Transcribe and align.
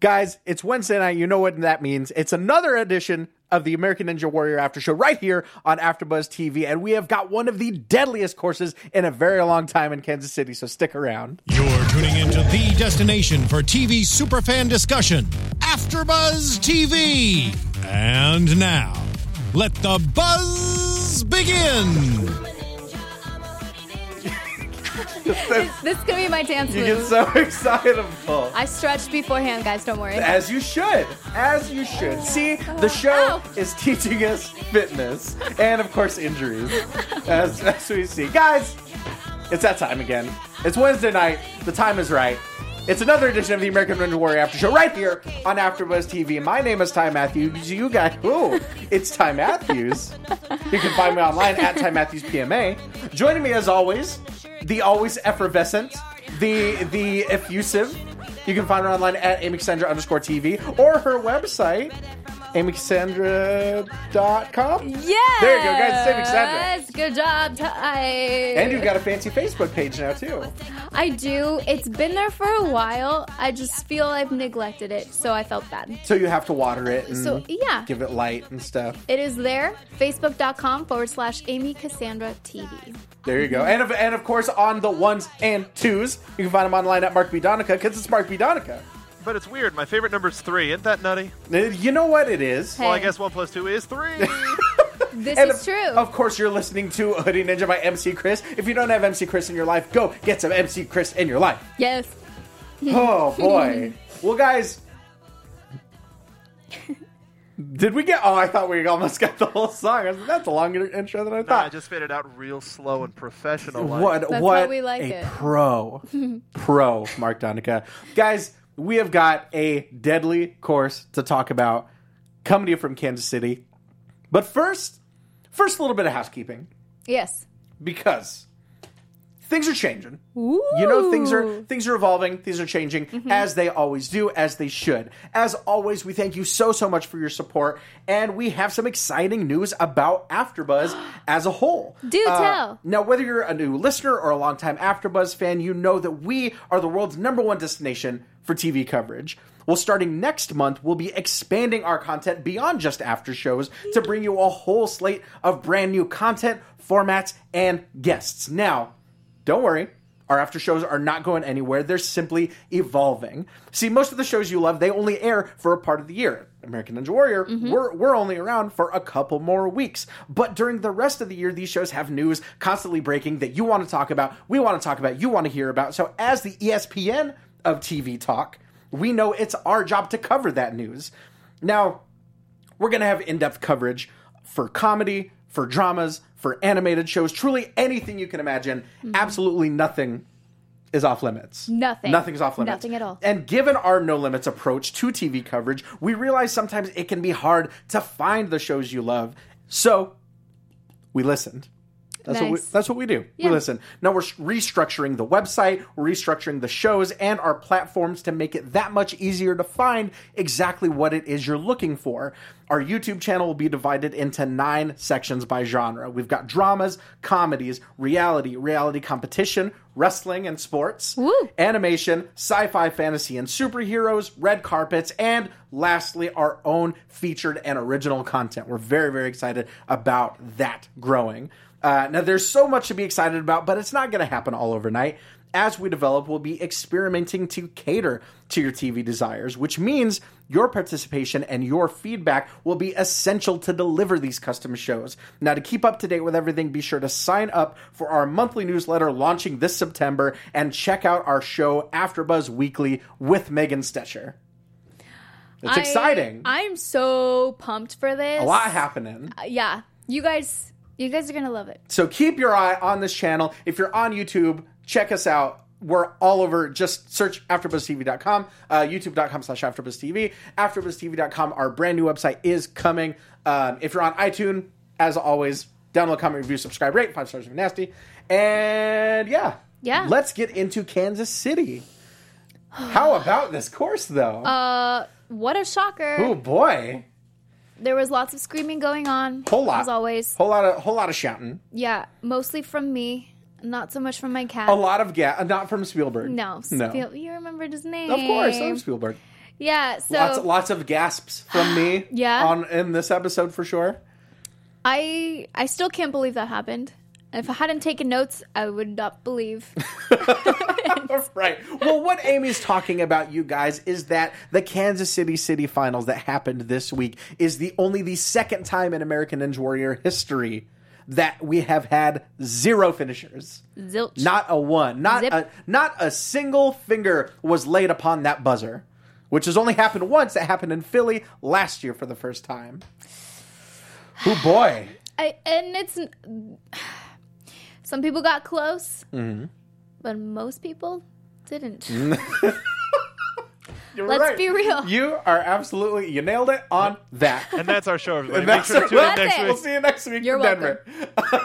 Guys, 0.00 0.38
it's 0.46 0.64
Wednesday 0.64 0.98
night. 0.98 1.18
You 1.18 1.26
know 1.26 1.40
what 1.40 1.60
that 1.60 1.82
means. 1.82 2.10
It's 2.16 2.32
another 2.32 2.74
edition 2.74 3.28
of 3.50 3.64
the 3.64 3.74
American 3.74 4.06
Ninja 4.06 4.32
Warrior 4.32 4.58
After 4.58 4.80
Show 4.80 4.94
right 4.94 5.18
here 5.18 5.44
on 5.62 5.76
AfterBuzz 5.76 6.30
TV, 6.30 6.66
and 6.66 6.80
we 6.80 6.92
have 6.92 7.06
got 7.06 7.30
one 7.30 7.48
of 7.48 7.58
the 7.58 7.70
deadliest 7.70 8.38
courses 8.38 8.74
in 8.94 9.04
a 9.04 9.10
very 9.10 9.42
long 9.42 9.66
time 9.66 9.92
in 9.92 10.00
Kansas 10.00 10.32
City. 10.32 10.54
So 10.54 10.66
stick 10.66 10.94
around. 10.94 11.42
You're 11.50 11.84
tuning 11.90 12.16
into 12.16 12.42
the 12.44 12.74
destination 12.78 13.46
for 13.46 13.60
TV 13.60 14.00
superfan 14.00 14.70
discussion, 14.70 15.26
AfterBuzz 15.58 16.60
TV. 16.60 17.54
And 17.84 18.58
now, 18.58 18.94
let 19.52 19.74
the 19.74 19.98
buzz 20.14 21.24
begin. 21.24 22.59
This 25.24 25.98
is 25.98 26.04
gonna 26.04 26.22
be 26.22 26.28
my 26.28 26.42
dance 26.42 26.74
You 26.74 26.84
get 26.84 27.04
so 27.04 27.28
excitable. 27.34 28.50
I 28.54 28.64
stretched 28.64 29.10
beforehand, 29.10 29.64
guys. 29.64 29.84
Don't 29.84 29.98
worry. 29.98 30.14
As 30.14 30.50
you 30.50 30.60
should. 30.60 31.06
As 31.34 31.70
you 31.70 31.84
should. 31.84 32.22
See, 32.22 32.56
the 32.56 32.84
oh. 32.84 32.88
show 32.88 33.42
Ow. 33.44 33.52
is 33.56 33.74
teaching 33.74 34.24
us 34.24 34.48
fitness 34.48 35.36
and, 35.58 35.80
of 35.80 35.90
course, 35.92 36.18
injuries. 36.18 36.70
As, 37.26 37.60
as 37.62 37.88
we 37.90 38.06
see. 38.06 38.28
Guys, 38.28 38.76
it's 39.50 39.62
that 39.62 39.78
time 39.78 40.00
again. 40.00 40.30
It's 40.64 40.76
Wednesday 40.76 41.10
night. 41.10 41.38
The 41.64 41.72
time 41.72 41.98
is 41.98 42.10
right. 42.10 42.38
It's 42.90 43.02
another 43.02 43.28
edition 43.28 43.54
of 43.54 43.60
the 43.60 43.68
American 43.68 43.98
Ninja 43.98 44.16
Warrior 44.16 44.40
After 44.40 44.58
Show 44.58 44.72
right 44.72 44.92
here 44.92 45.22
on 45.46 45.58
AfterBuzz 45.58 46.08
TV. 46.08 46.42
My 46.42 46.60
name 46.60 46.82
is 46.82 46.90
Ty 46.90 47.10
Matthews. 47.10 47.70
You 47.70 47.88
guys, 47.88 48.18
ooh, 48.24 48.58
it's 48.90 49.16
Ty 49.16 49.30
Matthews. 49.34 50.12
You 50.72 50.80
can 50.80 50.92
find 50.96 51.14
me 51.14 51.22
online 51.22 51.54
at 51.54 51.76
Ty 51.76 51.90
Matthews 51.90 52.24
PMA. 52.24 52.76
Joining 53.14 53.44
me 53.44 53.52
as 53.52 53.68
always, 53.68 54.18
the 54.64 54.82
always 54.82 55.18
effervescent, 55.18 55.94
the 56.40 56.82
the 56.90 57.26
effusive. 57.26 57.96
You 58.44 58.54
can 58.54 58.66
find 58.66 58.84
her 58.84 58.90
online 58.90 59.14
at 59.14 59.40
amycassandra 59.40 59.88
underscore 59.88 60.18
TV 60.18 60.58
or 60.76 60.98
her 60.98 61.16
website, 61.20 61.94
amycassandra.com. 62.54 64.88
Yeah. 64.88 65.14
There 65.40 65.56
you 65.58 65.64
go, 65.64 65.72
guys. 65.72 66.04
Save 66.04 66.16
Cassandra. 66.16 66.60
Yes, 66.60 66.90
good 66.90 67.14
job, 67.14 67.56
Ty. 67.56 68.00
And 68.56 68.72
you've 68.72 68.82
got 68.84 68.96
a 68.96 69.00
fancy 69.00 69.30
Facebook 69.30 69.72
page 69.72 69.98
now, 70.00 70.12
too. 70.12 70.42
I 70.92 71.10
do. 71.10 71.60
It's 71.66 71.88
been 71.88 72.14
there 72.14 72.30
for 72.30 72.46
a 72.46 72.64
while. 72.64 73.26
I 73.38 73.52
just 73.52 73.86
feel 73.86 74.06
I've 74.06 74.32
neglected 74.32 74.92
it, 74.92 75.12
so 75.12 75.32
I 75.32 75.42
felt 75.44 75.68
bad. 75.70 75.98
So 76.04 76.14
you 76.14 76.26
have 76.26 76.44
to 76.46 76.52
water 76.52 76.90
it 76.90 77.08
and 77.08 77.16
So 77.16 77.42
yeah, 77.48 77.84
give 77.86 78.02
it 78.02 78.10
light 78.10 78.50
and 78.50 78.60
stuff. 78.62 79.02
it 79.08 79.18
is 79.18 79.36
there. 79.36 79.74
Facebook.com 79.98 80.86
forward 80.86 81.08
slash 81.10 81.42
Amy 81.48 81.74
Cassandra 81.74 82.34
TV. 82.44 82.94
There 83.24 83.40
you 83.40 83.48
go. 83.48 83.64
And 83.64 83.82
of, 83.82 83.92
and 83.92 84.14
of 84.14 84.24
course, 84.24 84.48
on 84.48 84.80
the 84.80 84.90
ones 84.90 85.28
and 85.42 85.66
twos, 85.74 86.18
you 86.38 86.44
can 86.44 86.50
find 86.50 86.66
them 86.66 86.74
online 86.74 87.04
at 87.04 87.12
Mark 87.14 87.30
B. 87.30 87.38
Donica 87.38 87.74
because 87.74 87.96
it's 87.98 88.08
Mark 88.08 88.28
B. 88.28 88.36
Donica. 88.36 88.82
But 89.24 89.36
it's 89.36 89.46
weird. 89.46 89.74
My 89.74 89.84
favorite 89.84 90.12
number 90.12 90.28
is 90.28 90.40
three. 90.40 90.72
Isn't 90.72 90.84
that 90.84 91.02
nutty? 91.02 91.30
You 91.50 91.92
know 91.92 92.06
what 92.06 92.30
it 92.30 92.40
is? 92.40 92.76
Hey. 92.76 92.84
Well, 92.84 92.92
I 92.92 92.98
guess 93.00 93.18
one 93.18 93.30
plus 93.30 93.50
two 93.50 93.66
is 93.66 93.84
three. 93.84 94.12
This 95.12 95.36
And 95.38 95.50
is 95.50 95.58
of, 95.58 95.64
true. 95.64 95.88
Of 95.88 96.12
course, 96.12 96.38
you're 96.38 96.50
listening 96.50 96.88
to 96.90 97.14
Hoodie 97.14 97.42
Ninja 97.42 97.66
by 97.66 97.78
MC 97.78 98.12
Chris. 98.12 98.44
If 98.56 98.68
you 98.68 98.74
don't 98.74 98.90
have 98.90 99.02
MC 99.02 99.26
Chris 99.26 99.50
in 99.50 99.56
your 99.56 99.64
life, 99.64 99.90
go 99.92 100.14
get 100.22 100.40
some 100.40 100.52
MC 100.52 100.84
Chris 100.84 101.14
in 101.14 101.26
your 101.26 101.40
life. 101.40 101.60
yes. 101.78 102.06
Oh 102.86 103.34
boy. 103.38 103.92
well, 104.22 104.36
guys. 104.36 104.80
Did 107.72 107.92
we 107.94 108.04
get? 108.04 108.20
Oh, 108.24 108.34
I 108.34 108.46
thought 108.46 108.70
we 108.70 108.86
almost 108.86 109.20
got 109.20 109.36
the 109.36 109.46
whole 109.46 109.68
song. 109.68 110.06
I 110.06 110.10
was 110.12 110.16
like, 110.18 110.26
That's 110.28 110.46
a 110.46 110.50
longer 110.50 110.86
intro 110.90 111.24
than 111.24 111.32
I 111.34 111.36
nah, 111.38 111.42
I 111.42 111.46
thought. 111.46 111.72
just 111.72 111.88
faded 111.90 112.10
out 112.10 112.38
real 112.38 112.60
slow 112.60 113.02
and 113.04 113.14
professional. 113.14 113.84
like. 113.84 114.02
what? 114.02 114.28
That's 114.30 114.42
what? 114.42 114.62
how 114.62 114.68
we 114.68 114.80
like 114.80 115.02
a 115.02 115.20
it. 115.20 115.24
pro, 115.26 116.00
pro 116.54 117.04
Mark 117.18 117.40
Donica, 117.40 117.84
guys. 118.14 118.52
We 118.80 118.96
have 118.96 119.10
got 119.10 119.46
a 119.52 119.80
deadly 119.90 120.56
course 120.62 121.06
to 121.12 121.22
talk 121.22 121.50
about 121.50 121.88
coming 122.44 122.64
to 122.66 122.70
you 122.70 122.76
from 122.78 122.94
Kansas 122.94 123.26
City. 123.26 123.66
But 124.32 124.46
first, 124.46 125.00
first 125.50 125.78
a 125.78 125.82
little 125.82 125.94
bit 125.94 126.06
of 126.06 126.12
housekeeping 126.12 126.68
Yes. 127.06 127.46
because 127.82 128.46
things 129.50 129.68
are 129.68 129.74
changing. 129.74 130.18
Ooh. 130.36 130.62
You 130.78 130.86
know, 130.86 131.10
things 131.10 131.32
are 131.32 131.62
things 131.64 131.86
are 131.86 131.94
evolving, 131.94 132.38
things 132.38 132.58
are 132.60 132.66
changing 132.66 133.06
Mm-hmm. 133.06 133.30
as 133.30 133.54
they 133.54 133.68
always 133.68 134.08
do, 134.08 134.30
as 134.30 134.56
they 134.56 134.68
should. 134.68 135.10
As 135.34 135.54
always, 135.66 136.04
we 136.04 136.12
thank 136.14 136.36
you 136.36 136.44
so 136.44 136.72
so 136.72 136.88
much 136.88 137.06
for 137.06 137.18
your 137.18 137.28
support, 137.28 137.80
and 138.08 138.36
we 138.36 138.50
have 138.50 138.72
some 138.72 138.86
exciting 138.86 139.46
news 139.46 139.74
about 139.78 140.28
AfterBuzz 140.30 140.96
as 141.28 141.44
a 141.44 141.50
whole. 141.50 141.96
Uh, 142.02 142.08
Do 142.08 142.24
tell. 142.24 142.78
Now, 142.84 143.02
whether 143.02 143.22
you're 143.24 143.42
a 143.42 143.52
new 143.52 143.76
listener 143.76 144.16
or 144.18 144.30
a 144.30 144.36
longtime 144.36 144.78
AfterBuzz 144.78 145.34
fan, 145.34 145.60
you 145.60 145.74
know 145.74 145.98
that 145.98 146.22
we 146.22 146.54
are 146.70 146.80
the 146.80 146.88
world's 146.88 147.16
number 147.18 147.42
one 147.42 147.58
destination 147.58 148.24
for 148.42 148.54
TV 148.54 148.86
coverage. 148.86 149.36
Well, 149.66 149.76
starting 149.76 150.20
next 150.20 150.54
month, 150.54 150.82
we'll 150.82 150.94
be 150.96 151.12
expanding 151.12 151.84
our 151.84 151.98
content 151.98 152.42
beyond 152.42 152.80
just 152.80 153.02
after 153.02 153.34
shows 153.34 153.70
to 153.92 154.00
bring 154.00 154.24
you 154.24 154.38
a 154.40 154.48
whole 154.48 154.86
slate 154.86 155.22
of 155.44 155.62
brand 155.62 155.92
new 155.92 156.06
content, 156.06 156.60
formats, 156.88 157.34
and 157.52 157.84
guests. 158.00 158.48
Now, 158.48 158.94
don't 159.50 159.64
worry. 159.64 159.88
Our 160.28 160.38
after 160.38 160.60
shows 160.60 160.84
are 160.84 161.00
not 161.00 161.24
going 161.24 161.42
anywhere. 161.42 161.82
They're 161.82 161.98
simply 161.98 162.52
evolving. 162.70 163.46
See, 163.72 163.88
most 163.88 164.12
of 164.12 164.16
the 164.16 164.22
shows 164.22 164.48
you 164.48 164.60
love, 164.60 164.78
they 164.78 164.88
only 164.88 165.20
air 165.20 165.50
for 165.58 165.72
a 165.72 165.78
part 165.78 165.98
of 165.98 166.06
the 166.06 166.14
year. 166.14 166.46
American 166.62 166.96
Ninja 166.96 167.08
Warrior, 167.08 167.46
mm-hmm. 167.46 167.68
we're, 167.68 167.92
we're 167.92 168.14
only 168.14 168.36
around 168.36 168.72
for 168.72 168.90
a 168.90 169.00
couple 169.00 169.40
more 169.40 169.68
weeks. 169.68 170.06
But 170.28 170.54
during 170.54 170.82
the 170.82 170.92
rest 170.92 171.20
of 171.20 171.28
the 171.28 171.34
year, 171.34 171.52
these 171.52 171.68
shows 171.68 171.90
have 171.90 172.12
news 172.12 172.42
constantly 172.60 173.00
breaking 173.00 173.40
that 173.40 173.56
you 173.56 173.64
want 173.64 173.82
to 173.82 173.90
talk 173.90 174.12
about, 174.12 174.32
we 174.46 174.60
want 174.60 174.80
to 174.80 174.84
talk 174.84 175.00
about, 175.00 175.20
you 175.20 175.28
want 175.28 175.46
to 175.46 175.52
hear 175.52 175.68
about. 175.68 175.96
So, 175.96 176.14
as 176.16 176.42
the 176.42 176.52
ESPN 176.52 177.34
of 177.64 177.80
TV 177.80 178.20
talk, 178.20 178.60
we 178.92 179.12
know 179.12 179.32
it's 179.32 179.56
our 179.66 179.82
job 179.82 180.10
to 180.10 180.18
cover 180.18 180.52
that 180.52 180.76
news. 180.76 181.10
Now, 181.60 182.02
we're 182.78 182.90
going 182.90 183.00
to 183.00 183.06
have 183.06 183.20
in 183.22 183.38
depth 183.38 183.60
coverage 183.60 184.08
for 184.44 184.68
comedy, 184.68 185.32
for 185.50 185.66
dramas, 185.66 186.22
for 186.36 186.58
animated 186.62 187.08
shows, 187.08 187.32
truly 187.32 187.72
anything 187.76 188.18
you 188.18 188.26
can 188.26 188.40
imagine. 188.40 188.80
Mm-hmm. 188.80 189.12
Absolutely 189.14 189.68
nothing 189.68 190.24
is 190.92 191.04
off 191.04 191.22
limits. 191.22 191.68
Nothing. 191.68 192.10
Nothing's 192.10 192.40
off 192.40 192.58
limits. 192.58 192.76
Nothing 192.76 192.94
at 192.94 193.02
all. 193.02 193.18
And 193.22 193.46
given 193.46 193.76
our 193.76 194.00
no 194.00 194.16
limits 194.16 194.46
approach 194.46 194.92
to 194.94 195.08
TV 195.08 195.44
coverage, 195.44 195.84
we 196.00 196.14
realize 196.14 196.52
sometimes 196.52 196.88
it 196.90 197.08
can 197.08 197.20
be 197.20 197.30
hard 197.30 197.70
to 197.88 198.00
find 198.00 198.50
the 198.50 198.58
shows 198.58 198.92
you 198.92 199.02
love. 199.02 199.34
So, 199.68 200.16
we 201.12 201.22
listened. 201.22 201.68
That's 202.24 202.40
what 202.40 202.50
we, 202.50 202.58
that's 202.58 202.88
what 202.88 202.98
we 202.98 203.06
do. 203.06 203.24
Yeah. 203.36 203.46
We 203.46 203.52
listen. 203.52 203.80
Now 204.02 204.12
we're 204.12 204.20
restructuring 204.20 205.16
the 205.16 205.26
website, 205.26 205.84
we're 205.96 206.04
restructuring 206.04 206.60
the 206.60 206.68
shows 206.68 207.10
and 207.12 207.40
our 207.40 207.54
platforms 207.54 208.22
to 208.22 208.32
make 208.32 208.54
it 208.54 208.72
that 208.72 208.92
much 208.92 209.14
easier 209.14 209.54
to 209.54 209.64
find 209.64 210.10
exactly 210.34 210.88
what 210.88 211.14
it 211.14 211.26
is 211.26 211.46
you're 211.46 211.58
looking 211.58 211.96
for. 211.96 212.32
Our 212.68 212.80
YouTube 212.80 213.20
channel 213.20 213.48
will 213.48 213.54
be 213.54 213.68
divided 213.68 214.14
into 214.14 214.46
nine 214.46 214.94
sections 214.96 215.44
by 215.44 215.64
genre. 215.64 216.08
We've 216.08 216.28
got 216.28 216.46
dramas, 216.46 216.98
comedies, 217.20 217.80
reality, 217.98 218.54
reality 218.54 219.00
competition, 219.00 219.72
wrestling 219.96 220.46
and 220.46 220.58
sports, 220.58 221.16
Woo. 221.16 221.32
animation, 221.58 222.28
sci-fi, 222.36 222.90
fantasy, 222.90 223.36
and 223.38 223.48
superheroes, 223.48 224.30
red 224.38 224.62
carpets, 224.62 225.10
and 225.18 225.50
lastly, 225.72 226.30
our 226.30 226.58
own 226.64 226.94
featured 227.08 227.60
and 227.64 227.76
original 227.76 228.22
content. 228.22 228.68
We're 228.68 228.78
very, 228.78 229.10
very 229.10 229.28
excited 229.28 229.66
about 229.88 230.36
that 230.56 230.88
growing. 231.00 231.50
Uh, 231.82 232.08
now, 232.10 232.20
there's 232.20 232.48
so 232.48 232.68
much 232.68 232.88
to 232.88 232.94
be 232.94 233.04
excited 233.04 233.40
about, 233.40 233.66
but 233.66 233.78
it's 233.78 233.92
not 233.92 234.10
going 234.10 234.20
to 234.20 234.26
happen 234.26 234.54
all 234.54 234.72
overnight. 234.72 235.18
As 235.52 235.78
we 235.80 235.88
develop, 235.88 236.28
we'll 236.28 236.38
be 236.38 236.62
experimenting 236.62 237.48
to 237.48 237.66
cater 237.68 238.22
to 238.50 238.60
your 238.60 238.70
TV 238.70 239.04
desires, 239.04 239.58
which 239.58 239.80
means 239.80 240.20
your 240.48 240.68
participation 240.68 241.42
and 241.42 241.64
your 241.64 241.88
feedback 241.88 242.48
will 242.62 242.76
be 242.76 242.90
essential 242.90 243.58
to 243.60 243.72
deliver 243.72 244.18
these 244.18 244.38
custom 244.38 244.76
shows. 244.76 245.16
Now, 245.40 245.54
to 245.54 245.60
keep 245.60 245.84
up 245.84 245.98
to 246.00 246.08
date 246.08 246.20
with 246.20 246.36
everything, 246.36 246.68
be 246.68 246.80
sure 246.80 247.00
to 247.00 247.08
sign 247.08 247.50
up 247.50 247.78
for 247.92 248.08
our 248.10 248.26
monthly 248.26 248.64
newsletter 248.64 249.10
launching 249.10 249.58
this 249.58 249.76
September 249.76 250.36
and 250.54 250.72
check 250.72 251.04
out 251.04 251.26
our 251.26 251.40
show 251.42 251.88
AfterBuzz 251.92 252.48
Weekly 252.48 253.02
with 253.18 253.50
Megan 253.50 253.80
Stetcher. 253.80 254.34
It's 255.62 255.76
I- 255.76 255.80
exciting. 255.80 256.42
I'm 256.44 256.76
so 256.76 257.52
pumped 257.58 257.96
for 257.96 258.14
this. 258.14 258.42
A 258.42 258.46
lot 258.46 258.70
happening. 258.70 259.32
Yeah. 259.46 259.82
You 260.06 260.22
guys, 260.22 260.72
you 261.00 261.08
guys 261.08 261.30
are 261.30 261.32
gonna 261.32 261.50
love 261.50 261.68
it. 261.68 261.80
So 261.88 262.06
keep 262.06 262.38
your 262.38 262.54
eye 262.54 262.76
on 262.80 263.00
this 263.00 263.14
channel. 263.14 263.54
If 263.64 263.78
you're 263.78 263.94
on 263.94 264.12
YouTube, 264.12 264.64
check 264.84 265.10
us 265.12 265.26
out. 265.26 265.64
We're 265.80 266.12
all 266.20 266.42
over. 266.42 266.68
Just 266.68 267.12
search 267.12 267.46
AfterBuzzTV.com, 267.48 268.46
uh, 268.68 268.80
YouTube.com 268.80 269.42
slash 269.42 269.62
AfterBuzzTV, 269.62 270.32
AfterBuzzTV.com. 270.58 271.54
Our 271.54 271.70
brand 271.70 271.96
new 271.96 272.04
website 272.04 272.36
is 272.42 272.66
coming. 272.66 273.14
Um, 273.46 273.78
if 273.80 273.94
you're 273.94 274.02
on 274.02 274.12
iTunes, 274.14 274.66
as 274.98 275.16
always, 275.16 275.66
download, 275.94 276.18
comment, 276.18 276.44
review, 276.44 276.58
subscribe, 276.58 276.94
rate. 276.94 277.14
Five 277.14 277.28
stars 277.28 277.48
be 277.48 277.54
nasty. 277.54 277.94
And 278.28 279.26
yeah. 279.28 279.54
Yeah. 279.80 280.06
Let's 280.08 280.34
get 280.34 280.50
into 280.50 280.84
Kansas 280.84 281.30
City. 281.30 281.82
How 282.68 283.14
about 283.14 283.50
this 283.50 283.68
course, 283.68 284.04
though? 284.04 284.42
Uh, 284.42 285.06
what 285.28 285.56
a 285.56 285.64
shocker! 285.64 286.16
oh, 286.18 286.34
boy. 286.34 287.04
There 287.80 287.96
was 287.96 288.10
lots 288.10 288.34
of 288.34 288.40
screaming 288.40 288.78
going 288.78 289.08
on. 289.08 289.44
Whole 289.48 289.64
lot. 289.64 289.80
as 289.80 289.88
always. 289.88 290.34
Whole 290.36 290.48
lot 290.48 290.64
of, 290.64 290.82
whole 290.82 290.94
lot 290.94 291.08
of 291.08 291.14
shouting. 291.16 291.60
Yeah, 291.72 292.04
mostly 292.22 292.60
from 292.62 292.92
me, 292.92 293.34
not 293.62 293.92
so 293.92 294.00
much 294.00 294.20
from 294.20 294.32
my 294.32 294.44
cat. 294.44 294.68
A 294.68 294.74
lot 294.74 295.00
of 295.00 295.14
gas. 295.14 295.44
Not 295.46 295.68
from 295.68 295.84
Spielberg. 295.84 296.30
No, 296.30 296.60
No. 296.70 296.88
Spiel- 296.90 297.14
you 297.14 297.32
remembered 297.32 297.72
his 297.72 297.84
name. 297.84 298.10
Of 298.10 298.20
course, 298.20 298.56
I'm 298.56 298.76
Spielberg. 298.78 299.16
Yeah, 299.58 299.98
so 299.98 300.14
lots 300.14 300.38
lots 300.38 300.70
of 300.70 300.86
gasps 300.86 301.44
from 301.50 301.74
me. 301.74 302.06
Yeah. 302.12 302.44
on 302.46 302.64
in 302.70 302.92
this 302.92 303.10
episode 303.10 303.52
for 303.54 303.64
sure. 303.64 303.98
I 304.84 305.46
I 305.54 305.66
still 305.66 305.88
can't 305.90 306.12
believe 306.12 306.34
that 306.34 306.48
happened. 306.48 306.92
If 307.32 307.48
I 307.48 307.52
hadn't 307.52 307.80
taken 307.80 308.08
notes, 308.08 308.42
I 308.56 308.68
would 308.68 308.96
not 308.96 309.22
believe. 309.22 309.72
right. 311.34 311.58
Well, 311.80 312.02
what 312.02 312.24
Amy's 312.24 312.60
talking 312.60 313.00
about, 313.00 313.32
you 313.32 313.44
guys, 313.44 313.80
is 313.86 314.06
that 314.06 314.32
the 314.50 314.60
Kansas 314.62 315.10
City 315.10 315.36
City 315.36 315.66
Finals 315.68 316.06
that 316.06 316.18
happened 316.18 316.62
this 316.62 316.92
week 316.92 317.18
is 317.38 317.58
the 317.58 317.72
only 317.78 318.02
the 318.02 318.16
second 318.16 318.66
time 318.66 318.92
in 318.92 319.00
American 319.00 319.40
Ninja 319.40 319.58
Warrior 319.58 320.00
history 320.02 320.66
that 321.06 321.44
we 321.44 321.60
have 321.62 321.86
had 321.86 322.24
zero 322.42 322.92
finishers. 322.92 323.62
Zilch. 323.78 324.18
Not 324.22 324.46
a 324.48 324.58
one. 324.58 325.02
Not 325.02 325.22
Zip. 325.22 325.32
a 325.32 325.46
not 325.66 325.94
a 325.98 326.10
single 326.10 326.72
finger 326.72 327.32
was 327.42 327.66
laid 327.66 327.90
upon 327.90 328.22
that 328.24 328.42
buzzer, 328.42 328.84
which 329.28 329.44
has 329.46 329.56
only 329.56 329.74
happened 329.74 330.08
once. 330.08 330.34
It 330.36 330.42
happened 330.42 330.72
in 330.72 330.82
Philly 330.82 331.24
last 331.42 331.84
year 331.84 331.94
for 331.94 332.06
the 332.06 332.14
first 332.14 332.44
time. 332.44 332.80
Oh 334.26 334.40
boy. 334.42 334.88
I, 335.18 335.36
and 335.44 335.76
it's 335.76 335.98
some 337.90 338.02
people 338.02 338.22
got 338.22 338.44
close, 338.44 339.04
Mm-hmm. 339.12 339.46
but 340.00 340.16
most 340.16 340.62
people 340.62 341.02
didn't. 341.48 341.90
You're 343.96 344.06
Let's 344.06 344.20
right. 344.22 344.36
be 344.38 344.48
real. 344.48 344.86
You 344.86 345.18
are 345.26 345.40
absolutely 345.40 346.10
you 346.12 346.22
nailed 346.22 346.48
it 346.50 346.62
on 346.70 346.96
that. 347.14 347.52
And 347.52 347.66
that's 347.66 347.88
our 347.88 347.98
show, 347.98 348.18
everybody. 348.18 348.38
And 348.38 348.46
Make 348.46 348.56
that's 348.64 348.68
sure 348.68 348.82
to 348.82 348.88
tune 348.88 348.98
in 348.98 349.04
next 349.16 349.38
it. 349.38 349.44
We'll 349.44 349.56
see 349.56 349.72
you 349.72 349.80
next 349.80 350.06
week 350.06 350.22
You're 350.24 350.38
from 350.38 350.60
Denver. 350.60 350.84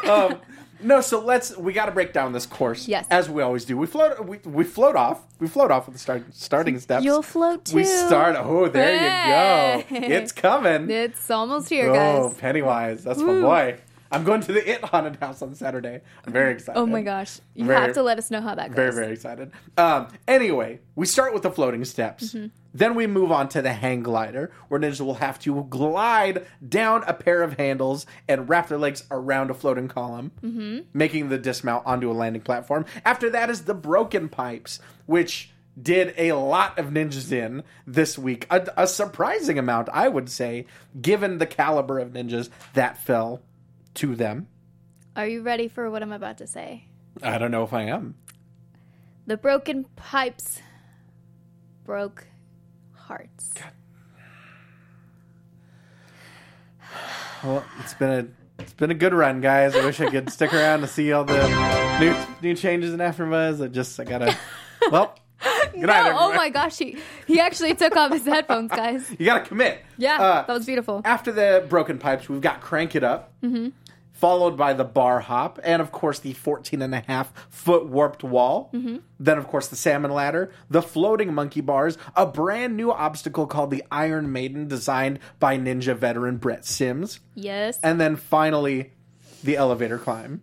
um, 0.09 0.39
no, 0.79 1.01
so 1.01 1.19
let's 1.25 1.57
we 1.57 1.73
got 1.73 1.87
to 1.87 1.91
break 1.91 2.13
down 2.13 2.33
this 2.33 2.45
course. 2.45 2.87
Yes. 2.87 3.07
as 3.09 3.27
we 3.29 3.41
always 3.41 3.65
do. 3.65 3.75
We 3.77 3.87
float 3.87 4.23
we, 4.27 4.37
we 4.45 4.63
float 4.63 4.95
off. 4.95 5.23
We 5.39 5.47
float 5.47 5.71
off 5.71 5.87
with 5.87 5.95
the 5.95 5.99
start, 5.99 6.23
starting 6.35 6.79
steps. 6.79 7.03
You'll 7.03 7.23
float 7.23 7.65
too. 7.65 7.77
we 7.77 7.83
start. 7.83 8.35
Oh, 8.37 8.69
there 8.69 8.93
you 8.93 9.99
go. 9.99 10.05
It's 10.15 10.31
coming. 10.31 10.89
It's 10.91 11.31
almost 11.31 11.67
here, 11.69 11.89
oh, 11.89 12.27
guys. 12.29 12.37
Pennywise, 12.37 13.03
that's 13.03 13.19
my 13.19 13.41
boy. 13.41 13.79
I'm 14.11 14.23
going 14.23 14.41
to 14.41 14.53
the 14.53 14.69
It 14.69 14.83
haunted 14.83 15.17
house 15.17 15.41
on 15.41 15.55
Saturday. 15.55 16.01
I'm 16.25 16.31
very 16.31 16.53
excited. 16.53 16.79
Oh 16.79 16.85
my 16.85 17.01
gosh. 17.01 17.39
You 17.55 17.65
Very- 17.65 17.81
have 17.81 17.93
to 17.95 18.03
let 18.03 18.17
us 18.17 18.29
know 18.31 18.39
how 18.41 18.55
that 18.55 18.69
goes. 18.69 18.75
Very, 18.75 18.91
very 18.93 19.13
excited. 19.13 19.51
Um, 19.77 20.07
anyway, 20.27 20.79
we 20.95 21.05
start 21.05 21.33
with 21.33 21.43
the 21.43 21.51
floating 21.51 21.83
steps. 21.85 22.33
Mm-hmm. 22.33 22.47
Then 22.73 22.93
we 22.95 23.07
move 23.07 23.31
on 23.31 23.49
to 23.49 23.61
the 23.61 23.73
hang 23.73 24.03
glider, 24.03 24.51
where 24.67 24.79
ninjas 24.79 25.01
will 25.01 25.15
have 25.15 25.39
to 25.39 25.63
glide 25.69 26.45
down 26.67 27.03
a 27.07 27.13
pair 27.13 27.41
of 27.41 27.53
handles 27.57 28.05
and 28.27 28.47
wrap 28.49 28.67
their 28.67 28.77
legs 28.77 29.03
around 29.09 29.49
a 29.49 29.53
floating 29.53 29.87
column, 29.87 30.31
Mm-hmm. 30.43 30.79
making 30.93 31.29
the 31.29 31.37
dismount 31.37 31.85
onto 31.85 32.11
a 32.11 32.13
landing 32.13 32.41
platform. 32.41 32.85
After 33.05 33.29
that 33.31 33.49
is 33.49 33.63
the 33.63 33.73
broken 33.73 34.29
pipes, 34.29 34.79
which 35.05 35.51
did 35.81 36.13
a 36.17 36.31
lot 36.33 36.77
of 36.79 36.87
ninjas 36.87 37.31
in 37.33 37.63
this 37.87 38.17
week. 38.17 38.45
A, 38.49 38.65
a 38.77 38.87
surprising 38.87 39.57
amount, 39.59 39.89
I 39.91 40.07
would 40.07 40.29
say, 40.29 40.67
given 41.01 41.37
the 41.37 41.45
caliber 41.45 41.99
of 41.99 42.11
ninjas 42.13 42.49
that 42.75 42.97
fell 43.03 43.41
to 43.95 44.15
them. 44.15 44.47
Are 45.15 45.27
you 45.27 45.41
ready 45.41 45.67
for 45.67 45.89
what 45.89 46.01
I'm 46.03 46.11
about 46.11 46.37
to 46.39 46.47
say? 46.47 46.85
I 47.23 47.37
don't 47.37 47.51
know 47.51 47.63
if 47.63 47.73
I 47.73 47.83
am. 47.83 48.15
The 49.27 49.37
broken 49.37 49.85
pipes 49.95 50.61
broke 51.85 52.27
hearts. 52.93 53.53
Well, 57.43 57.63
it's 57.79 57.93
been 57.93 58.09
a 58.09 58.61
it's 58.61 58.73
been 58.73 58.91
a 58.91 58.95
good 58.95 59.13
run, 59.13 59.41
guys. 59.41 59.75
I 59.75 59.83
wish 59.85 59.99
I 59.99 60.09
could 60.09 60.29
stick 60.29 60.53
around 60.53 60.81
to 60.81 60.87
see 60.87 61.11
all 61.11 61.23
the 61.23 61.47
new 61.99 62.15
new 62.41 62.55
changes 62.55 62.93
in 62.93 62.99
AfterBuzz. 62.99 63.63
I 63.63 63.67
just 63.67 63.99
I 63.99 64.03
gotta. 64.03 64.35
Well, 64.91 65.15
good 65.73 65.81
No, 65.81 65.87
night, 65.87 66.13
oh 66.17 66.33
my 66.33 66.49
gosh, 66.49 66.77
he 66.77 66.97
he 67.27 67.39
actually 67.39 67.75
took 67.75 67.95
off 67.95 68.11
his 68.11 68.25
headphones, 68.25 68.71
guys. 68.71 69.09
You 69.19 69.25
gotta 69.25 69.45
commit. 69.45 69.79
Yeah, 69.97 70.21
Uh, 70.21 70.45
that 70.45 70.53
was 70.53 70.65
beautiful. 70.65 71.01
After 71.05 71.31
the 71.31 71.65
broken 71.69 71.97
pipes, 71.99 72.29
we've 72.29 72.41
got 72.41 72.61
crank 72.61 72.95
it 72.95 73.03
up, 73.03 73.33
Mm-hmm. 73.43 73.69
Followed 74.15 74.55
by 74.55 74.73
the 74.73 74.85
bar 74.85 75.19
hop, 75.19 75.59
and 75.61 75.81
of 75.81 75.91
course 75.91 76.19
the 76.19 76.33
14 76.33 76.81
and 76.81 76.95
a 76.95 77.03
half 77.05 77.33
foot 77.49 77.85
warped 77.85 78.23
wall. 78.23 78.69
Mm-hmm. 78.73 78.97
Then, 79.19 79.37
of 79.37 79.47
course, 79.47 79.67
the 79.67 79.75
salmon 79.75 80.11
ladder, 80.11 80.51
the 80.69 80.81
floating 80.81 81.33
monkey 81.33 81.61
bars, 81.61 81.97
a 82.15 82.25
brand 82.25 82.75
new 82.75 82.91
obstacle 82.91 83.45
called 83.45 83.71
the 83.71 83.83
Iron 83.91 84.31
Maiden, 84.31 84.67
designed 84.67 85.19
by 85.39 85.57
Ninja 85.57 85.95
veteran 85.95 86.37
Brett 86.37 86.65
Sims. 86.65 87.19
Yes. 87.33 87.79
And 87.83 87.99
then 87.99 88.15
finally, 88.15 88.93
the 89.43 89.57
elevator 89.57 89.97
climb, 89.97 90.41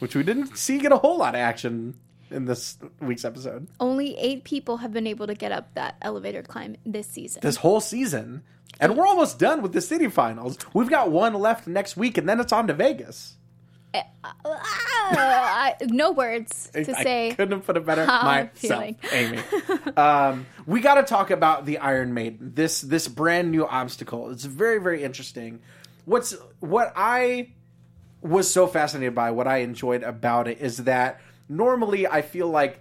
which 0.00 0.14
we 0.14 0.22
didn't 0.22 0.58
see 0.58 0.78
get 0.78 0.92
a 0.92 0.98
whole 0.98 1.18
lot 1.18 1.34
of 1.34 1.40
action 1.40 1.94
in 2.32 2.46
this 2.46 2.78
week's 3.00 3.24
episode. 3.24 3.68
Only 3.80 4.16
eight 4.18 4.44
people 4.44 4.78
have 4.78 4.92
been 4.92 5.06
able 5.06 5.26
to 5.26 5.34
get 5.34 5.52
up 5.52 5.74
that 5.74 5.96
elevator 6.02 6.42
climb 6.42 6.76
this 6.84 7.06
season. 7.06 7.40
This 7.42 7.56
whole 7.56 7.80
season. 7.80 8.42
And 8.80 8.96
we're 8.96 9.06
almost 9.06 9.38
done 9.38 9.62
with 9.62 9.72
the 9.72 9.80
city 9.80 10.08
finals. 10.08 10.58
We've 10.74 10.88
got 10.90 11.10
one 11.10 11.34
left 11.34 11.66
next 11.66 11.96
week, 11.96 12.18
and 12.18 12.28
then 12.28 12.40
it's 12.40 12.52
on 12.52 12.66
to 12.68 12.74
Vegas. 12.74 13.36
Ah, 13.94 14.34
I, 15.14 15.74
no 15.82 16.12
words 16.12 16.70
to 16.74 16.80
I 16.98 17.02
say. 17.02 17.34
couldn't 17.36 17.52
have 17.58 17.66
put 17.66 17.76
it 17.76 17.84
better 17.84 18.06
myself, 18.06 18.50
feeling. 18.54 18.96
Amy. 19.12 19.38
um, 19.96 20.46
we 20.66 20.80
got 20.80 20.94
to 20.94 21.02
talk 21.02 21.30
about 21.30 21.66
the 21.66 21.78
Iron 21.78 22.14
Maiden. 22.14 22.52
This 22.54 22.80
this 22.80 23.08
brand 23.08 23.50
new 23.50 23.66
obstacle. 23.66 24.30
It's 24.30 24.44
very 24.44 24.78
very 24.78 25.02
interesting. 25.02 25.60
What's 26.06 26.34
what 26.60 26.92
I 26.96 27.52
was 28.22 28.50
so 28.50 28.66
fascinated 28.66 29.14
by, 29.14 29.32
what 29.32 29.48
I 29.48 29.58
enjoyed 29.58 30.02
about 30.02 30.48
it 30.48 30.60
is 30.60 30.78
that 30.78 31.20
normally 31.56 32.06
I 32.06 32.22
feel 32.22 32.48
like 32.48 32.80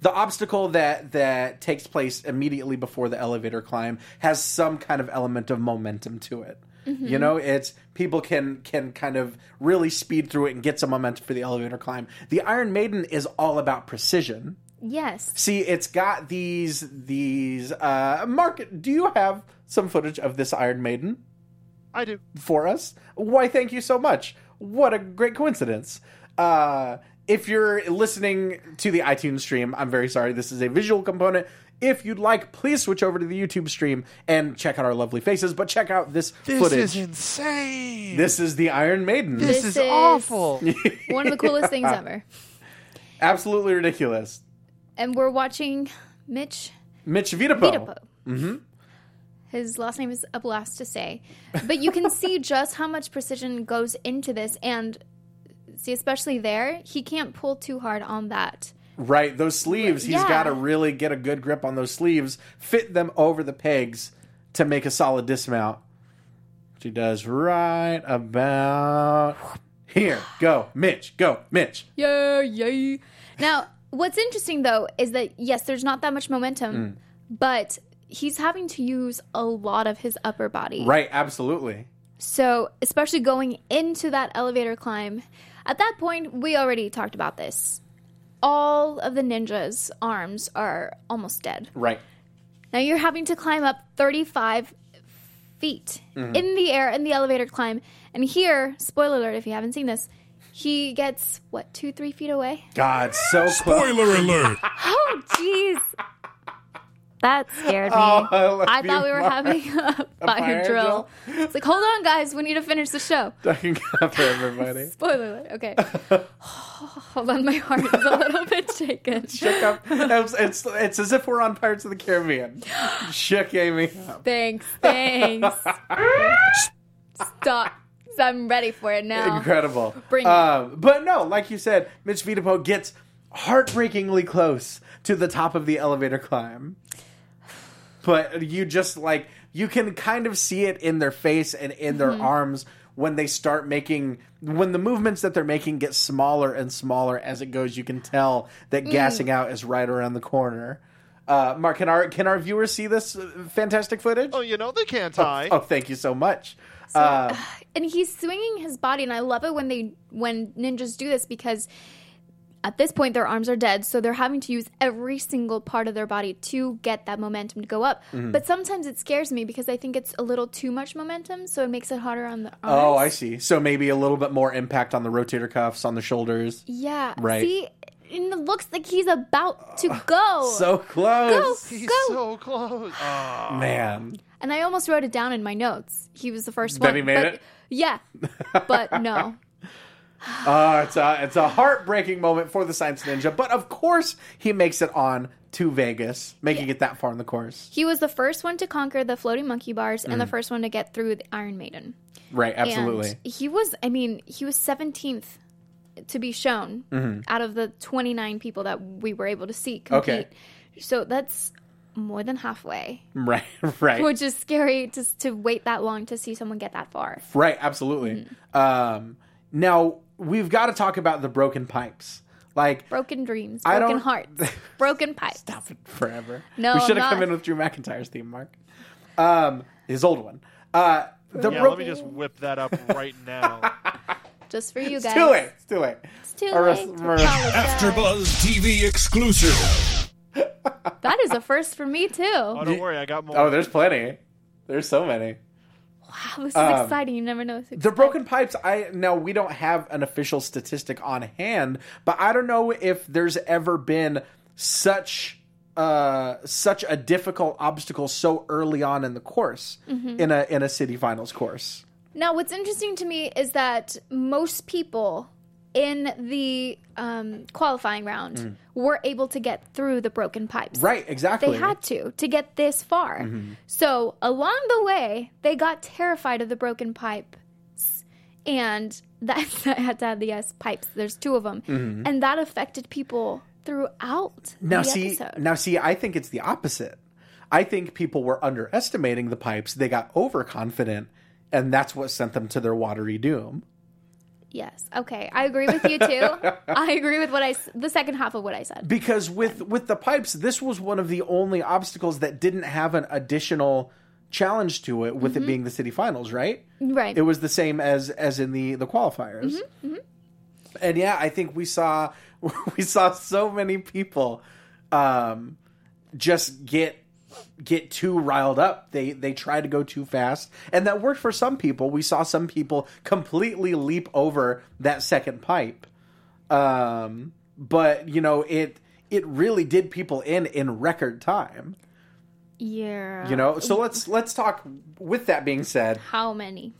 the 0.00 0.12
obstacle 0.12 0.68
that 0.68 1.12
that 1.12 1.60
takes 1.60 1.86
place 1.86 2.24
immediately 2.24 2.76
before 2.76 3.08
the 3.08 3.18
elevator 3.18 3.62
climb 3.62 3.98
has 4.20 4.42
some 4.42 4.78
kind 4.78 5.00
of 5.00 5.10
element 5.12 5.50
of 5.50 5.60
momentum 5.60 6.18
to 6.20 6.42
it. 6.42 6.58
You 6.88 7.18
know, 7.18 7.36
it's 7.36 7.74
people 7.92 8.22
can 8.22 8.62
can 8.64 8.92
kind 8.92 9.16
of 9.16 9.36
really 9.60 9.90
speed 9.90 10.30
through 10.30 10.46
it 10.46 10.52
and 10.52 10.62
get 10.62 10.80
some 10.80 10.88
momentum 10.88 11.26
for 11.26 11.34
the 11.34 11.42
elevator 11.42 11.76
climb. 11.76 12.06
The 12.30 12.40
Iron 12.40 12.72
Maiden 12.72 13.04
is 13.04 13.26
all 13.38 13.58
about 13.58 13.86
precision. 13.86 14.56
Yes. 14.80 15.30
See, 15.36 15.60
it's 15.60 15.86
got 15.86 16.30
these 16.30 16.88
these 16.90 17.72
uh 17.72 18.24
Mark, 18.26 18.66
do 18.80 18.90
you 18.90 19.12
have 19.14 19.42
some 19.66 19.88
footage 19.90 20.18
of 20.18 20.38
this 20.38 20.54
Iron 20.54 20.80
Maiden 20.80 21.18
I 21.92 22.06
do. 22.06 22.20
for 22.38 22.66
us? 22.66 22.94
Why 23.16 23.48
thank 23.48 23.70
you 23.70 23.82
so 23.82 23.98
much. 23.98 24.34
What 24.56 24.94
a 24.94 24.98
great 24.98 25.34
coincidence. 25.34 26.00
Uh 26.38 26.98
if 27.28 27.48
you're 27.48 27.88
listening 27.90 28.60
to 28.78 28.90
the 28.90 29.00
iTunes 29.00 29.40
stream, 29.40 29.74
I'm 29.76 29.90
very 29.90 30.08
sorry. 30.08 30.32
This 30.32 30.50
is 30.50 30.60
a 30.62 30.68
visual 30.68 31.02
component. 31.02 31.46
If 31.80 32.04
you'd 32.04 32.18
like, 32.18 32.50
please 32.50 32.82
switch 32.82 33.04
over 33.04 33.20
to 33.20 33.24
the 33.26 33.40
YouTube 33.40 33.68
stream 33.68 34.04
and 34.26 34.56
check 34.56 34.80
out 34.80 34.84
our 34.84 34.94
lovely 34.94 35.20
faces, 35.20 35.54
but 35.54 35.68
check 35.68 35.90
out 35.90 36.12
this, 36.12 36.30
footage. 36.32 36.58
This 36.58 36.58
footage. 36.60 36.78
is 36.84 36.96
insane. 36.96 38.16
this 38.16 38.40
is 38.40 38.56
the 38.56 38.70
Iron 38.70 39.04
Maiden. 39.04 39.38
This, 39.38 39.58
This 39.58 39.64
is, 39.64 39.76
is- 39.76 39.88
awful. 39.88 40.58
One 41.10 41.26
of 41.26 41.30
the 41.30 41.36
coolest 41.36 41.70
things 41.70 41.86
ever. 41.88 42.24
Absolutely 43.20 43.74
ridiculous. 43.74 44.40
And 44.96 45.14
we're 45.14 45.30
watching 45.30 45.88
Mitch 46.26 46.72
Mitch 47.06 47.30
Vitapo. 47.32 47.60
Vitapo. 47.60 47.96
Mm-hmm. 48.26 48.56
His 49.50 49.78
last 49.78 49.98
name 49.98 50.10
is 50.10 50.26
a 50.34 50.40
blast 50.40 50.78
to 50.78 50.84
say. 50.84 51.22
But 51.64 51.78
you 51.78 51.90
can 51.90 52.10
see 52.10 52.38
just 52.40 52.74
how 52.74 52.86
much 52.88 53.10
precision 53.12 53.64
goes 53.64 53.94
into 54.04 54.32
this. 54.32 54.58
And 54.62 54.98
see, 55.78 55.92
especially 55.92 56.38
there, 56.38 56.80
he 56.84 57.02
can't 57.02 57.34
pull 57.34 57.56
too 57.56 57.80
hard 57.80 58.02
on 58.02 58.28
that. 58.28 58.72
Right, 58.96 59.36
those 59.36 59.58
sleeves, 59.58 60.02
he's 60.04 60.14
Yeah. 60.14 60.28
got 60.28 60.42
to 60.44 60.52
really 60.52 60.92
get 60.92 61.12
a 61.12 61.16
good 61.16 61.40
grip 61.40 61.64
on 61.64 61.76
those 61.76 61.92
sleeves, 61.92 62.36
fit 62.58 62.94
them 62.94 63.12
over 63.16 63.42
the 63.44 63.52
pegs 63.52 64.12
to 64.54 64.64
make 64.64 64.84
a 64.84 64.90
solid 64.90 65.24
dismount. 65.24 65.78
Which 66.74 66.84
he 66.84 66.90
does 66.90 67.26
right 67.26 68.02
about 68.04 69.36
here. 69.86 70.18
Go, 70.40 70.66
Mitch. 70.74 71.16
Go, 71.16 71.40
Mitch. 71.50 71.86
Yeah, 71.96 72.40
yay. 72.40 73.00
Now, 73.38 73.68
what's 73.90 74.18
interesting 74.18 74.62
though 74.62 74.88
is 74.98 75.12
that 75.12 75.32
yes, 75.38 75.62
there's 75.62 75.84
not 75.84 76.02
that 76.02 76.12
much 76.12 76.28
momentum, 76.28 76.74
mm. 76.74 76.96
but 77.30 77.78
he's 78.08 78.38
having 78.38 78.68
to 78.68 78.82
use 78.82 79.20
a 79.34 79.44
lot 79.44 79.86
of 79.86 79.98
his 79.98 80.18
upper 80.24 80.48
body. 80.48 80.84
Right, 80.84 81.08
absolutely. 81.10 81.86
So, 82.18 82.70
especially 82.82 83.20
going 83.20 83.58
into 83.70 84.10
that 84.10 84.32
elevator 84.34 84.74
climb, 84.74 85.22
at 85.68 85.78
that 85.78 85.94
point, 85.98 86.32
we 86.34 86.56
already 86.56 86.90
talked 86.90 87.14
about 87.14 87.36
this. 87.36 87.80
All 88.42 88.98
of 88.98 89.14
the 89.14 89.22
ninja's 89.22 89.90
arms 90.02 90.48
are 90.56 90.92
almost 91.08 91.42
dead. 91.42 91.68
Right. 91.74 92.00
Now 92.72 92.80
you're 92.80 92.98
having 92.98 93.24
to 93.26 93.36
climb 93.36 93.62
up 93.64 93.76
35 93.96 94.74
feet 95.58 96.00
Mm-hmm. 96.16 96.34
in 96.36 96.54
the 96.56 96.72
air 96.72 96.90
in 96.90 97.04
the 97.04 97.12
elevator 97.12 97.46
climb. 97.46 97.80
And 98.14 98.24
here, 98.24 98.74
spoiler 98.78 99.16
alert 99.18 99.34
if 99.34 99.46
you 99.46 99.52
haven't 99.52 99.72
seen 99.74 99.86
this, 99.86 100.08
he 100.52 100.92
gets, 100.92 101.40
what, 101.50 101.72
two, 101.74 101.92
three 101.92 102.10
feet 102.12 102.30
away? 102.30 102.64
God, 102.74 103.14
so 103.14 103.42
close. 103.42 103.58
Spoiler 103.58 104.16
alert! 104.16 104.58
Oh, 104.84 105.22
jeez. 105.30 105.80
That 107.22 107.48
scared 107.52 107.90
me. 107.90 107.96
Oh, 107.98 108.64
I 108.66 108.78
I 108.78 108.80
you, 108.80 108.90
thwe 108.90 109.10
were 109.10 109.28
having 109.28 109.60
a 109.78 109.92
fire, 109.92 110.06
fire 110.20 110.64
drill. 110.64 111.08
It's 111.26 111.54
like, 111.54 111.64
hold 111.64 111.82
on, 111.82 112.02
guys, 112.04 112.34
we 112.34 112.42
need 112.42 112.54
to 112.54 112.62
finish 112.62 112.90
the 112.90 113.00
show. 113.00 113.32
Ducking 113.42 113.76
up 114.00 114.14
for 114.14 114.22
everybody. 114.22 114.86
Spoiler 114.92 115.38
alert. 115.38 115.46
Okay. 115.52 115.74
hold 116.38 117.30
on, 117.30 117.44
my 117.44 117.54
heart 117.54 117.84
is 117.84 118.04
a 118.04 118.16
little 118.16 118.46
bit 118.46 118.70
shaken. 118.72 119.26
Shook 119.28 119.62
up. 119.62 119.84
It's, 119.90 120.34
it's, 120.34 120.66
it's 120.66 120.98
as 120.98 121.12
if 121.12 121.26
we're 121.26 121.42
on 121.42 121.56
Pirates 121.56 121.84
of 121.84 121.90
the 121.90 121.96
Caribbean. 121.96 122.62
Shook 123.10 123.52
Amy 123.54 123.90
up. 124.08 124.24
Thanks, 124.24 124.66
thanks. 124.80 125.56
Stop. 127.40 127.72
I'm 128.20 128.48
ready 128.48 128.72
for 128.72 128.92
it 128.92 129.04
now. 129.04 129.36
Incredible. 129.36 129.94
Bring 130.08 130.26
it. 130.26 130.28
Um, 130.28 130.74
but 130.76 131.04
no, 131.04 131.22
like 131.22 131.50
you 131.50 131.58
said, 131.58 131.88
Mitch 132.04 132.24
Vitapo 132.24 132.62
gets 132.62 132.92
heartbreakingly 133.30 134.24
close 134.24 134.80
to 135.04 135.14
the 135.14 135.28
top 135.28 135.54
of 135.54 135.66
the 135.66 135.78
elevator 135.78 136.18
climb. 136.18 136.76
But 138.04 138.42
you 138.42 138.64
just 138.64 138.96
like 138.96 139.28
you 139.52 139.68
can 139.68 139.94
kind 139.94 140.26
of 140.26 140.38
see 140.38 140.64
it 140.64 140.78
in 140.78 140.98
their 140.98 141.10
face 141.10 141.54
and 141.54 141.72
in 141.72 141.98
their 141.98 142.12
Mm-hmm. 142.12 142.22
arms 142.22 142.66
when 142.94 143.16
they 143.16 143.26
start 143.26 143.66
making 143.68 144.18
when 144.40 144.72
the 144.72 144.78
movements 144.78 145.20
that 145.22 145.34
they're 145.34 145.44
making 145.44 145.78
get 145.78 145.94
smaller 145.94 146.52
and 146.52 146.72
smaller 146.72 147.18
as 147.18 147.40
it 147.42 147.46
goes. 147.46 147.76
You 147.76 147.84
can 147.84 148.00
tell 148.00 148.48
that 148.70 148.84
Mm. 148.84 148.90
gassing 148.90 149.30
out 149.30 149.50
is 149.52 149.64
right 149.64 149.88
around 149.88 150.14
the 150.14 150.20
corner. 150.20 150.80
Uh, 151.26 151.54
Mark, 151.58 151.76
can 151.78 151.88
our 151.88 152.08
can 152.08 152.26
our 152.26 152.38
viewers 152.38 152.72
see 152.72 152.86
this 152.86 153.14
uh, 153.16 153.30
fantastic 153.50 154.00
footage? 154.00 154.30
Oh, 154.32 154.40
you 154.40 154.56
know 154.56 154.72
they 154.72 154.84
can't 154.84 155.12
Ty. 155.14 155.48
Oh, 155.50 155.58
thank 155.60 155.88
you 155.88 155.94
so 155.96 156.14
much. 156.14 156.56
uh, 156.94 157.36
and 157.74 157.84
he's 157.84 158.16
swinging 158.16 158.56
his 158.58 158.78
body 158.78 159.02
and 159.02 159.12
i 159.12 159.20
love 159.20 159.44
it 159.44 159.52
when 159.54 159.68
they 159.68 159.92
when 160.10 160.46
ninjas 160.52 160.96
do 160.96 161.06
this 161.08 161.26
because 161.26 161.68
at 162.68 162.76
this 162.78 162.92
point 162.92 163.14
their 163.14 163.26
arms 163.26 163.48
are 163.48 163.56
dead 163.56 163.84
so 163.84 164.00
they're 164.00 164.12
having 164.26 164.40
to 164.40 164.52
use 164.52 164.66
every 164.80 165.18
single 165.18 165.60
part 165.60 165.88
of 165.88 165.94
their 165.94 166.06
body 166.06 166.34
to 166.34 166.78
get 166.82 167.06
that 167.06 167.18
momentum 167.18 167.62
to 167.62 167.68
go 167.76 167.82
up 167.82 168.02
Mm-hmm. 168.12 168.30
but 168.32 168.44
sometimes 168.46 168.86
it 168.86 168.98
scares 168.98 169.32
me 169.32 169.44
because 169.44 169.68
i 169.68 169.76
think 169.76 169.96
it's 169.96 170.14
a 170.18 170.22
little 170.22 170.46
too 170.46 170.70
much 170.70 170.94
momentum 170.94 171.46
so 171.46 171.64
it 171.64 171.70
makes 171.70 171.90
it 171.90 171.98
harder 172.00 172.26
on 172.26 172.42
the 172.44 172.50
arms 172.62 172.82
Oh, 172.84 172.96
I 172.96 173.08
see. 173.08 173.38
So 173.38 173.58
maybe 173.58 173.88
a 173.88 173.96
little 173.96 174.16
bit 174.24 174.32
more 174.32 174.52
impact 174.52 174.94
on 174.94 175.02
the 175.02 175.10
rotator 175.10 175.50
cuffs, 175.50 175.84
on 175.84 175.94
the 175.94 176.02
shoulders. 176.02 176.62
yeah 176.66 177.14
Right. 177.18 177.42
see 177.42 177.68
and 178.10 178.32
it 178.32 178.38
looks 178.50 178.66
like 178.72 178.86
he's 178.86 179.06
about 179.06 179.78
to 179.78 179.88
go 180.06 180.50
So 180.56 180.78
close. 180.78 181.68
He's 181.68 181.88
go. 181.88 182.04
so 182.08 182.36
close. 182.38 182.92
Oh. 183.02 183.56
Man. 183.58 184.16
and 184.42 184.52
i 184.52 184.60
almost 184.62 184.88
wrote 184.88 185.04
it 185.04 185.12
down 185.12 185.32
in 185.32 185.42
my 185.42 185.54
notes 185.54 186.08
he 186.12 186.30
was 186.30 186.44
the 186.44 186.52
first 186.52 186.80
That 186.80 186.88
one 186.88 186.96
he 186.96 187.02
made 187.02 187.14
but, 187.22 187.34
it? 187.34 187.42
yeah 187.70 187.98
but 188.68 189.00
no 189.02 189.34
Uh, 190.46 190.82
it's 190.86 190.96
a 190.96 191.18
it's 191.22 191.36
a 191.36 191.48
heartbreaking 191.48 192.20
moment 192.20 192.50
for 192.50 192.64
the 192.64 192.74
science 192.74 193.02
ninja, 193.04 193.34
but 193.34 193.50
of 193.50 193.68
course 193.68 194.16
he 194.36 194.52
makes 194.52 194.82
it 194.82 194.94
on 194.94 195.28
to 195.52 195.70
Vegas, 195.70 196.34
making 196.42 196.68
it 196.68 196.80
that 196.80 196.98
far 196.98 197.10
in 197.12 197.18
the 197.18 197.24
course. 197.24 197.68
he 197.72 197.84
was 197.84 198.00
the 198.00 198.08
first 198.08 198.44
one 198.44 198.56
to 198.58 198.66
conquer 198.66 199.02
the 199.04 199.16
floating 199.16 199.46
monkey 199.46 199.72
bars 199.72 200.04
and 200.04 200.20
the 200.20 200.26
Mm. 200.26 200.30
first 200.30 200.50
one 200.50 200.62
to 200.62 200.68
get 200.68 200.92
through 200.92 201.16
the 201.16 201.24
iron 201.34 201.56
maiden 201.56 201.94
Right, 202.30 202.52
absolutely. 202.54 203.08
And 203.24 203.32
he 203.32 203.48
was, 203.48 203.74
I 203.82 203.88
mean, 203.88 204.20
he 204.26 204.44
was 204.44 204.56
17th 204.56 205.24
to 206.08 206.18
be 206.18 206.32
shown 206.32 206.84
Mm-hmm. 206.92 207.20
out 207.28 207.40
of 207.40 207.54
the 207.54 207.68
29 207.80 208.38
people 208.40 208.64
that 208.64 208.80
we 208.82 209.14
were 209.14 209.26
able 209.26 209.46
to 209.46 209.54
see 209.54 209.78
compete. 209.80 210.26
Okay. 210.26 210.28
So 210.80 211.04
that's 211.04 211.52
more 211.94 212.22
than 212.22 212.36
halfway, 212.36 213.02
Right, 213.14 213.42
right, 213.80 214.02
which 214.02 214.20
is 214.20 214.36
scary 214.36 214.88
to, 214.88 215.18
to 215.20 215.30
wait 215.30 215.64
that 215.64 215.82
long 215.82 216.04
to 216.06 216.18
see 216.18 216.34
someone 216.34 216.58
get 216.58 216.72
that 216.74 216.90
far. 216.90 217.22
right, 217.34 217.56
absolutely. 217.58 218.26
Mm-hmm. 218.54 218.56
Um, 218.58 219.16
now 219.50 219.96
we've 220.18 220.48
got 220.48 220.66
to 220.66 220.72
talk 220.74 220.96
about 220.98 221.22
the 221.22 221.28
broken 221.28 221.66
pipes. 221.66 222.22
Like 222.54 222.88
Broken 222.88 223.22
dreams, 223.24 223.62
I 223.64 223.78
broken 223.78 223.96
don't- 223.98 224.02
hearts, 224.04 224.52
broken 224.78 225.14
pipes. 225.14 225.38
Stop 225.40 225.70
it 225.70 225.76
forever. 225.84 226.42
No, 226.56 226.74
we 226.74 226.80
should 226.80 226.96
have 226.96 227.08
come 227.10 227.22
in 227.22 227.30
with 227.30 227.42
Drew 227.44 227.54
McIntyre's 227.54 228.08
theme, 228.08 228.28
Mark. 228.28 228.52
Um, 229.16 229.62
his 229.86 230.02
old 230.02 230.18
one. 230.24 230.40
Uh, 230.74 231.06
the 231.32 231.52
Yeah, 231.52 231.60
bro- 231.60 231.70
let 231.70 231.78
me 231.78 231.84
just 231.84 232.02
whip 232.04 232.36
that 232.40 232.58
up 232.58 232.74
right 232.88 233.14
now. 233.26 233.60
Just 234.48 234.72
for 234.72 234.80
you 234.80 234.98
guys. 234.98 235.04
It's 235.04 235.14
too 235.14 235.26
late. 235.30 235.50
It's 235.54 235.64
too 235.66 235.78
late. 235.78 235.96
It's 236.22 236.32
too 236.32 236.50
Or- 236.54 236.70
late 236.72 236.96
to 236.96 237.04
or- 237.04 237.14
apologize. 237.16 237.52
AfterBuzz 237.52 238.24
TV 238.42 238.88
exclusive. 238.88 240.10
That 241.02 241.18
is 241.24 241.30
a 241.32 241.40
first 241.42 241.76
for 241.76 241.84
me 241.86 242.08
too. 242.08 242.24
Oh, 242.34 242.64
don't 242.64 242.78
worry, 242.80 242.96
I 242.96 243.04
got 243.04 243.24
more. 243.26 243.36
Oh, 243.36 243.50
there's 243.50 243.68
plenty. 243.68 244.16
There's 244.66 244.88
so 244.88 245.04
many. 245.06 245.36
Wow, 246.08 246.44
this 246.44 246.52
is 246.54 246.56
Um, 246.56 246.82
exciting. 246.82 247.14
You 247.14 247.22
never 247.22 247.44
know. 247.44 247.62
The 247.70 247.92
broken 247.92 248.24
pipes, 248.24 248.56
I 248.64 248.88
now 248.92 249.14
we 249.14 249.32
don't 249.32 249.52
have 249.52 249.86
an 249.90 250.02
official 250.02 250.40
statistic 250.40 250.98
on 251.06 251.22
hand, 251.22 251.78
but 252.04 252.16
I 252.18 252.32
don't 252.32 252.46
know 252.46 252.70
if 252.70 253.06
there's 253.06 253.36
ever 253.38 253.76
been 253.78 254.22
such 254.56 255.40
uh 255.76 256.36
such 256.44 256.84
a 256.88 256.96
difficult 256.96 257.56
obstacle 257.60 258.08
so 258.08 258.44
early 258.48 258.82
on 258.82 259.04
in 259.04 259.14
the 259.14 259.20
course 259.20 259.78
Mm-hmm. 259.88 260.18
in 260.20 260.30
a 260.32 260.46
in 260.50 260.62
a 260.62 260.68
city 260.68 260.96
finals 260.96 261.30
course. 261.30 261.84
Now, 262.14 262.34
what's 262.34 262.52
interesting 262.52 262.96
to 262.96 263.04
me 263.04 263.30
is 263.36 263.52
that 263.52 263.96
most 264.10 264.66
people 264.66 265.28
in 265.78 266.12
the 266.28 266.76
um, 266.96 267.46
qualifying 267.52 268.04
round 268.04 268.56
were 268.74 268.98
able 269.04 269.28
to 269.28 269.38
get 269.38 269.62
through 269.74 270.00
the 270.00 270.10
broken 270.10 270.48
pipes. 270.48 270.80
Mm. 270.80 270.82
Right, 270.82 271.04
exactly. 271.06 271.52
They 271.52 271.56
had 271.56 271.80
to 271.82 272.10
to 272.16 272.26
get 272.26 272.56
this 272.56 272.82
far. 272.82 273.20
Mm-hmm. 273.20 273.52
So 273.68 274.16
along 274.20 274.58
the 274.68 274.82
way, 274.84 275.30
they 275.42 275.54
got 275.54 275.82
terrified 275.82 276.42
of 276.42 276.48
the 276.48 276.56
broken 276.56 276.94
pipes, 276.94 278.04
and 278.44 279.00
that 279.22 279.38
I 279.66 279.80
had 279.80 280.00
to 280.00 280.06
add 280.06 280.20
the 280.20 280.32
S 280.32 280.52
pipes. 280.58 280.88
There's 280.96 281.14
two 281.16 281.36
of 281.36 281.44
them, 281.44 281.62
and 282.04 282.22
that 282.24 282.40
affected 282.40 282.90
people 282.90 283.42
throughout 283.64 284.42
Mm-hmm. 284.42 284.68
Now 284.68 284.82
the 284.82 284.88
see, 284.88 285.06
episode. 285.06 285.38
now 285.38 285.54
see, 285.54 285.78
I 285.78 285.94
think 285.94 286.16
it's 286.16 286.30
the 286.30 286.40
opposite. 286.40 286.98
I 287.52 287.62
think 287.62 287.94
people 287.94 288.24
were 288.24 288.44
underestimating 288.44 289.30
the 289.30 289.36
pipes. 289.36 289.74
They 289.74 289.88
got 289.88 290.10
overconfident, 290.16 291.08
and 291.52 291.72
that's 291.72 291.94
what 291.94 292.10
sent 292.10 292.32
them 292.32 292.48
to 292.48 292.60
their 292.60 292.74
watery 292.74 293.18
doom. 293.18 293.62
Yes, 294.50 294.88
okay, 294.96 295.30
I 295.32 295.44
agree 295.44 295.66
with 295.66 295.84
you 295.84 295.98
too. 295.98 296.28
I 296.68 296.92
agree 296.92 297.18
with 297.18 297.30
what 297.30 297.42
I 297.42 297.54
the 297.74 297.90
second 297.90 298.14
half 298.14 298.34
of 298.34 298.44
what 298.44 298.54
I 298.54 298.62
said. 298.62 298.86
because 298.86 299.30
with 299.30 299.62
with 299.62 299.86
the 299.86 299.96
pipes 299.96 300.32
this 300.32 300.60
was 300.62 300.80
one 300.80 300.98
of 300.98 301.08
the 301.08 301.22
only 301.22 301.62
obstacles 301.62 302.20
that 302.20 302.40
didn't 302.40 302.64
have 302.64 302.94
an 302.94 303.06
additional 303.10 303.92
challenge 304.30 304.82
to 304.82 305.04
it 305.04 305.16
with 305.16 305.36
it 305.36 305.40
mm-hmm. 305.40 305.46
being 305.46 305.64
the 305.64 305.70
city 305.70 305.90
finals 305.90 306.32
right? 306.32 306.64
Right. 306.80 307.16
it 307.16 307.22
was 307.22 307.40
the 307.40 307.48
same 307.48 307.80
as 307.80 308.10
as 308.10 308.40
in 308.40 308.52
the 308.52 308.74
the 308.74 308.86
qualifiers. 308.86 309.54
Mm-hmm. 309.54 309.86
Mm-hmm. 309.86 310.76
And 310.80 310.96
yeah 310.96 311.16
i 311.18 311.28
think 311.28 311.56
we 311.56 311.64
saw 311.64 312.12
we 312.76 312.82
saw 312.82 313.12
so 313.12 313.50
many 313.50 313.78
people 313.78 314.42
um 314.92 315.56
just 316.16 316.64
get 316.64 316.96
get 317.62 317.90
too 317.90 318.18
riled 318.18 318.58
up 318.58 318.90
they 318.92 319.12
they 319.12 319.32
try 319.32 319.60
to 319.60 319.68
go 319.68 319.82
too 319.82 320.04
fast 320.04 320.50
and 320.72 320.86
that 320.86 321.00
worked 321.00 321.20
for 321.20 321.32
some 321.32 321.56
people 321.56 321.90
we 321.90 322.00
saw 322.00 322.22
some 322.22 322.46
people 322.46 322.88
completely 323.04 323.74
leap 323.74 324.08
over 324.14 324.62
that 324.80 325.02
second 325.02 325.42
pipe 325.42 325.86
um 326.50 327.32
but 327.56 328.08
you 328.08 328.20
know 328.20 328.42
it 328.48 328.78
it 329.10 329.26
really 329.26 329.64
did 329.64 329.90
people 329.90 330.20
in 330.22 330.46
in 330.46 330.78
record 330.78 331.20
time 331.20 331.76
yeah. 332.58 333.28
you 333.28 333.36
know 333.36 333.58
so 333.58 333.78
let's 333.78 334.08
let's 334.08 334.32
talk 334.32 334.62
with 334.98 335.26
that 335.26 335.44
being 335.44 335.64
said 335.64 335.98
How 335.98 336.32
many? 336.32 336.72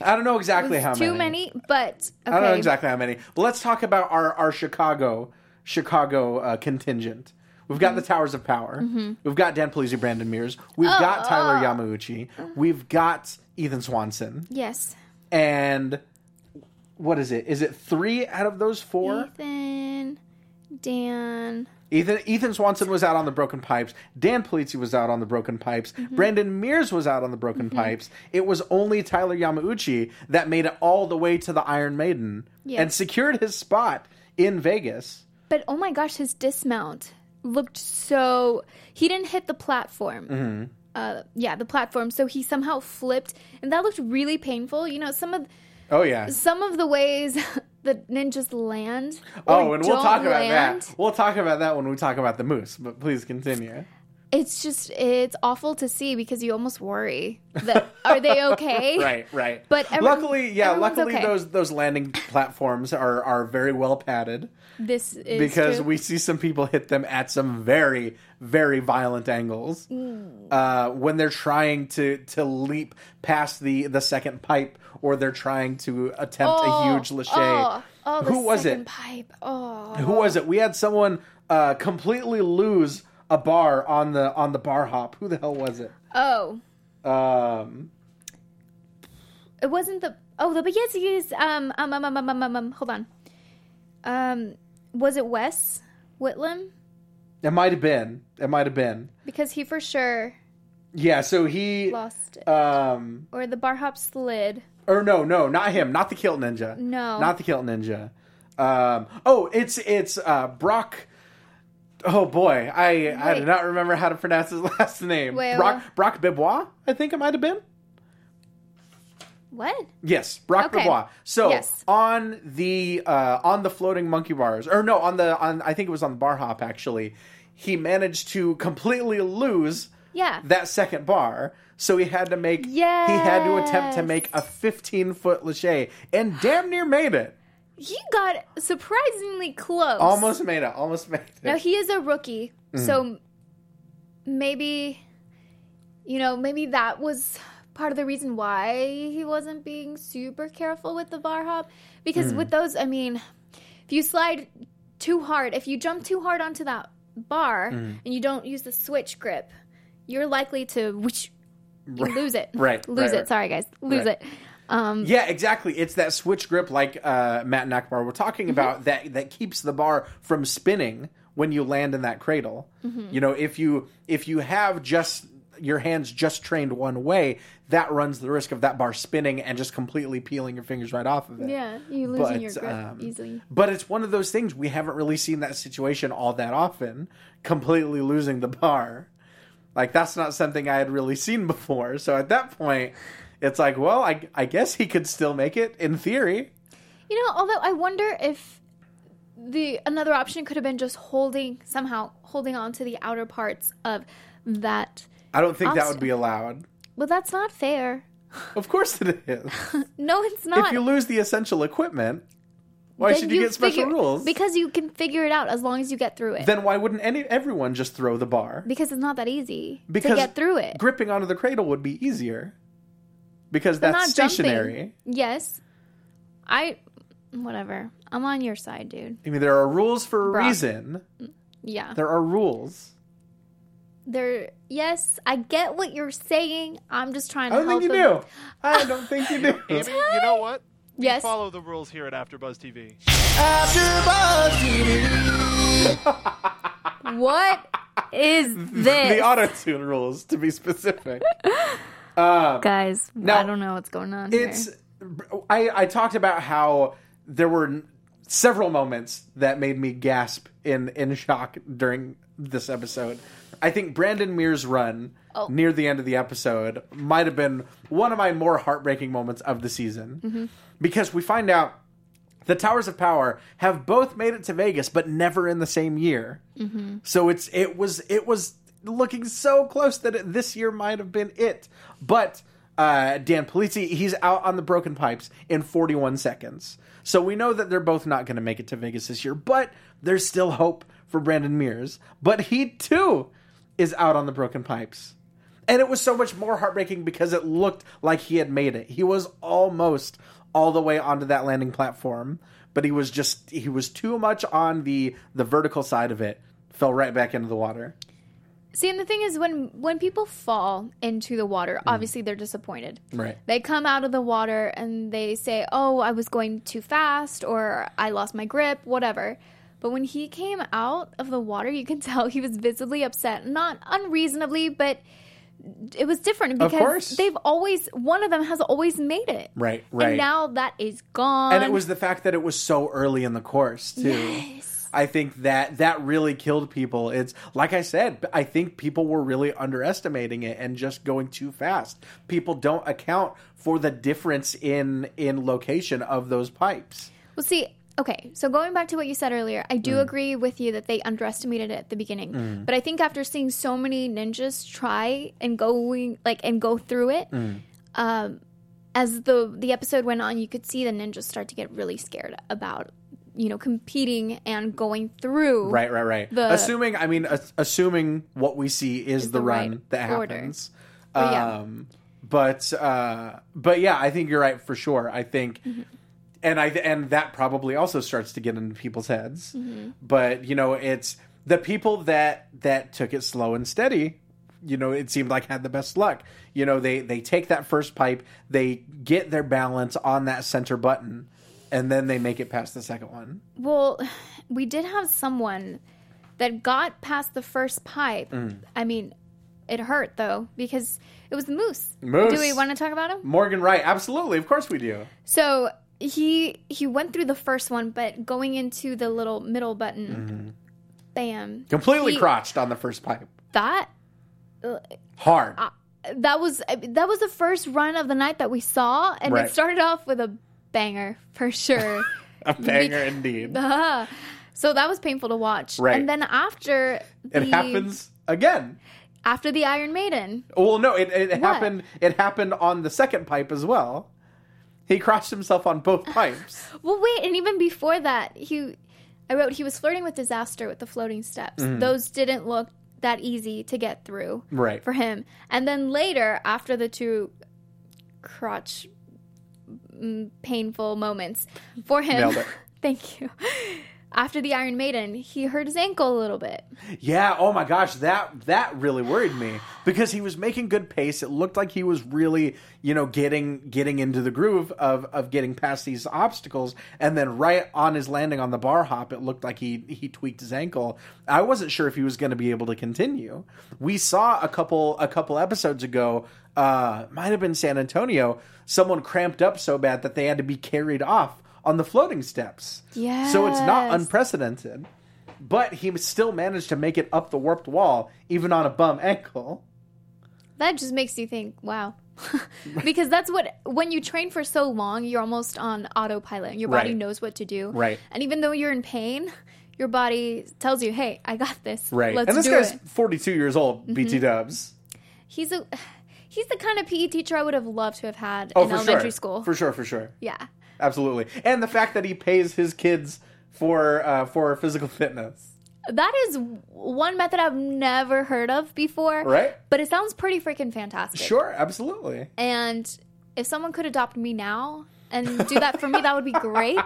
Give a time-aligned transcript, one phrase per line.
[0.00, 1.06] i don't know exactly how many.
[1.06, 2.36] Too many, but okay.
[2.36, 5.30] i don't know exactly how many but let's talk about our our chicago
[5.62, 7.32] chicago uh, contingent
[7.68, 7.96] We've got mm-hmm.
[7.96, 8.80] the Towers of Power.
[8.82, 9.12] Mm-hmm.
[9.22, 10.56] We've got Dan Polizzi, Brandon Mears.
[10.76, 11.74] We've oh, got Tyler oh, oh.
[11.74, 12.28] Yamauchi.
[12.56, 14.46] We've got Ethan Swanson.
[14.50, 14.96] Yes.
[15.30, 16.00] And
[16.96, 17.46] what is it?
[17.46, 19.26] Is it three out of those four?
[19.26, 20.18] Ethan,
[20.80, 21.66] Dan.
[21.90, 23.94] Ethan Ethan Swanson was out on the broken pipes.
[24.18, 25.92] Dan Polizzi was out on the broken pipes.
[25.92, 26.16] Mm-hmm.
[26.16, 27.78] Brandon Mears was out on the broken mm-hmm.
[27.78, 28.10] pipes.
[28.32, 32.48] It was only Tyler Yamauchi that made it all the way to the Iron Maiden
[32.64, 32.80] Yes.
[32.80, 34.06] and secured his spot
[34.36, 35.24] in Vegas.
[35.48, 38.62] But oh my gosh, his dismount looked so.
[38.94, 40.28] He didn't hit the platform.
[40.28, 40.64] Mm-hmm.
[40.94, 42.10] Uh, yeah, the platform.
[42.10, 44.88] So he somehow flipped, and that looked really painful.
[44.88, 45.46] You know, some of
[45.90, 46.26] Oh yeah.
[46.28, 47.34] some of the ways
[47.82, 49.20] the ninjas land.
[49.46, 50.94] Oh, and we'll talk about land, that.
[50.98, 52.76] We'll talk about that when we talk about the moose.
[52.76, 53.84] But please continue.
[54.32, 58.98] it's just it's awful to see because you almost worry that are they okay?
[59.02, 59.64] right, right.
[59.68, 61.24] But every- luckily, yeah, luckily okay.
[61.24, 65.84] those those landing platforms are are very well padded This is because true.
[65.86, 70.46] we see some people hit them at some very very violent angles Mm.
[70.52, 75.76] uh, when they're trying to to leap past the the second pipe or they're trying
[75.78, 77.28] to attempt a Oh, huge lache.
[77.32, 78.86] Oh, oh, Who was second it?
[78.86, 79.32] Pipe.
[79.42, 80.46] Oh, Who was it?
[80.46, 81.18] We had someone
[81.50, 85.16] uh, completely lose a bar on the on the bar hop.
[85.18, 85.90] Who the hell was it?
[86.14, 86.60] oh,
[87.04, 87.90] Um,
[89.62, 92.56] it wasn't the oh the but yes yes um um um um um um, um,
[92.56, 93.06] um hold on
[94.04, 94.54] um
[94.92, 95.82] was it Wes
[96.20, 96.70] Whitlam
[97.40, 98.22] it might have been.
[98.40, 99.10] It might have been.
[99.24, 100.34] because he for sure
[100.92, 101.20] Yeah.
[101.20, 101.90] So he.
[101.92, 104.62] lost it Um, or the bar hop slid.
[104.88, 105.92] or no, no, not him.
[105.92, 106.76] Not the Kilt Ninja.
[106.76, 107.20] No.
[107.20, 108.10] Not the Kilt Ninja.
[108.58, 111.06] Um, oh, it's it's uh, Brock.
[112.04, 115.36] Oh boy, I I do not remember how to pronounce his last name.
[115.36, 115.94] Wait, Brock what?
[115.94, 117.60] Brock Bibois, I think it might have been.
[119.50, 119.86] What?
[120.02, 120.84] Yes, Brock Okay.
[120.86, 121.08] Bibois.
[121.24, 121.82] So Yes.
[121.88, 125.88] on the uh, on the floating monkey bars, or no, on the on I think
[125.88, 127.14] it was on the bar hop actually.
[127.54, 130.40] He managed to completely lose Yeah.
[130.44, 134.42] that second bar, so he had to make he had to attempt to make a
[134.42, 137.34] 15 foot lache, and damn near made it.
[137.76, 139.98] He got surprisingly close.
[140.00, 140.74] Almost made it.
[140.74, 141.30] Almost made it.
[141.42, 142.84] Now he is a rookie, Mm.
[142.84, 143.18] so
[144.26, 145.00] maybe
[146.04, 147.38] you know maybe that was
[147.78, 148.74] part of the reason why
[149.16, 151.70] he wasn't being super careful with the bar hop
[152.04, 152.36] because Mm.
[152.36, 153.20] with those I mean
[153.86, 154.48] if you slide
[154.98, 158.00] too hard if you jump too hard onto that bar Mm.
[158.04, 159.50] and you don't use the switch grip
[160.06, 161.28] you're likely to whoosh,
[161.86, 163.28] you lose it Right, lose right, it right.
[163.28, 164.20] sorry guys lose Right.
[164.20, 164.22] it
[164.68, 165.72] um Yeah, exactly.
[165.78, 168.58] It's that switch grip, like uh, Matt and Akbar were talking Mm-hmm.
[168.58, 172.68] about, that that keeps the bar from spinning when you land in that cradle.
[172.84, 173.06] Mm-hmm.
[173.14, 175.24] You know, if you if you have just
[175.60, 177.38] your hands just trained one way,
[177.68, 181.06] that runs the risk of that bar spinning and just completely peeling your fingers right
[181.06, 181.50] off of it.
[181.50, 184.68] yeah you losing But, your grip um, easily But it's one of those things we
[184.68, 187.08] haven't really seen that situation all that often.
[187.42, 189.08] Completely losing the bar,
[189.74, 191.98] like that's not something I had really seen before.
[191.98, 192.94] So at that point,
[193.40, 196.50] it's like, well, I, I guess he could still make it in theory.
[197.08, 198.60] You know, although I wonder if
[199.36, 203.72] the another option could have been just holding somehow holding on to the outer parts
[203.84, 204.04] of
[204.44, 205.06] that.
[205.34, 206.64] I don't think that would be allowed.
[206.96, 208.04] Well, that's not fair.
[208.56, 209.50] Of course it is.
[209.98, 210.66] No, it's not.
[210.66, 212.22] if you lose the essential equipment,
[212.96, 214.24] why Then should you, get special figure- rules?
[214.24, 216.46] Because you can figure it out as long as you get through it.
[216.46, 218.64] then why wouldn't any everyone just throw the bar?
[218.66, 220.78] because it's not that easy Because to get through it.
[220.78, 222.54] Gripping onto the cradle would be easier.
[223.50, 224.34] Because that's not jumping.
[224.34, 224.94] stationary.
[225.06, 225.60] Yes,
[226.46, 226.78] I.
[227.32, 227.90] Whatever.
[228.12, 229.18] I'm on your side, dude.
[229.26, 230.46] I mean, there are rules for a Brock.
[230.48, 231.00] reason.
[231.62, 231.92] Yeah.
[231.94, 232.90] There are rules.
[234.10, 234.50] There.
[234.70, 236.78] Yes, I get what you're saying.
[236.90, 238.20] I'm just trying to I don't help think you them.
[238.20, 238.26] do.
[238.62, 239.48] I don't think you do.
[239.68, 240.62] Amy, you know what?
[240.96, 241.22] We Yes.
[241.22, 242.96] follow the rules here at AfterBuzz TV.
[243.06, 244.50] Afterbuzz
[246.02, 247.66] tv what
[248.12, 249.08] is this?
[249.16, 251.22] the auto tune rules, to be specific.
[252.16, 254.66] Um, Guys, Now, I don't know what's going on It's.
[254.66, 254.74] here.
[255.48, 257.82] I, I talked about how there were
[258.26, 263.18] several moments that made me gasp in, in shock during this episode.
[263.60, 265.46] I think Brandon Mears' run Oh.
[265.48, 269.40] near the end of the episode might have been one of my more heartbreaking moments
[269.42, 270.20] of the season.
[270.24, 270.44] Mm-hmm.
[270.80, 271.78] Because we find out
[272.46, 275.98] the Towers of Power have both made it to Vegas, but never in the same
[275.98, 276.40] year.
[276.58, 276.98] Mm-hmm.
[277.04, 281.12] So it's it was it was looking so close that it, this year might have
[281.12, 281.68] been it.
[282.00, 282.42] But
[282.78, 286.78] uh, Dan Polizzi, he's out on the broken pipes in 41 seconds.
[287.02, 289.34] So we know that they're both not going to make it to Vegas this year.
[289.34, 289.72] But
[290.02, 291.98] there's still hope for Brandon Mears.
[292.22, 293.30] But he too
[293.76, 295.14] is out on the broken pipes.
[295.66, 298.88] And it was so much more heartbreaking because it looked like he had made it.
[298.88, 300.18] He was almost
[300.54, 302.38] all the way onto that landing platform,
[302.72, 306.40] but he was just he was too much on the the vertical side of it.
[306.70, 307.94] Fell right back into the water.
[308.72, 311.82] See, and the thing is, when when people fall into the water, mm.
[311.86, 313.00] obviously they're disappointed.
[313.12, 313.36] Right.
[313.46, 317.44] They come out of the water and they say, "Oh, I was going too fast,"
[317.44, 319.38] or "I lost my grip," whatever.
[319.80, 323.46] But when he came out of the water, you can tell he was visibly upset.
[323.46, 325.00] Not unreasonably, but
[325.96, 329.50] it was different because they've always one of them has always made it.
[329.56, 330.10] Right, right.
[330.10, 331.52] And now that is gone.
[331.52, 334.10] And it was the fact that it was so early in the course too.
[334.10, 334.88] Yes.
[334.92, 337.10] I think that that really killed people.
[337.10, 341.52] It's like I said, I think people were really underestimating it and just going too
[341.52, 342.02] fast.
[342.26, 347.10] People don't account for the difference in in location of those pipes.
[347.36, 347.66] Well, see,
[347.98, 349.82] okay, so going back to what you said earlier, I Mm.
[349.82, 352.62] do agree with you that they underestimated it at the beginning.
[352.64, 357.10] But I think after seeing so many ninjas try and going like and go through
[357.10, 357.60] it, Mm.
[357.96, 358.40] um,
[358.94, 361.96] as the the episode went on, you could see the ninjas start to get really
[361.96, 362.90] scared about
[363.36, 365.68] you know competing and going through.
[365.70, 366.28] Right, right, right.
[366.36, 370.34] Assuming, I mean, as- assuming what we see is, the, the run right that order.
[370.34, 370.70] happens.
[371.12, 371.52] But yeah.
[371.58, 371.86] Um,
[372.28, 375.08] but uh, but yeah, I think you're right for sure.
[375.12, 375.82] I think, Mm-hmm.
[376.42, 379.52] And I and that probably also starts to get into people's heads.
[379.54, 379.90] Mm-hmm.
[380.02, 384.20] But you know, it's the people that that took it slow and steady.
[384.64, 386.22] You know, it seemed like had the best luck.
[386.52, 390.76] You know, they they take that first pipe, they get their balance on that center
[390.76, 391.28] button,
[391.70, 393.40] and then they make it past the second one.
[393.56, 394.00] Well,
[394.48, 395.80] we did have someone
[396.38, 398.30] that got past the first pipe.
[398.30, 398.58] Mm.
[398.74, 399.14] I mean,
[399.68, 400.98] it hurt though because
[401.30, 401.96] it was the moose.
[402.00, 402.32] Moose.
[402.32, 403.20] Do we want to talk about him?
[403.22, 405.06] Morgan Wright, absolutely, of course we do.
[405.24, 410.06] So he he went through the first one, but going into the little middle button,
[410.06, 410.48] mm-hmm.
[411.14, 413.26] bam, Completely He- crotched on the first pipe.
[413.52, 413.88] That
[414.62, 414.78] uh,
[415.16, 415.54] Hard.
[415.58, 415.70] Uh,
[416.16, 419.32] that was uh, that was the first run of the night that we saw, and
[419.34, 419.46] Right.
[419.46, 420.34] it started off with a
[420.72, 422.04] banger for sure.
[422.46, 423.52] a banger indeed.
[423.56, 424.08] Ah.
[424.54, 425.78] so that was painful to watch.
[425.78, 425.96] Right.
[425.98, 428.78] And then after the, It happens again.
[429.24, 431.82] after the Iron Maiden, Well, no, it, it happened.
[432.00, 434.10] It happened on the second pipe as well.
[434.88, 436.66] He crotched himself on both pipes.
[436.82, 438.74] Well, wait, and even before that, he,
[439.30, 441.62] I wrote he was flirting with disaster with the floating steps.
[441.62, 441.78] Mm-hmm.
[441.78, 442.68] Those didn't look
[443.00, 444.82] that easy to get through Right.
[444.82, 445.24] for him.
[445.50, 447.30] And then later, after the two
[448.22, 448.88] crotch
[449.94, 451.46] mm, painful moments
[451.84, 452.34] for him,
[452.82, 453.30] thank you.
[454.12, 456.64] After the Iron Maiden, he hurt his ankle a little bit.
[456.98, 457.36] Yeah.
[457.38, 461.22] Oh my gosh, that that really worried me because he was making good pace.
[461.22, 465.30] It looked like he was really, you know, getting getting into the groove of of
[465.30, 466.74] getting past these obstacles.
[466.98, 470.08] And then right on his landing on the bar hop, it looked like he he
[470.08, 470.98] tweaked his ankle.
[471.26, 473.44] I wasn't sure if he was going to be able to continue.
[473.78, 476.24] We saw a couple a couple episodes ago.
[476.56, 478.40] Uh, might have been San Antonio.
[478.64, 482.22] Someone cramped up so bad that they had to be carried off on the floating
[482.22, 482.82] steps.
[482.94, 483.30] Yeah.
[483.30, 484.86] So it's not unprecedented.
[485.40, 488.98] But he still managed to make it up the warped wall, even on a bum
[489.00, 489.62] ankle.
[490.56, 491.94] That just makes you think, wow.
[492.84, 496.52] because that's what when you train for so long, you're almost on autopilot.
[496.52, 496.96] And your body Right.
[496.96, 497.70] knows what to do.
[497.70, 498.00] Right.
[498.10, 499.30] And even though you're in pain,
[499.78, 501.88] your body tells you, "Hey, I got this.
[501.92, 502.16] Right.
[502.16, 502.86] Let's and this guy's it." Mm-hmm.
[502.88, 504.74] 42 years old, BT dubs.
[505.28, 505.64] He's a
[506.28, 508.72] he's the kind of PE teacher I would have loved to have had Oh, in
[508.72, 509.10] elementary sure.
[509.12, 509.44] school.
[509.44, 510.10] For sure, for sure.
[510.20, 510.48] yeah.
[510.80, 511.26] Absolutely.
[511.44, 515.52] And the fact that he pays his kids for uh, for physical fitness.
[515.90, 516.38] That is
[516.68, 519.24] one method I've never heard of before.
[519.24, 519.56] Right?
[519.70, 521.18] But it sounds pretty freaking fantastic.
[521.18, 522.28] Sure, absolutely.
[522.36, 522.98] And
[523.36, 526.78] if someone could adopt me now and do that for me, that would be great.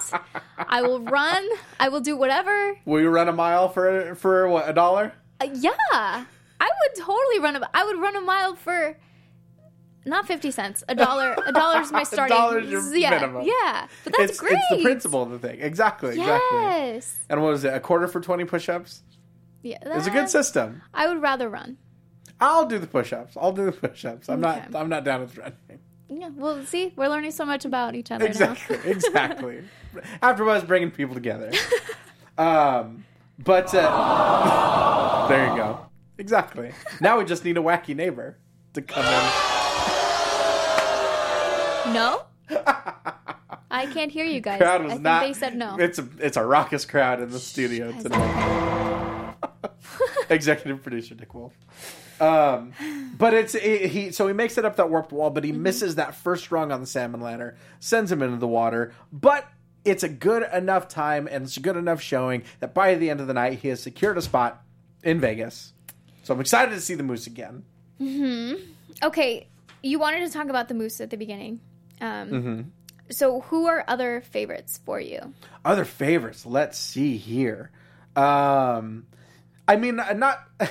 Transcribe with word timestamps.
I 0.56 0.82
will 0.82 1.00
run. 1.00 1.48
I 1.80 1.88
will 1.88 2.00
do 2.00 2.16
whatever. 2.16 2.78
Will 2.84 3.00
you 3.00 3.10
run 3.10 3.28
a 3.28 3.32
mile 3.32 3.68
for 3.68 4.14
for 4.14 4.48
what, 4.48 4.68
a 4.68 4.72
dollar? 4.72 5.12
Uh, 5.40 5.48
yeah, 5.52 5.72
I 5.82 6.24
would 6.60 6.94
totally 6.96 7.40
run 7.40 7.56
a. 7.56 7.68
I 7.74 7.84
would 7.84 7.98
run 7.98 8.14
a 8.14 8.20
mile 8.20 8.54
for 8.54 8.96
not 10.04 10.26
fifty 10.26 10.50
cents. 10.50 10.82
A 10.88 10.94
dollar. 10.94 11.36
A 11.46 11.52
dollar's 11.52 11.90
my 11.92 12.02
starting. 12.04 12.36
dollar's 12.36 12.68
your 12.70 12.94
yeah, 12.96 13.10
minimum. 13.10 13.42
yeah. 13.44 13.86
But 14.04 14.14
that's 14.18 14.32
it's 14.32 14.40
great. 14.40 14.54
it's 14.54 14.64
the 14.70 14.82
principle 14.82 15.22
of 15.22 15.30
the 15.30 15.38
thing. 15.38 15.60
Exactly, 15.60 16.10
exactly. 16.18 16.58
Yes. 16.58 17.16
And 17.28 17.42
what 17.42 17.50
was 17.50 17.64
it? 17.64 17.72
A 17.74 17.80
quarter 17.80 18.08
for 18.08 18.20
20 18.20 18.44
push-ups? 18.44 19.02
Yeah. 19.62 19.78
It's 19.82 20.06
a 20.06 20.10
good 20.10 20.28
system. 20.28 20.82
I 20.92 21.06
would 21.08 21.22
rather 21.22 21.48
run. 21.48 21.78
I'll 22.40 22.66
do 22.66 22.78
the 22.78 22.86
push-ups. 22.88 23.36
I'll 23.40 23.52
do 23.52 23.64
the 23.66 23.72
push-ups. 23.72 24.28
I'm 24.28 24.44
Okay. 24.44 24.62
not 24.70 24.74
I'm 24.80 24.88
not 24.88 25.04
down 25.04 25.20
with 25.20 25.38
running. 25.38 25.56
Yeah. 26.08 26.30
Well, 26.34 26.64
see, 26.66 26.92
we're 26.96 27.08
learning 27.08 27.30
so 27.30 27.44
much 27.46 27.64
about 27.64 27.94
each 27.94 28.10
other 28.10 28.26
Exactly, 28.26 28.76
now. 28.78 28.82
exactly. 28.90 29.64
AfterBuzz 30.22 30.66
bringing 30.66 30.90
people 30.90 31.14
together. 31.14 31.50
Um, 32.38 33.04
but 33.38 33.74
uh, 33.74 35.26
there 35.28 35.48
you 35.50 35.54
go. 35.56 35.86
Exactly. 36.16 36.72
Now 36.98 37.18
we 37.18 37.26
just 37.26 37.44
need 37.44 37.58
a 37.58 37.60
wacky 37.60 37.94
neighbor 37.94 38.38
to 38.72 38.80
come 38.80 39.04
in. 39.04 39.61
No. 41.92 42.22
I 43.70 43.86
can't 43.86 44.10
hear 44.12 44.24
you 44.26 44.40
guys. 44.40 44.58
Crowd 44.58 44.82
I 44.82 44.88
think 44.90 45.00
not. 45.02 45.22
they 45.22 45.32
said 45.32 45.56
no. 45.56 45.76
It's 45.78 45.98
a 45.98 46.06
it's 46.18 46.36
a 46.36 46.44
raucous 46.44 46.84
crowd 46.84 47.20
in 47.22 47.30
the 47.30 47.38
studio 47.38 47.92
guys. 47.92 48.02
today. 48.02 49.32
Executive 50.30 50.82
producer 50.82 51.14
Nick 51.14 51.32
Wolf. 51.34 51.52
Um, 52.20 52.72
but 53.18 53.34
it's 53.34 53.54
it, 53.54 53.90
he. 53.90 54.12
So 54.12 54.26
he 54.28 54.32
makes 54.34 54.58
it 54.58 54.64
up 54.64 54.76
that 54.76 54.90
warped 54.90 55.12
wall, 55.12 55.30
but 55.30 55.44
he 55.44 55.52
Mm-hmm. 55.52 55.62
misses 55.62 55.94
that 55.96 56.14
first 56.14 56.50
rung 56.52 56.70
on 56.70 56.80
the 56.80 56.86
salmon 56.86 57.20
ladder, 57.20 57.56
sends 57.80 58.12
him 58.12 58.22
into 58.22 58.36
the 58.36 58.46
water. 58.48 58.92
But 59.12 59.48
it's 59.84 60.02
a 60.04 60.08
good 60.08 60.44
enough 60.52 60.86
time 60.88 61.26
and 61.30 61.44
it's 61.44 61.56
a 61.56 61.60
good 61.60 61.76
enough 61.76 62.00
showing 62.00 62.44
that 62.60 62.72
by 62.74 62.94
the 62.94 63.10
end 63.10 63.20
of 63.20 63.26
the 63.26 63.34
night 63.34 63.58
he 63.60 63.68
has 63.68 63.82
secured 63.82 64.16
a 64.16 64.22
spot 64.22 64.62
in 65.02 65.18
Vegas. 65.20 65.72
So 66.22 66.32
I'm 66.34 66.40
excited 66.40 66.70
to 66.72 66.80
see 66.80 66.94
the 66.94 67.02
moose 67.02 67.26
again. 67.26 67.64
Okay, 69.02 69.48
you 69.82 69.98
wanted 69.98 70.20
to 70.26 70.32
talk 70.32 70.48
about 70.48 70.68
the 70.68 70.74
moose 70.74 71.00
at 71.00 71.10
the 71.10 71.16
beginning. 71.16 71.58
Um, 72.02 72.28
Mm-hmm. 72.30 72.60
So, 73.10 73.40
who 73.40 73.66
are 73.66 73.84
other 73.88 74.22
favorites 74.22 74.80
for 74.86 74.98
you? 74.98 75.34
Other 75.64 75.84
favorites. 75.84 76.46
Let's 76.46 76.78
see 76.78 77.16
here. 77.18 77.70
Um, 78.16 79.06
I 79.68 79.76
mean, 79.76 80.00
uh, 80.00 80.12
not. 80.12 80.38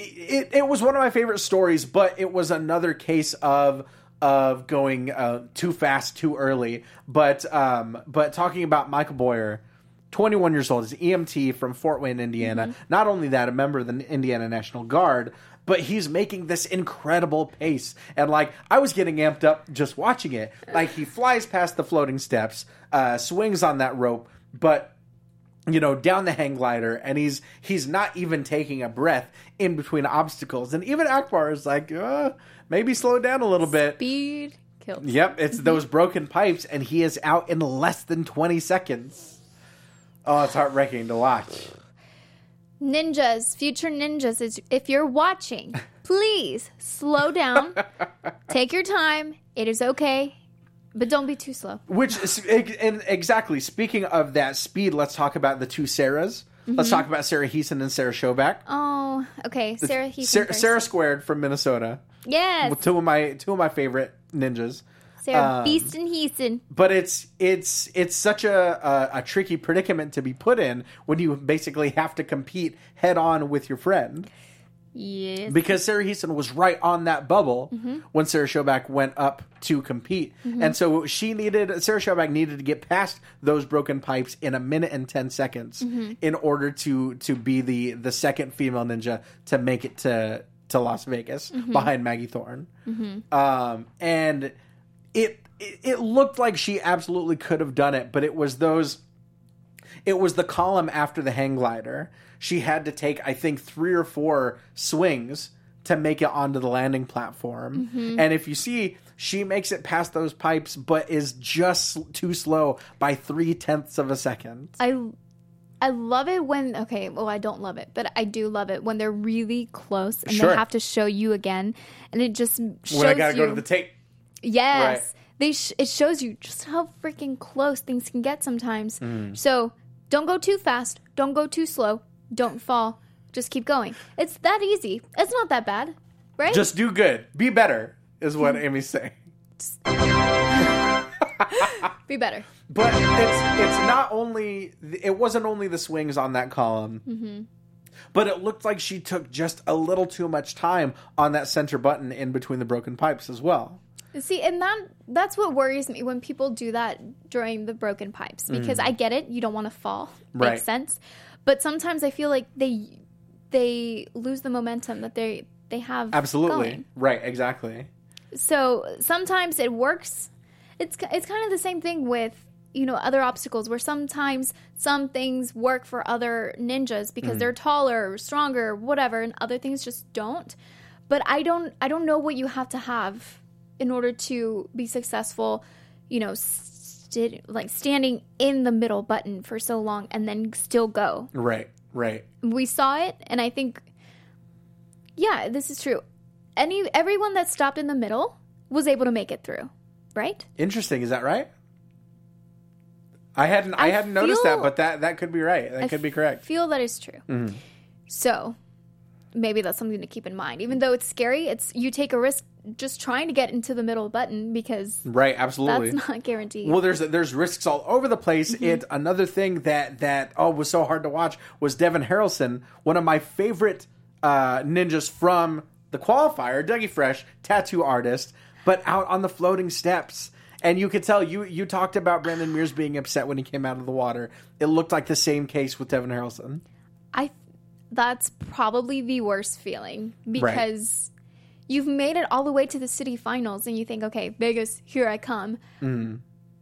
It, 0.00 0.50
it 0.52 0.64
was 0.68 0.80
one 0.80 0.94
of 0.94 1.00
my 1.00 1.10
favorite 1.10 1.40
stories, 1.40 1.84
but 1.84 2.20
it 2.20 2.32
was 2.32 2.52
another 2.52 2.94
case 2.94 3.34
of 3.34 3.84
of 4.22 4.68
going 4.68 5.10
uh, 5.10 5.48
too 5.54 5.72
fast, 5.72 6.16
too 6.16 6.36
early. 6.36 6.84
But 7.08 7.52
um, 7.52 8.00
but 8.06 8.32
talking 8.32 8.62
about 8.62 8.88
Michael 8.88 9.16
Boyer, 9.16 9.60
21 10.12 10.52
years 10.52 10.70
old, 10.70 10.84
is 10.84 10.92
EMT 10.92 11.56
from 11.56 11.74
Fort 11.74 12.00
Wayne, 12.00 12.20
Indiana. 12.20 12.76
Not 12.88 13.08
only 13.08 13.26
that, 13.30 13.48
a 13.48 13.52
member 13.52 13.80
of 13.80 13.88
the 13.88 14.08
Indiana 14.08 14.48
National 14.48 14.84
Guard, 14.84 15.34
but 15.68 15.80
he's 15.80 16.08
making 16.08 16.46
this 16.46 16.66
incredible 16.66 17.46
pace. 17.60 17.94
And 18.16 18.30
like, 18.30 18.52
I 18.70 18.78
was 18.78 18.92
getting 18.92 19.16
amped 19.16 19.44
up 19.44 19.70
just 19.70 19.96
watching 19.96 20.32
it. 20.32 20.50
Like, 20.72 20.90
he 20.92 21.04
flies 21.04 21.44
past 21.46 21.76
the 21.76 21.84
floating 21.84 22.18
steps, 22.18 22.64
uh, 22.90 23.18
swings 23.18 23.62
on 23.62 23.78
that 23.78 23.96
rope, 23.96 24.28
but 24.52 24.94
you 25.70 25.80
know 25.80 25.94
down 25.94 26.24
the 26.24 26.32
hang 26.32 26.54
glider 26.54 26.94
and 26.94 27.18
he's 27.18 27.42
he's 27.60 27.86
not 27.86 28.16
even 28.16 28.42
taking 28.42 28.82
a 28.82 28.88
breath 28.88 29.30
in 29.58 29.76
between 29.76 30.06
obstacles 30.06 30.72
and 30.72 30.82
even 30.82 31.06
akbar 31.06 31.50
is 31.50 31.66
like 31.66 31.92
uh, 31.92 32.30
maybe 32.70 32.94
slow 32.94 33.18
down 33.18 33.42
a 33.42 33.46
little 33.46 33.66
bit 33.66 33.96
Speed 33.96 34.54
kills. 34.88 35.04
Yep, 35.04 35.38
it's 35.38 35.58
those 35.62 35.84
broken 35.84 36.26
pipes, 36.26 36.64
and 36.64 36.82
he 36.82 37.02
is 37.02 37.18
out 37.22 37.48
in 37.50 37.60
less 37.60 38.02
than 38.04 38.24
20 38.24 38.60
seconds. 38.60 39.40
Oh, 40.24 40.44
it's 40.44 40.54
heartbreaking 40.54 41.08
to 41.08 41.16
watch. 41.16 41.68
Ninjas, 42.80 43.56
future 43.56 43.90
ninjas, 43.90 44.60
if 44.70 44.88
you're 44.88 45.06
watching, 45.06 45.74
please 46.04 46.70
slow 46.78 47.32
down. 47.32 47.74
Take 48.48 48.72
your 48.72 48.82
time. 48.84 49.34
It 49.56 49.66
is 49.66 49.82
okay, 49.82 50.36
but 50.94 51.08
don't 51.08 51.26
be 51.26 51.34
too 51.34 51.52
slow. 51.52 51.80
Which 51.86 52.16
and 52.48 53.02
exactly 53.06 53.60
speaking 53.60 54.04
of 54.04 54.34
that 54.34 54.56
speed, 54.56 54.94
let's 54.94 55.14
talk 55.14 55.34
about 55.34 55.58
the 55.58 55.66
two 55.66 55.84
Sarahs. 55.84 56.44
Let's 56.66 56.90
talk 56.90 57.04
mm-hmm. 57.04 57.14
about 57.14 57.24
Sarah 57.24 57.48
Heesen 57.48 57.80
and 57.80 57.90
Sarah 57.90 58.12
Schoback. 58.12 58.58
Oh, 58.68 59.26
okay. 59.46 59.76
Sarah 59.76 60.08
Heath. 60.08 60.28
Sarah, 60.28 60.52
Sarah 60.52 60.80
Squared 60.82 61.24
from 61.24 61.40
Minnesota. 61.40 62.00
Yes. 62.26 62.78
Two 62.82 62.98
of 62.98 63.04
my 63.04 63.32
two 63.32 63.52
of 63.52 63.58
my 63.58 63.70
favorite 63.70 64.14
ninjas. 64.34 64.82
Sarah 65.28 65.58
um. 65.58 65.64
But 66.70 66.90
it's 66.92 67.26
it's 67.38 67.88
it's 67.94 68.16
such 68.16 68.44
a, 68.44 69.10
a 69.14 69.18
a 69.18 69.22
tricky 69.22 69.56
predicament 69.56 70.14
to 70.14 70.22
be 70.22 70.32
put 70.34 70.58
in 70.58 70.84
when 71.06 71.18
you 71.18 71.36
basically 71.36 71.90
have 71.90 72.14
to 72.16 72.24
compete 72.24 72.76
head 72.94 73.16
on 73.18 73.48
with 73.48 73.68
your 73.68 73.78
friend. 73.78 74.28
Yes. 74.94 75.52
because 75.52 75.84
Sarah 75.84 76.02
Heesen 76.02 76.34
was 76.34 76.50
right 76.50 76.78
on 76.82 77.04
that 77.04 77.28
bubble 77.28 77.68
Mm-hmm. 77.72 77.98
when 78.10 78.26
Sarah 78.26 78.48
Schoback 78.48 78.88
went 78.90 79.12
up 79.16 79.42
to 79.60 79.80
compete, 79.82 80.32
and 80.44 80.74
so 80.74 81.06
she 81.06 81.34
needed 81.34 81.84
Sarah 81.84 82.00
Schoback 82.00 82.30
needed 82.30 82.56
to 82.58 82.64
get 82.64 82.88
past 82.88 83.20
those 83.40 83.64
broken 83.64 84.00
pipes 84.00 84.36
in 84.40 84.54
a 84.54 84.60
minute 84.60 84.90
and 84.90 85.08
ten 85.08 85.30
seconds 85.30 85.82
Mm-hmm. 85.82 86.12
in 86.20 86.34
order 86.34 86.72
to 86.72 87.14
to 87.16 87.36
be 87.36 87.60
the 87.60 87.92
the 87.92 88.10
second 88.10 88.54
female 88.54 88.84
ninja 88.84 89.22
to 89.46 89.58
make 89.58 89.84
it 89.84 89.98
to 89.98 90.44
to 90.70 90.80
Las 90.80 91.04
Vegas 91.04 91.50
Mm-hmm. 91.50 91.70
behind 91.72 92.02
Maggie 92.02 92.26
Thorne, 92.26 92.66
um, 93.30 93.86
and 94.00 94.50
it, 95.22 95.40
it 95.60 95.80
it 95.82 95.98
looked 96.00 96.38
like 96.38 96.56
she 96.56 96.80
absolutely 96.80 97.36
could 97.36 97.60
have 97.60 97.74
done 97.74 97.94
it, 97.94 98.12
but 98.12 98.24
it 98.24 98.34
was 98.34 98.58
those 98.58 98.98
it 100.06 100.18
was 100.18 100.34
the 100.34 100.44
column 100.44 100.88
after 100.92 101.22
the 101.22 101.30
hang 101.30 101.56
glider. 101.56 102.10
She 102.38 102.60
had 102.60 102.84
to 102.84 102.92
take, 102.92 103.20
I 103.26 103.34
think, 103.34 103.60
three 103.60 103.92
or 103.92 104.04
four 104.04 104.58
swings 104.74 105.50
to 105.84 105.96
make 105.96 106.22
it 106.22 106.28
onto 106.28 106.60
the 106.60 106.68
landing 106.68 107.04
platform. 107.06 107.88
Mm-hmm. 107.92 108.20
And 108.20 108.32
if 108.32 108.46
you 108.46 108.54
see, 108.54 108.96
she 109.16 109.42
makes 109.42 109.72
it 109.72 109.82
past 109.82 110.12
those 110.12 110.32
pipes, 110.32 110.76
but 110.76 111.10
is 111.10 111.32
just 111.32 111.98
too 112.12 112.34
slow 112.34 112.78
by 113.00 113.14
three 113.16 113.54
tenths 113.54 113.98
of 113.98 114.10
a 114.10 114.16
second. 114.16 114.68
I 114.78 114.96
I 115.80 115.90
love 115.90 116.28
it 116.28 116.44
when 116.44 116.76
okay, 116.76 117.08
well 117.08 117.28
I 117.28 117.38
don't 117.38 117.60
love 117.60 117.78
it, 117.78 117.90
but 117.94 118.12
I 118.14 118.24
do 118.24 118.48
love 118.48 118.70
it 118.70 118.84
when 118.84 118.98
they're 118.98 119.10
really 119.12 119.68
close 119.72 120.22
and 120.22 120.32
Sure. 120.32 120.50
they 120.50 120.56
have 120.56 120.70
to 120.70 120.80
show 120.80 121.06
you 121.06 121.32
again, 121.32 121.74
and 122.12 122.22
it 122.22 122.34
just 122.34 122.60
shows 122.84 122.98
When 122.98 123.08
I 123.08 123.14
gotta 123.14 123.34
you. 123.34 123.42
go 123.42 123.46
to 123.48 123.54
the 123.54 123.62
tape. 123.62 123.90
Yes, 124.42 124.98
Right. 125.14 125.22
they 125.38 125.52
sh- 125.52 125.72
it 125.78 125.88
shows 125.88 126.22
you 126.22 126.36
just 126.40 126.64
how 126.64 126.90
freaking 127.02 127.38
close 127.38 127.80
things 127.80 128.10
can 128.10 128.22
get 128.22 128.42
sometimes. 128.44 128.98
Mm. 129.00 129.36
So 129.36 129.72
don't 130.10 130.26
go 130.26 130.38
too 130.38 130.58
fast, 130.58 131.00
don't 131.16 131.32
go 131.34 131.46
too 131.46 131.66
slow, 131.66 132.02
don't 132.32 132.60
fall, 132.60 133.00
just 133.32 133.50
keep 133.50 133.64
going. 133.64 133.94
It's 134.16 134.36
that 134.38 134.62
easy. 134.62 135.02
It's 135.16 135.32
not 135.32 135.48
that 135.50 135.66
bad, 135.66 135.94
right? 136.36 136.54
Just 136.54 136.76
do 136.76 136.90
good. 136.90 137.26
Be 137.36 137.50
better, 137.50 137.96
is 138.20 138.36
what 138.36 138.54
Hmm. 138.54 138.62
Amy's 138.62 138.88
saying. 138.88 139.12
be 142.06 142.16
better. 142.16 142.44
But 142.70 142.92
it's 142.94 143.60
it's 143.64 143.78
not 143.86 144.12
only 144.12 144.74
it 145.02 145.16
wasn't 145.16 145.46
only 145.46 145.68
the 145.68 145.78
swings 145.78 146.18
on 146.18 146.34
that 146.34 146.50
column, 146.50 147.00
Mm-hmm. 147.08 147.40
But 148.12 148.26
it 148.26 148.42
looked 148.42 148.64
like 148.64 148.80
she 148.80 149.00
took 149.00 149.30
just 149.30 149.62
a 149.66 149.74
little 149.74 150.06
too 150.06 150.28
much 150.28 150.54
time 150.54 150.94
on 151.16 151.32
that 151.32 151.48
center 151.48 151.78
button 151.78 152.12
in 152.12 152.32
between 152.32 152.58
the 152.58 152.64
broken 152.64 152.96
pipes 152.96 153.28
as 153.30 153.40
well. 153.40 153.80
See, 154.18 154.40
and 154.40 154.60
that 154.62 154.78
that's 155.06 155.36
what 155.36 155.54
worries 155.54 155.88
me 155.88 156.02
when 156.02 156.20
people 156.20 156.50
do 156.50 156.72
that 156.72 157.28
during 157.30 157.66
the 157.66 157.74
broken 157.74 158.10
pipes 158.10 158.48
because 158.48 158.78
I 158.78 158.90
get 158.90 159.12
it, 159.12 159.28
you 159.28 159.40
don't 159.40 159.52
want 159.52 159.66
to 159.66 159.70
fall. 159.70 160.06
Mm. 160.06 160.40
Right. 160.40 160.50
Makes 160.52 160.62
sense. 160.62 161.00
But 161.44 161.62
sometimes 161.62 162.02
I 162.02 162.10
feel 162.10 162.30
like 162.30 162.46
they 162.56 162.88
they 163.50 164.06
lose 164.14 164.40
the 164.40 164.50
momentum 164.50 165.02
that 165.02 165.14
they 165.14 165.46
they 165.68 165.80
have 165.80 166.10
Absolutely 166.12 166.56
going. 166.56 166.84
right, 166.96 167.20
exactly. 167.22 167.86
So 168.34 168.96
sometimes 169.00 169.58
it 169.58 169.72
works. 169.72 170.30
It's 170.78 170.96
it's 171.12 171.26
kind 171.26 171.44
of 171.44 171.50
the 171.50 171.58
same 171.58 171.80
thing 171.80 172.08
with 172.08 172.32
you 172.78 172.86
know 172.86 172.94
other 173.08 173.20
obstacles 173.30 173.68
where 173.68 173.78
sometimes 173.92 174.54
some 174.76 175.08
things 175.08 175.54
work 175.54 175.82
for 175.84 176.00
other 176.14 176.54
ninjas 176.70 177.12
because 177.18 177.36
Mm. 177.36 177.38
they're 177.40 177.52
taller, 177.68 178.00
or 178.12 178.18
stronger, 178.18 178.66
whatever, 178.88 179.20
and 179.22 179.32
other 179.40 179.58
things 179.58 179.84
just 179.88 180.00
don't. 180.12 180.50
But 181.08 181.20
I 181.26 181.42
don't 181.42 181.72
I 181.84 181.88
don't 181.88 182.06
know 182.06 182.18
what 182.26 182.34
you 182.40 182.46
have 182.58 182.68
to 182.76 182.78
have 182.78 183.40
in 183.78 183.90
order 183.90 184.12
to 184.28 184.68
be 184.74 184.86
successful. 184.86 185.50
You 186.08 186.20
know, 186.20 186.34
st- 186.34 187.48
like 187.48 187.70
standing 187.70 188.22
in 188.38 188.64
the 188.64 188.72
middle 188.72 189.02
button 189.02 189.42
for 189.42 189.58
so 189.58 189.80
long 189.80 190.08
and 190.10 190.28
then 190.28 190.52
still 190.52 190.88
go 190.88 191.28
Right, 191.32 191.68
right. 191.94 192.24
we 192.42 192.64
saw 192.66 192.90
it 193.06 193.16
and 193.26 193.40
i 193.40 193.48
think 193.50 193.80
yeah 195.16 195.48
this 195.48 195.70
is 195.70 195.82
true 195.82 196.00
any 196.56 196.84
everyone 196.94 197.32
that 197.34 197.48
stopped 197.50 197.78
in 197.78 197.86
the 197.86 197.94
middle 197.94 198.36
was 198.68 198.86
able 198.86 199.04
to 199.06 199.10
make 199.12 199.30
it 199.32 199.42
through 199.42 199.68
right 200.14 200.44
Interesting, 200.58 201.00
is 201.02 201.10
that 201.10 201.22
right? 201.22 201.48
I 203.38 203.46
hadn't 203.46 203.74
I, 203.74 203.84
I 203.86 203.88
hadn't 203.90 204.12
noticed 204.12 204.42
that, 204.42 204.60
but 204.60 204.76
that 204.76 205.00
that 205.02 205.16
could 205.18 205.32
be 205.32 205.40
right. 205.40 205.70
That 205.72 205.88
could 205.90 206.02
be 206.02 206.10
correct. 206.10 206.42
I 206.42 206.44
feel 206.46 206.68
that 206.68 206.80
is 206.80 206.98
true 206.98 207.20
Mm-hmm. 207.28 207.54
so 208.08 208.54
maybe 209.34 209.60
that's 209.60 209.78
something 209.78 210.00
to 210.00 210.06
keep 210.06 210.26
in 210.26 210.34
mind 210.34 210.62
even 210.62 210.78
though 210.78 210.92
it's 210.92 211.06
scary 211.06 211.48
it's 211.48 211.70
you 211.74 211.90
take 211.90 212.12
a 212.14 212.18
risk 212.18 212.44
just 212.76 213.00
trying 213.00 213.28
to 213.28 213.32
get 213.34 213.50
into 213.50 213.72
the 213.74 213.82
middle 213.82 214.08
button 214.08 214.52
because 214.52 215.00
Right, 215.04 215.34
absolutely. 215.38 215.90
that's 215.92 216.08
not 216.08 216.22
guaranteed 216.22 216.68
Well, 216.70 216.80
there's 216.80 216.98
there's 216.98 217.34
risks 217.34 217.66
all 217.66 217.84
over 217.86 218.08
the 218.08 218.16
place. 218.16 218.52
It 218.54 218.84
another 218.90 219.24
thing 219.26 219.60
that 219.60 220.00
that 220.00 220.32
oh 220.36 220.50
was 220.50 220.68
so 220.68 220.84
hard 220.84 221.02
to 221.04 221.08
watch 221.08 221.38
was 221.60 221.74
Devin 221.76 222.04
Harrelson, 222.04 222.62
one 222.82 222.96
of 222.98 223.04
my 223.04 223.18
favorite 223.20 223.86
uh, 224.22 224.58
ninjas 224.64 225.08
from 225.10 225.62
the 225.92 225.98
qualifier, 225.98 226.66
Dougie 226.66 226.90
Fresh, 226.90 227.24
tattoo 227.42 227.82
artist, 227.82 228.34
but 228.66 228.82
out 228.84 229.06
on 229.06 229.22
the 229.22 229.28
floating 229.30 229.70
steps. 229.70 230.30
And 230.62 230.78
you 230.78 230.88
could 230.88 231.02
tell 231.04 231.22
you 231.22 231.44
you 231.44 231.66
talked 231.66 231.94
about 231.96 232.22
Brandon 232.22 232.52
Mears 232.52 232.72
being 232.72 232.96
upset 232.96 233.26
when 233.28 233.38
he 233.38 233.44
came 233.44 233.64
out 233.64 233.78
of 233.78 233.86
the 233.86 233.92
water. 233.92 234.30
It 234.58 234.66
looked 234.66 234.90
like 234.92 235.06
the 235.06 235.16
same 235.16 235.46
case 235.46 235.78
with 235.78 235.88
Devin 235.88 236.10
Harrelson. 236.10 236.60
i 237.14 237.30
that's 237.92 238.30
probably 238.50 239.00
the 239.00 239.20
worst 239.22 239.58
feeling 239.60 240.12
because 240.30 241.10
you've 241.68 241.86
made 241.86 242.16
it 242.16 242.26
all 242.30 242.44
the 242.44 242.52
way 242.52 242.66
to 242.66 242.78
the 242.78 242.88
city 242.88 243.16
finals 243.16 243.66
and 243.66 243.78
you 243.78 243.84
think 243.84 244.02
okay 244.02 244.28
vegas 244.30 244.82
here 244.84 245.08
i 245.08 245.16
come 245.16 245.56
Mm-hmm. 245.80 246.16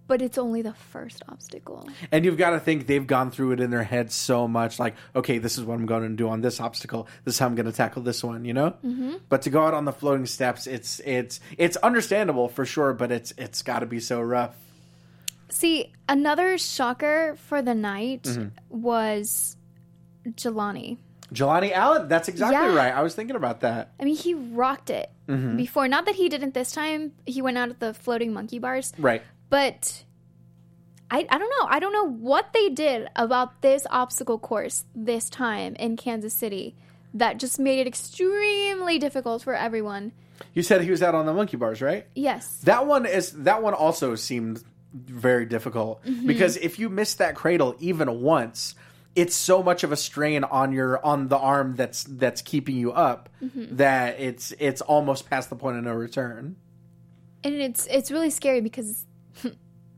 But 0.09 0.23
it's 0.23 0.38
only 0.38 0.62
the 0.62 0.73
first 0.73 1.23
obstacle 1.29 1.88
And 2.12 2.25
you've 2.25 2.37
got 2.38 2.51
to 2.51 2.61
think 2.61 2.87
they've 2.87 3.07
gone 3.07 3.31
through 3.31 3.53
it 3.53 3.61
in 3.61 3.71
their 3.71 3.83
heads 3.83 4.14
so 4.14 4.47
much, 4.47 4.79
like, 4.79 4.95
okay, 5.14 5.38
this 5.38 5.59
is 5.59 5.64
what 5.64 5.75
I'm 5.75 5.87
going 5.87 6.03
to 6.03 6.09
do 6.16 6.29
on 6.29 6.40
this 6.40 6.61
obstacle. 6.61 7.09
This 7.25 7.35
is 7.35 7.38
how 7.38 7.47
I'm 7.47 7.55
going 7.55 7.66
to 7.66 7.73
tackle 7.73 8.03
this 8.03 8.23
one, 8.23 8.45
you 8.45 8.55
know. 8.55 8.71
Mm-hmm. 8.85 9.14
But 9.29 9.42
to 9.42 9.51
go 9.51 9.64
out 9.66 9.75
on 9.75 9.85
the 9.85 9.92
floating 9.92 10.27
steps, 10.27 10.66
it's 10.66 11.01
it's 11.01 11.40
it's 11.59 11.77
understandable 11.79 12.49
for 12.49 12.64
sure, 12.64 12.92
but 12.92 13.11
it's 13.11 13.33
it's 13.37 13.62
got 13.62 13.81
to 13.81 13.87
be 13.87 14.01
so 14.01 14.21
rough. 14.21 14.55
See, 15.49 15.92
another 16.09 16.59
shocker 16.59 17.37
for 17.49 17.62
the 17.62 17.75
night 17.75 18.23
Mm-hmm. 18.25 18.81
was 18.83 19.57
Jelani. 20.29 20.99
Jelani 21.33 21.73
Allen, 21.73 22.09
that's 22.09 22.29
exactly 22.29 22.57
Yeah. 22.57 22.75
right. 22.75 22.95
I 22.95 23.03
was 23.03 23.14
thinking 23.14 23.37
about 23.37 23.61
that. 23.61 23.92
I 24.01 24.05
mean, 24.05 24.16
he 24.16 24.35
rocked 24.35 24.90
it 24.90 25.11
Mm-hmm. 25.29 25.57
before. 25.57 25.88
Not 25.88 26.07
that 26.07 26.14
he 26.14 26.29
didn't 26.29 26.55
this 26.55 26.71
time. 26.71 27.11
He 27.27 27.42
went 27.42 27.59
out 27.59 27.69
at 27.69 27.81
the 27.81 27.92
floating 27.95 28.33
monkey 28.33 28.61
bars, 28.61 28.92
Right. 28.97 29.23
But 29.48 30.04
I, 31.11 31.26
I 31.30 31.38
don't 31.38 31.50
know. 31.61 31.66
I 31.68 31.78
don't 31.78 31.92
know 31.92 32.09
what 32.11 32.52
they 32.52 32.68
did 32.70 33.09
about 33.16 33.62
this 33.62 33.87
obstacle 33.90 34.38
course 34.38 34.85
this 34.94 35.30
time 35.30 35.74
in 35.76 35.96
Kansas 35.96 36.35
City 36.35 36.74
that 37.14 37.38
just 37.38 37.59
made 37.59 37.78
it 37.78 37.87
extremely 37.87 38.98
difficult 38.98 39.42
for 39.42 39.54
everyone. 39.54 40.12
You 40.52 40.62
said 40.62 40.82
he 40.82 40.90
was 40.90 41.02
out 41.02 41.14
on 41.14 41.24
the 41.26 41.32
monkey 41.32 41.56
bars, 41.56 41.80
right? 41.80 42.06
Yes. 42.14 42.59
That 42.64 42.87
one 42.87 43.06
is 43.06 43.32
that 43.32 43.62
one 43.62 43.72
also 43.74 44.14
seemed 44.16 44.62
very 44.92 45.46
difficult 45.46 46.02
Mm-hmm. 46.04 46.26
because 46.26 46.56
if 46.56 46.78
you 46.78 46.88
miss 46.88 47.14
that 47.14 47.35
cradle 47.35 47.74
even 47.78 48.20
once, 48.20 48.74
it's 49.14 49.35
so 49.35 49.62
much 49.62 49.82
of 49.85 49.92
a 49.92 49.96
strain 49.96 50.44
on 50.44 50.72
your 50.72 51.04
on 51.04 51.28
the 51.28 51.38
arm 51.38 51.76
that's 51.76 52.04
that's 52.04 52.42
keeping 52.42 52.76
you 52.76 52.92
up 52.92 53.28
Mm-hmm. 53.42 53.76
that 53.76 54.18
it's 54.20 54.52
it's 54.59 54.80
almost 54.82 55.28
past 55.30 55.48
the 55.50 55.56
point 55.56 55.78
of 55.78 55.85
no 55.85 55.92
return. 55.92 56.56
and 57.44 57.54
it's 57.54 57.87
it's 57.87 58.11
really 58.11 58.30
scary 58.30 58.61
because 58.61 59.04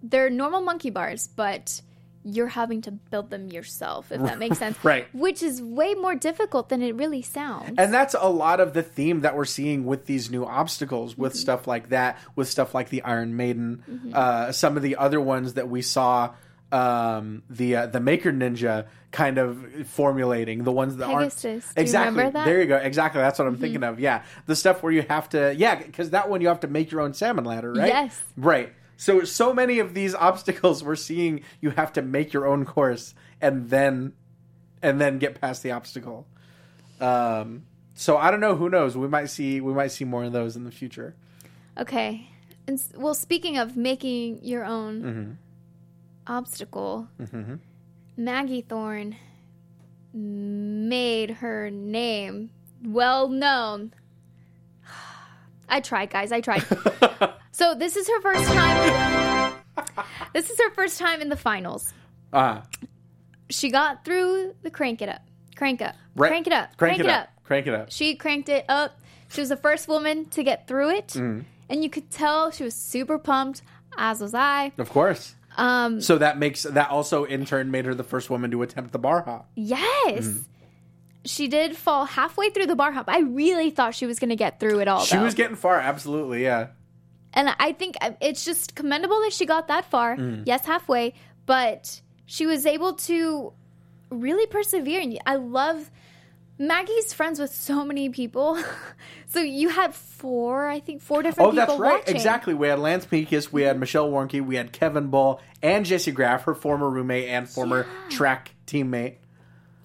they're 0.02 0.30
normal 0.30 0.60
monkey 0.60 0.90
bars, 0.90 1.28
but 1.34 1.80
you're 2.24 2.48
having 2.48 2.82
to 2.82 2.90
build 2.90 3.30
them 3.30 3.48
yourself, 3.48 4.12
if 4.12 4.20
that 4.20 4.38
makes 4.38 4.58
sense. 4.58 4.76
Right. 4.84 5.06
Which 5.14 5.42
is 5.42 5.62
way 5.62 5.94
more 5.94 6.14
difficult 6.14 6.68
than 6.68 6.82
it 6.82 6.94
really 6.94 7.22
sounds. 7.22 7.74
And 7.78 7.94
that's 7.94 8.14
a 8.18 8.28
lot 8.28 8.60
of 8.60 8.74
the 8.74 8.82
theme 8.82 9.20
that 9.20 9.34
we're 9.36 9.44
seeing 9.46 9.86
with 9.86 10.04
these 10.06 10.30
new 10.30 10.44
obstacles, 10.44 11.16
with 11.16 11.32
Mm-hmm. 11.32 11.38
stuff 11.38 11.66
like 11.66 11.88
that, 11.90 12.18
with 12.36 12.48
stuff 12.48 12.74
like 12.74 12.90
the 12.90 13.02
Iron 13.02 13.36
Maiden, 13.36 14.12
uh, 14.12 14.52
some 14.52 14.76
of 14.76 14.82
the 14.82 14.96
other 14.96 15.20
ones 15.20 15.54
that 15.54 15.70
we 15.70 15.80
saw, 15.80 16.34
um, 16.70 17.44
the 17.48 17.76
uh, 17.76 17.86
the 17.86 18.00
Maker 18.00 18.30
Ninja 18.30 18.88
kind 19.10 19.38
of 19.38 19.86
formulating 19.86 20.64
the 20.64 20.72
ones 20.72 20.96
that 20.96 21.08
Pegasus. 21.08 21.44
Aren't 21.44 21.76
you 21.78 21.82
exactly. 21.82 22.10
remember 22.10 22.32
that? 22.32 22.38
Mm-hmm. 22.40 22.48
There 22.50 22.60
you 22.60 22.66
go. 22.66 22.76
Exactly. 22.76 23.20
That's 23.22 23.38
what 23.38 23.48
I'm 23.48 23.56
thinking 23.56 23.82
of. 23.84 24.00
Yeah, 24.00 24.22
the 24.44 24.54
stuff 24.54 24.82
where 24.82 24.92
you 24.92 25.02
have 25.08 25.30
to. 25.30 25.54
Yeah, 25.56 25.76
because 25.76 26.10
that 26.10 26.28
one 26.28 26.42
you 26.42 26.48
have 26.48 26.60
to 26.60 26.68
make 26.68 26.90
your 26.90 27.00
own 27.00 27.14
salmon 27.14 27.44
ladder, 27.44 27.72
right? 27.72 27.88
Yes. 27.88 28.22
Right. 28.36 28.74
So 29.00 29.24
so 29.24 29.54
many 29.54 29.78
of 29.78 29.94
these 29.94 30.14
obstacles 30.28 30.84
we're 30.84 30.96
seeing 30.96 31.40
you 31.62 31.70
have 31.70 31.92
to 31.94 32.02
make 32.02 32.32
your 32.34 32.46
own 32.46 32.66
course 32.66 33.14
and 33.40 33.70
then 33.70 34.12
and 34.82 35.00
then 35.00 35.18
get 35.18 35.40
past 35.40 35.62
the 35.62 35.70
obstacle. 35.72 36.26
Um 37.00 37.62
so 37.94 38.16
I 38.18 38.30
don't 38.30 38.40
know, 38.40 38.54
who 38.56 38.68
knows? 38.68 38.96
We 38.96 39.08
might 39.08 39.30
see 39.30 39.60
we 39.60 39.72
might 39.72 39.92
see 39.92 40.04
more 40.04 40.24
of 40.24 40.32
those 40.32 40.54
in 40.56 40.64
the 40.64 40.70
future. 40.70 41.14
Okay. 41.78 42.28
And 42.66 42.78
s- 42.78 42.92
well, 42.96 43.14
speaking 43.14 43.56
of 43.56 43.76
making 43.76 44.40
your 44.44 44.64
own 44.64 45.02
Mm-hmm. 45.02 45.32
obstacle, 46.26 47.08
Maggie 48.16 48.60
Thorne 48.62 49.16
made 50.12 51.30
her 51.30 51.70
name 51.70 52.50
well 52.84 53.28
known. 53.28 53.92
I 55.68 55.80
tried, 55.80 56.10
guys. 56.10 56.32
I 56.32 56.40
tried. 56.40 56.64
so 57.52 57.74
this 57.74 57.96
is 57.96 58.08
her 58.08 58.20
first 58.20 58.44
time. 58.44 59.54
this 60.32 60.50
is 60.50 60.58
her 60.58 60.70
first 60.74 60.98
time 60.98 61.20
in 61.20 61.28
the 61.28 61.36
finals. 61.36 61.92
Ah, 62.32 62.62
She 63.50 63.70
got 63.70 64.04
through 64.04 64.54
the 64.62 64.70
crank 64.70 65.00
it 65.02 65.08
up, 65.08 65.22
crank 65.56 65.80
up, 65.82 65.94
right. 66.14 66.28
crank 66.28 66.46
it 66.46 66.52
up, 66.52 66.76
Crank, 66.76 67.00
it 67.00 67.06
up. 67.06 67.28
Crank 67.44 67.66
it 67.66 67.74
up. 67.74 67.90
She 67.90 68.14
cranked 68.14 68.48
it 68.50 68.64
up. 68.68 68.98
She 69.30 69.40
was 69.40 69.48
the 69.48 69.56
first 69.56 69.88
woman 69.88 70.26
to 70.30 70.42
get 70.42 70.66
through 70.68 70.90
it, 70.90 71.08
Mm. 71.08 71.44
and 71.70 71.82
you 71.82 71.88
could 71.90 72.10
tell 72.10 72.50
she 72.50 72.64
was 72.64 72.74
super 72.74 73.18
pumped. 73.18 73.62
As 73.96 74.20
was 74.20 74.32
I. 74.34 74.70
Of 74.78 74.90
course. 74.90 75.34
Um, 75.56 76.00
So 76.00 76.18
that 76.18 76.38
makes 76.38 76.62
that 76.62 76.90
also 76.90 77.24
in 77.24 77.44
turn 77.46 77.70
made 77.70 77.84
her 77.86 77.94
the 77.94 78.04
first 78.04 78.30
woman 78.30 78.50
to 78.52 78.62
attempt 78.62 78.92
the 78.92 78.98
bar 78.98 79.22
hop. 79.22 79.50
yes, 79.56 80.26
Mm-hmm. 80.26 80.38
She 81.28 81.46
did 81.48 81.76
fall 81.76 82.04
halfway 82.04 82.50
through 82.50 82.66
the 82.66 82.76
bar 82.76 82.90
hop. 82.92 83.04
I 83.08 83.20
really 83.20 83.70
thought 83.70 83.94
she 83.94 84.06
was 84.06 84.18
going 84.18 84.30
to 84.30 84.36
get 84.36 84.58
through 84.60 84.80
it 84.80 84.88
all. 84.88 85.04
She 85.04 85.16
though. 85.16 85.24
was 85.24 85.34
getting 85.34 85.56
far, 85.56 85.78
absolutely, 85.78 86.42
yeah. 86.42 86.68
and 87.34 87.48
I 87.58 87.72
think 87.72 87.96
uh, 88.00 88.12
it's 88.20 88.44
just 88.44 88.74
commendable 88.74 89.20
that 89.22 89.32
she 89.32 89.46
got 89.46 89.68
that 89.68 89.84
far. 89.90 90.16
Mm. 90.16 90.42
Yes, 90.46 90.64
halfway, 90.64 91.14
but 91.46 92.00
she 92.26 92.46
was 92.46 92.66
able 92.66 92.94
to 92.94 93.52
really 94.10 94.46
persevere. 94.46 95.00
And 95.00 95.18
I 95.26 95.36
love 95.36 95.90
Maggie's 96.58 97.12
friends 97.12 97.38
with 97.38 97.52
so 97.54 97.84
many 97.84 98.08
people. 98.08 98.58
so 99.26 99.40
you 99.40 99.68
had 99.68 99.94
four, 99.94 100.66
I 100.66 100.80
think, 100.80 101.02
four 101.02 101.22
different 101.22 101.48
Oh, 101.48 101.50
people 101.52 101.66
that's 101.66 101.78
right. 101.78 101.98
watching. 102.00 102.16
Exactly. 102.16 102.54
We 102.54 102.68
had 102.68 102.78
Lance 102.78 103.06
Pekus, 103.06 103.52
we 103.52 103.62
had 103.62 103.78
Michelle 103.78 104.10
Warnky, 104.10 104.44
we 104.44 104.56
had 104.56 104.72
Kevin 104.72 105.08
Bull, 105.08 105.40
and 105.62 105.84
Jessie 105.84 106.10
Graff, 106.10 106.44
her 106.44 106.54
former 106.54 106.88
roommate 106.88 107.28
and 107.28 107.48
former 107.48 107.86
track 108.10 108.54
teammate. 108.66 109.16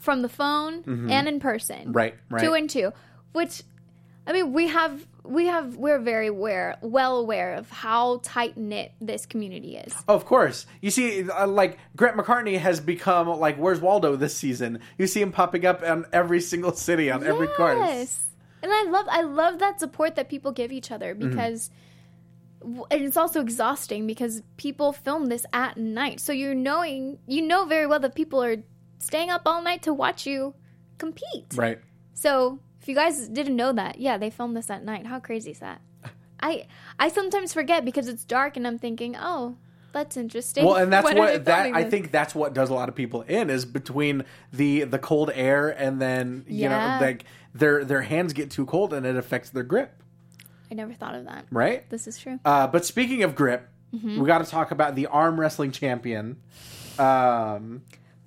From 0.04 0.22
the 0.22 0.30
phone 0.30 0.84
and 1.10 1.28
in 1.28 1.40
person. 1.40 1.80
Mm-hmm. 1.80 1.92
Right, 1.94 2.16
right. 2.30 2.44
Two 2.44 2.54
and 2.54 2.70
two. 2.70 2.92
Which 3.32 3.64
I 4.28 4.34
mean 4.34 4.54
we 4.54 4.68
have 4.68 5.06
we 5.24 5.46
have 5.48 5.78
we're 5.78 6.00
very 6.00 6.28
aware 6.28 6.76
well 6.82 7.18
aware 7.18 7.56
of 7.56 7.70
how 7.70 8.20
tight 8.24 8.58
knit 8.58 8.92
this 9.00 9.26
community 9.26 9.78
is. 9.78 9.96
Of 10.08 10.26
course. 10.26 10.66
You 10.82 10.92
see, 10.92 11.30
uh, 11.30 11.48
like, 11.48 11.78
Grant 11.96 12.18
McCartney 12.18 12.60
has 12.60 12.82
become, 12.82 13.28
like, 13.40 13.56
Where's 13.56 13.80
Waldo 13.80 14.18
this 14.18 14.36
season? 14.36 14.80
You 14.98 15.08
see 15.08 15.22
him 15.22 15.32
popping 15.32 15.66
up 15.66 15.82
in 15.82 16.06
every 16.12 16.42
single 16.42 16.74
city 16.74 17.10
on 17.10 17.24
every 17.24 17.48
course. 17.48 17.78
Yes. 17.80 18.26
And 18.62 18.72
I 18.72 18.84
love 18.90 19.06
I 19.10 19.22
love 19.22 19.60
that 19.60 19.80
support 19.80 20.16
that 20.16 20.28
people 20.30 20.52
give 20.52 20.72
each 20.74 20.92
other 20.92 21.16
Mm-hmm. 21.16 21.30
because 21.30 21.72
and 22.92 23.02
it's 23.04 23.18
also 23.18 23.42
exhausting 23.42 24.08
because 24.08 24.42
people 24.56 24.94
film 24.94 25.26
this 25.28 25.46
at 25.52 25.76
night. 25.76 26.20
So 26.22 26.32
you're 26.32 26.56
knowing 26.56 27.18
you 27.28 27.42
know 27.42 27.66
very 27.66 27.88
well 27.88 28.00
that 28.00 28.16
people 28.16 28.42
are 28.44 28.58
staying 29.04 29.30
up 29.30 29.44
all 29.46 29.62
night 29.62 29.82
to 29.84 29.94
watch 29.94 30.26
you 30.26 30.54
compete. 30.98 31.46
Right. 31.56 31.80
So 32.14 32.60
if 32.82 32.88
you 32.88 32.96
guys 32.96 33.28
didn't 33.28 33.56
know 33.56 33.74
that, 33.74 34.00
yeah, 34.00 34.18
they 34.18 34.30
filmed 34.30 34.56
this 34.58 34.70
at 34.70 34.84
night. 34.84 35.06
How 35.06 35.20
crazy 35.20 35.52
is 35.52 35.60
that? 35.60 35.82
I 36.42 36.66
I 37.00 37.10
sometimes 37.10 37.54
forget 37.54 37.86
because 37.86 38.08
it's 38.08 38.24
dark 38.24 38.58
and 38.58 38.66
I'm 38.68 38.78
thinking, 38.80 39.16
oh, 39.18 39.58
that's 39.92 40.18
interesting. 40.18 40.66
Well, 40.66 40.76
and 40.78 40.92
that's 40.92 41.06
When 41.06 41.18
what 41.18 41.46
that 41.46 41.64
filming 41.64 41.76
I 41.76 41.84
this? 41.84 41.92
think 41.92 42.12
that's 42.12 42.34
what 42.34 42.54
does 42.54 42.70
a 42.70 42.74
lot 42.74 42.90
of 42.90 42.96
people 42.96 43.22
in 43.24 43.50
is 43.50 43.66
between 43.66 44.26
the 44.52 44.84
the 44.86 45.00
cold 45.00 45.32
air 45.34 45.70
and 45.70 46.02
then 46.02 46.46
you 46.48 46.64
Yeah. 46.70 46.98
know 47.00 47.06
like 47.06 47.26
their 47.54 47.84
their 47.86 48.02
hands 48.02 48.34
get 48.34 48.50
too 48.52 48.66
cold 48.66 48.94
and 48.94 49.06
it 49.06 49.16
affects 49.16 49.50
their 49.52 49.64
grip, 49.64 50.02
I 50.72 50.74
never 50.76 50.94
thought 50.94 51.14
of 51.16 51.26
that. 51.26 51.46
right? 51.52 51.88
This 51.90 52.08
is 52.08 52.18
true. 52.18 52.40
Uh, 52.44 52.66
but 52.68 52.86
speaking 52.86 53.24
of 53.24 53.36
grip, 53.36 53.70
Mm-hmm. 53.94 54.20
we 54.20 54.26
got 54.26 54.44
to 54.44 54.50
talk 54.50 54.72
about 54.72 54.96
the 54.96 55.06
arm 55.06 55.40
wrestling 55.40 55.72
champion, 55.72 56.38
um, 56.98 57.84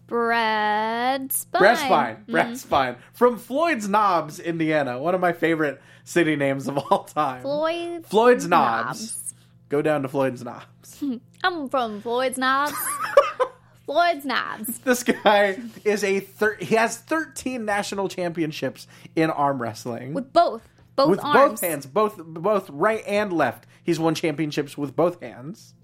Brad 0.07 1.33
Spine. 1.33 1.61
Brett 1.61 1.79
Spine. 1.79 2.15
Mm-hmm. 2.17 2.33
Brett 2.33 2.57
Spine 2.57 2.97
from 3.13 3.39
Floyd's 3.39 3.89
Knobs, 3.89 4.39
Indiana. 4.39 4.99
One 5.01 5.15
of 5.15 5.21
my 5.21 5.33
favorite 5.33 5.81
city 6.05 6.37
names 6.37 6.69
of 6.69 6.79
all 6.79 7.05
time. 7.05 7.43
Floyd 7.43 8.07
Floyd's 8.07 8.47
Knobs. 8.47 9.35
Go 9.69 9.83
down 9.83 10.03
to 10.03 10.09
Floyd's 10.09 10.45
Knobs. 10.45 11.03
I'm 11.45 11.69
from 11.69 12.01
Floyd's 12.01 12.39
Knobs. 12.39 12.73
Floyd's 13.87 14.25
Knobs. 14.25 14.79
this 14.81 15.03
guy 15.05 15.59
is 15.85 16.03
a 16.03 16.21
thir- 16.21 16.57
he 16.61 16.75
has 16.75 16.99
13 16.99 17.65
national 17.65 18.09
championships 18.09 18.87
in 19.15 19.31
arm 19.31 19.61
wrestling. 19.63 20.13
With 20.13 20.33
both. 20.33 20.63
Both 20.97 21.11
with 21.11 21.21
arms. 21.23 21.37
both 21.37 21.61
hands, 21.61 21.87
both 21.87 22.17
both 22.17 22.71
right 22.71 23.03
and 23.07 23.33
left. 23.33 23.67
He's 23.85 24.01
won 24.01 24.15
championships 24.15 24.79
with 24.79 24.97
both 24.97 25.21
hands. 25.21 25.75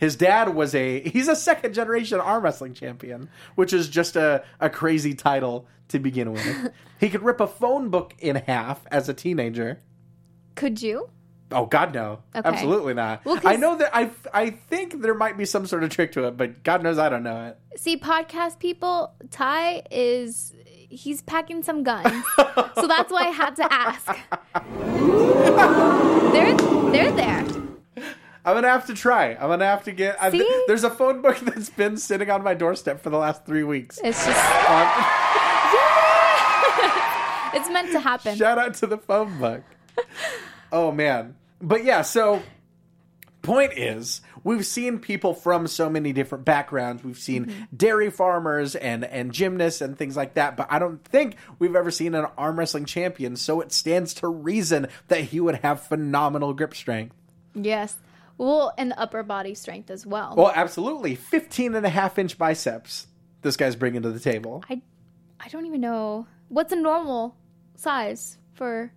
His 0.00 0.16
dad 0.16 0.54
was 0.54 0.74
a 0.74 1.00
he's 1.00 1.28
a 1.28 1.36
second 1.36 1.74
generation 1.74 2.20
arm 2.20 2.42
wrestling 2.42 2.72
champion, 2.72 3.28
which 3.54 3.74
is 3.74 3.86
just 3.88 4.16
a, 4.16 4.42
a 4.58 4.70
crazy 4.70 5.14
title 5.14 5.66
to 5.88 5.98
begin 5.98 6.32
with. 6.32 6.72
he 6.98 7.10
could 7.10 7.22
rip 7.22 7.38
a 7.38 7.46
phone 7.46 7.90
book 7.90 8.14
in 8.18 8.36
half 8.36 8.80
as 8.90 9.10
a 9.10 9.14
teenager. 9.14 9.82
Could 10.54 10.80
you? 10.80 11.10
Oh 11.52 11.66
God, 11.66 11.92
no, 11.92 12.20
Okay. 12.34 12.48
absolutely 12.48 12.94
not. 12.94 13.24
Well, 13.26 13.40
I 13.44 13.56
know 13.56 13.76
that 13.76 13.94
I 13.94 14.10
I 14.32 14.50
think 14.50 15.02
there 15.02 15.14
might 15.14 15.36
be 15.36 15.44
some 15.44 15.66
sort 15.66 15.84
of 15.84 15.90
trick 15.90 16.12
to 16.12 16.26
it, 16.28 16.36
but 16.36 16.62
God 16.62 16.82
knows 16.82 16.96
I 16.96 17.10
don't 17.10 17.22
know 17.22 17.48
it. 17.48 17.58
See, 17.78 17.98
podcast 17.98 18.58
people, 18.58 19.12
Ty 19.30 19.82
is 19.90 20.54
he's 20.88 21.20
packing 21.20 21.62
some 21.62 21.82
guns. 21.82 22.24
so 22.38 22.86
that's 22.86 23.12
why 23.12 23.26
I 23.26 23.32
had 23.34 23.54
to 23.56 23.70
ask. 23.70 24.16
they're 26.32 26.56
they're 26.90 27.12
there. 27.12 27.69
I'm 28.44 28.54
gonna 28.54 28.68
have 28.68 28.86
to 28.86 28.94
try. 28.94 29.32
I'm 29.32 29.48
gonna 29.48 29.66
have 29.66 29.84
to 29.84 29.92
get. 29.92 30.16
There's 30.66 30.84
a 30.84 30.90
phone 30.90 31.20
book 31.22 31.38
that's 31.42 31.70
been 31.70 31.96
sitting 31.96 32.30
on 32.30 32.42
my 32.42 32.54
doorstep 32.54 33.02
for 33.02 33.10
the 33.10 33.18
last 33.18 33.44
three 33.44 33.64
weeks. 33.64 33.98
It's 34.02 34.24
just 34.24 34.68
Um, 34.68 34.88
it's 37.54 37.68
meant 37.70 37.90
to 37.92 38.00
happen. 38.00 38.36
Shout 38.36 38.58
out 38.58 38.74
to 38.74 38.86
the 38.86 38.98
phone 38.98 39.38
book. 39.38 39.62
Oh 40.72 40.92
man. 40.92 41.34
But 41.60 41.84
yeah, 41.84 42.02
so 42.02 42.42
point 43.42 43.72
is, 43.76 44.20
we've 44.44 44.64
seen 44.64 44.98
people 44.98 45.34
from 45.34 45.66
so 45.66 45.90
many 45.90 46.12
different 46.12 46.44
backgrounds. 46.44 47.02
We've 47.04 47.18
seen 47.18 47.46
Mm-hmm. 47.46 47.76
dairy 47.76 48.10
farmers 48.10 48.74
and 48.76 49.04
and 49.04 49.32
gymnasts 49.32 49.80
and 49.80 49.96
things 49.98 50.16
like 50.16 50.34
that, 50.34 50.56
but 50.56 50.68
I 50.70 50.78
don't 50.78 51.04
think 51.04 51.36
we've 51.58 51.76
ever 51.76 51.90
seen 51.90 52.14
an 52.14 52.26
arm 52.38 52.58
wrestling 52.58 52.84
champion, 52.86 53.36
so 53.36 53.60
it 53.60 53.72
stands 53.72 54.14
to 54.14 54.28
reason 54.28 54.86
that 55.08 55.20
he 55.24 55.40
would 55.40 55.56
have 55.56 55.82
phenomenal 55.82 56.54
grip 56.54 56.74
strength. 56.74 57.14
Yes. 57.54 57.96
Well, 58.40 58.72
and 58.78 58.90
the 58.90 58.98
upper 58.98 59.22
body 59.22 59.54
strength 59.54 59.90
as 59.90 60.06
well. 60.06 60.34
Well, 60.36 60.50
absolutely. 60.54 61.14
15 61.14 61.74
and 61.74 61.84
a 61.84 61.90
half 61.90 62.18
inch 62.18 62.38
biceps 62.38 63.06
this 63.42 63.56
guy's 63.56 63.76
bringing 63.76 64.02
to 64.02 64.10
the 64.10 64.20
table. 64.20 64.64
I 64.68 64.80
I 65.38 65.48
don't 65.48 65.66
even 65.66 65.80
know 65.80 66.26
what's 66.48 66.72
a 66.72 66.76
normal 66.76 67.36
size 67.76 68.38
for 68.54 68.92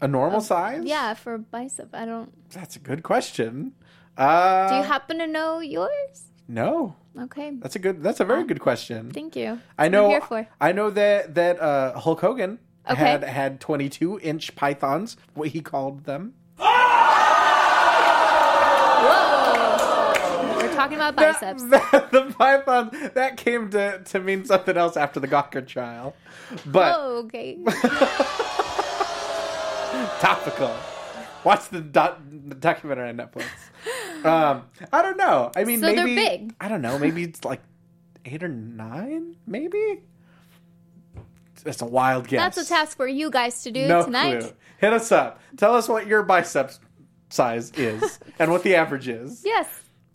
A 0.00 0.08
normal 0.08 0.40
size? 0.40 0.82
yeah 0.84 1.14
for 1.14 1.38
bicep. 1.38 1.90
I 1.94 2.04
don't. 2.06 2.32
That's 2.50 2.76
a 2.76 2.78
good 2.78 3.02
question. 3.02 3.72
Uh, 4.16 4.68
Do 4.70 4.76
you 4.76 4.82
happen 4.82 5.18
to 5.18 5.26
know 5.26 5.60
yours? 5.60 6.24
no. 6.48 6.96
Okay. 7.18 7.52
That's 7.60 7.76
a 7.76 7.78
good. 7.78 8.02
That's 8.02 8.20
a 8.20 8.26
very 8.26 8.44
good 8.44 8.60
question. 8.60 9.10
Thank 9.10 9.36
you. 9.36 9.58
I 9.78 9.88
know. 9.88 10.04
I'm 10.04 10.10
here 10.10 10.20
for. 10.20 10.46
I 10.60 10.72
know 10.72 10.90
that 10.90 11.34
that 11.34 11.60
uh, 11.60 11.98
Hulk 11.98 12.20
Hogan 12.20 12.58
Okay. 12.88 13.00
had 13.00 13.24
had 13.24 13.60
22 13.60 14.20
inch 14.22 14.54
pythons, 14.54 15.16
what 15.34 15.48
he 15.48 15.60
called 15.62 16.04
them. 16.04 16.34
Talking 20.86 20.98
about 20.98 21.16
biceps. 21.16 21.62
That- 21.70 22.10
the 22.12 22.34
python 22.38 22.90
that 23.14 23.36
came 23.36 23.70
to 23.70 24.00
to 24.04 24.20
mean 24.20 24.44
something 24.44 24.76
else 24.76 24.96
after 24.96 25.20
the 25.20 25.28
Gawker 25.28 25.66
trial, 25.66 26.14
but 26.66 26.94
Oh, 26.96 27.16
okay. 27.26 27.58
topical. 30.20 30.74
Watch 31.44 31.68
the, 31.68 31.80
doc- 31.80 32.18
the 32.48 32.54
documentary 32.56 33.08
on 33.10 33.16
Netflix. 33.16 33.44
Um, 34.24 34.64
I 34.92 35.02
don't 35.02 35.16
know. 35.16 35.52
I 35.56 35.64
mean, 35.64 35.80
So 35.80 35.86
they're 35.86 36.04
maybe 36.04 36.16
big. 36.16 36.54
I 36.60 36.68
don't 36.68 36.82
know. 36.82 36.98
Maybe 36.98 37.22
it's 37.22 37.44
like 37.44 37.60
eight 38.24 38.42
or 38.42 38.48
nine. 38.48 39.36
Maybe 39.46 40.00
that's 41.62 41.82
a 41.82 41.86
wild 41.86 42.26
guess. 42.28 42.40
That's 42.56 42.58
a 42.68 42.74
task 42.74 42.96
for 42.96 43.06
you 43.06 43.30
guys 43.30 43.62
to 43.62 43.70
do 43.70 43.86
No 43.86 44.04
tonight. 44.04 44.40
clue. 44.40 44.52
Hit 44.78 44.92
us 44.92 45.12
up. 45.12 45.40
Tell 45.56 45.74
us 45.74 45.88
what 45.88 46.06
your 46.06 46.22
biceps 46.24 46.80
size 47.28 47.70
is 47.76 48.18
and 48.38 48.50
what 48.50 48.62
the 48.64 48.74
average 48.74 49.08
is. 49.08 49.42
Yes. 49.44 49.68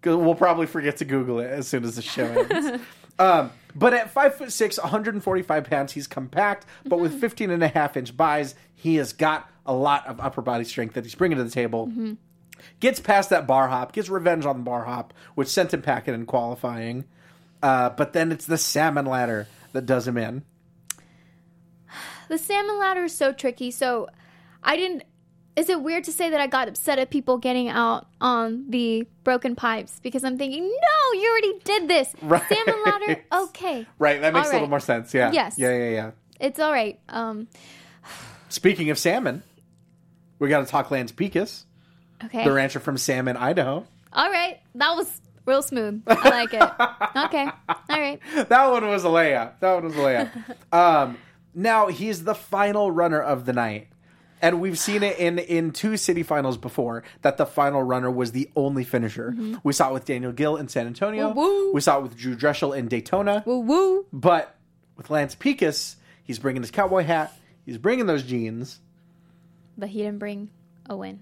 We'll 0.03 0.35
probably 0.35 0.65
forget 0.67 0.97
to 0.97 1.05
Google 1.05 1.39
it 1.39 1.49
as 1.49 1.67
soon 1.67 1.83
as 1.83 1.95
the 1.95 2.01
show 2.01 2.25
ends. 2.49 2.81
um, 3.19 3.51
but 3.75 3.93
at 3.93 4.09
five 4.09 4.35
foot 4.35 4.51
six, 4.51 4.79
145 4.79 5.63
pounds, 5.65 5.91
he's 5.93 6.07
compact. 6.07 6.65
But 6.85 6.99
with 6.99 7.19
15 7.19 7.51
and 7.51 7.63
a 7.63 7.67
half 7.67 7.95
inch 7.95 8.15
buys, 8.17 8.55
he 8.75 8.95
has 8.95 9.13
got 9.13 9.49
a 9.65 9.73
lot 9.73 10.07
of 10.07 10.19
upper 10.19 10.41
body 10.41 10.63
strength 10.63 10.95
that 10.95 11.03
he's 11.05 11.15
bringing 11.15 11.37
to 11.37 11.43
the 11.43 11.51
table. 11.51 11.91
Gets 12.79 12.99
past 12.99 13.29
that 13.29 13.47
bar 13.47 13.67
hop, 13.69 13.91
gets 13.93 14.09
revenge 14.09 14.45
on 14.45 14.57
the 14.57 14.63
bar 14.63 14.85
hop, 14.85 15.13
which 15.35 15.47
sent 15.47 15.73
him 15.73 15.81
packing 15.81 16.13
in 16.13 16.25
qualifying. 16.25 17.05
Uh, 17.61 17.89
but 17.91 18.13
then 18.13 18.31
it's 18.31 18.45
the 18.47 18.57
salmon 18.57 19.05
ladder 19.05 19.47
that 19.73 19.85
does 19.85 20.07
him 20.07 20.17
in. 20.17 20.43
The 22.27 22.37
salmon 22.37 22.79
ladder 22.79 23.03
is 23.03 23.15
so 23.15 23.33
tricky. 23.33 23.71
So 23.71 24.07
I 24.63 24.77
didn't. 24.77 25.03
Is 25.55 25.69
it 25.69 25.81
weird 25.81 26.05
to 26.05 26.11
say 26.11 26.29
that 26.29 26.39
I 26.39 26.47
got 26.47 26.69
upset 26.69 26.97
at 26.97 27.09
people 27.09 27.37
getting 27.37 27.67
out 27.67 28.07
on 28.21 28.69
the 28.69 29.05
broken 29.23 29.55
pipes 29.55 29.99
because 30.01 30.23
I'm 30.23 30.37
thinking, 30.37 30.63
no, 30.63 31.19
you 31.19 31.29
already 31.29 31.59
did 31.63 31.87
this. 31.87 32.13
Right. 32.21 32.43
Salmon 32.47 32.83
ladder, 32.85 33.25
okay. 33.33 33.85
Right, 33.99 34.21
that 34.21 34.33
makes 34.33 34.47
All 34.47 34.53
a 34.53 34.55
little 34.55 34.69
more 34.69 34.79
sense. 34.79 35.13
Yeah. 35.13 35.31
Yes. 35.31 35.55
Yeah, 35.57 35.77
yeah, 35.77 35.89
yeah. 35.89 36.11
It's 36.39 36.59
all 36.59 36.71
right. 36.71 36.99
Um, 37.09 37.47
Speaking 38.49 38.89
of 38.89 38.97
salmon, 38.97 39.43
we 40.39 40.49
got 40.49 40.59
to 40.59 40.65
talk 40.65 40.89
Lance 40.91 41.11
Pekus, 41.11 41.65
okay. 42.25 42.43
the 42.43 42.51
rancher 42.51 42.79
from 42.79 42.97
Salmon, 42.97 43.37
Idaho. 43.37 43.85
All 44.13 44.29
right. 44.29 44.59
That 44.75 44.95
was 44.95 45.21
real 45.45 45.61
smooth. 45.61 46.03
I 46.07 46.29
like 46.29 46.53
it. 46.53 46.61
okay. 47.25 47.49
All 47.69 47.99
right. 47.99 48.19
that 48.49 48.65
one 48.67 48.87
was 48.87 49.03
a 49.03 49.07
layup. 49.07 49.59
That 49.59 49.73
one 49.73 49.85
was 49.85 49.95
a 49.95 49.99
layup. 49.99 50.55
um, 50.77 51.17
now 51.53 51.87
he's 51.87 52.23
the 52.23 52.35
final 52.35 52.91
runner 52.91 53.21
of 53.21 53.45
the 53.45 53.53
night, 53.53 53.87
and 54.41 54.59
we've 54.59 54.77
seen 54.79 55.03
it 55.03 55.17
in 55.17 55.39
in 55.39 55.71
two 55.71 55.97
city 55.97 56.23
finals 56.23 56.57
before 56.57 57.03
that 57.21 57.37
the 57.37 57.45
final 57.45 57.83
runner 57.83 58.09
was 58.09 58.31
the 58.31 58.49
only 58.55 58.83
finisher. 58.83 59.35
We 59.63 59.73
saw 59.73 59.89
it 59.89 59.93
with 59.93 60.05
Daniel 60.05 60.31
Gill 60.31 60.57
in 60.57 60.67
San 60.67 60.87
Antonio. 60.87 61.29
Mm-hmm. 61.29 61.39
Woo 61.39 61.65
woo. 61.67 61.73
We 61.73 61.81
saw 61.81 61.99
it 61.99 62.03
with 62.03 62.17
Drew 62.17 62.35
Drechsel 62.35 62.77
in 62.77 62.87
Daytona. 62.87 63.43
Woo 63.45 63.59
woo. 63.59 64.05
But 64.11 64.55
with 64.97 65.09
Lance 65.09 65.35
Pekus, 65.35 65.95
he's 66.23 66.39
bringing 66.39 66.61
his 66.61 66.71
cowboy 66.71 67.03
hat. 67.03 67.33
He's 67.65 67.77
bringing 67.77 68.05
those 68.07 68.23
jeans. 68.23 68.79
But 69.77 69.89
he 69.89 69.99
didn't 69.99 70.19
bring 70.19 70.49
a 70.89 70.95
win. 70.95 71.21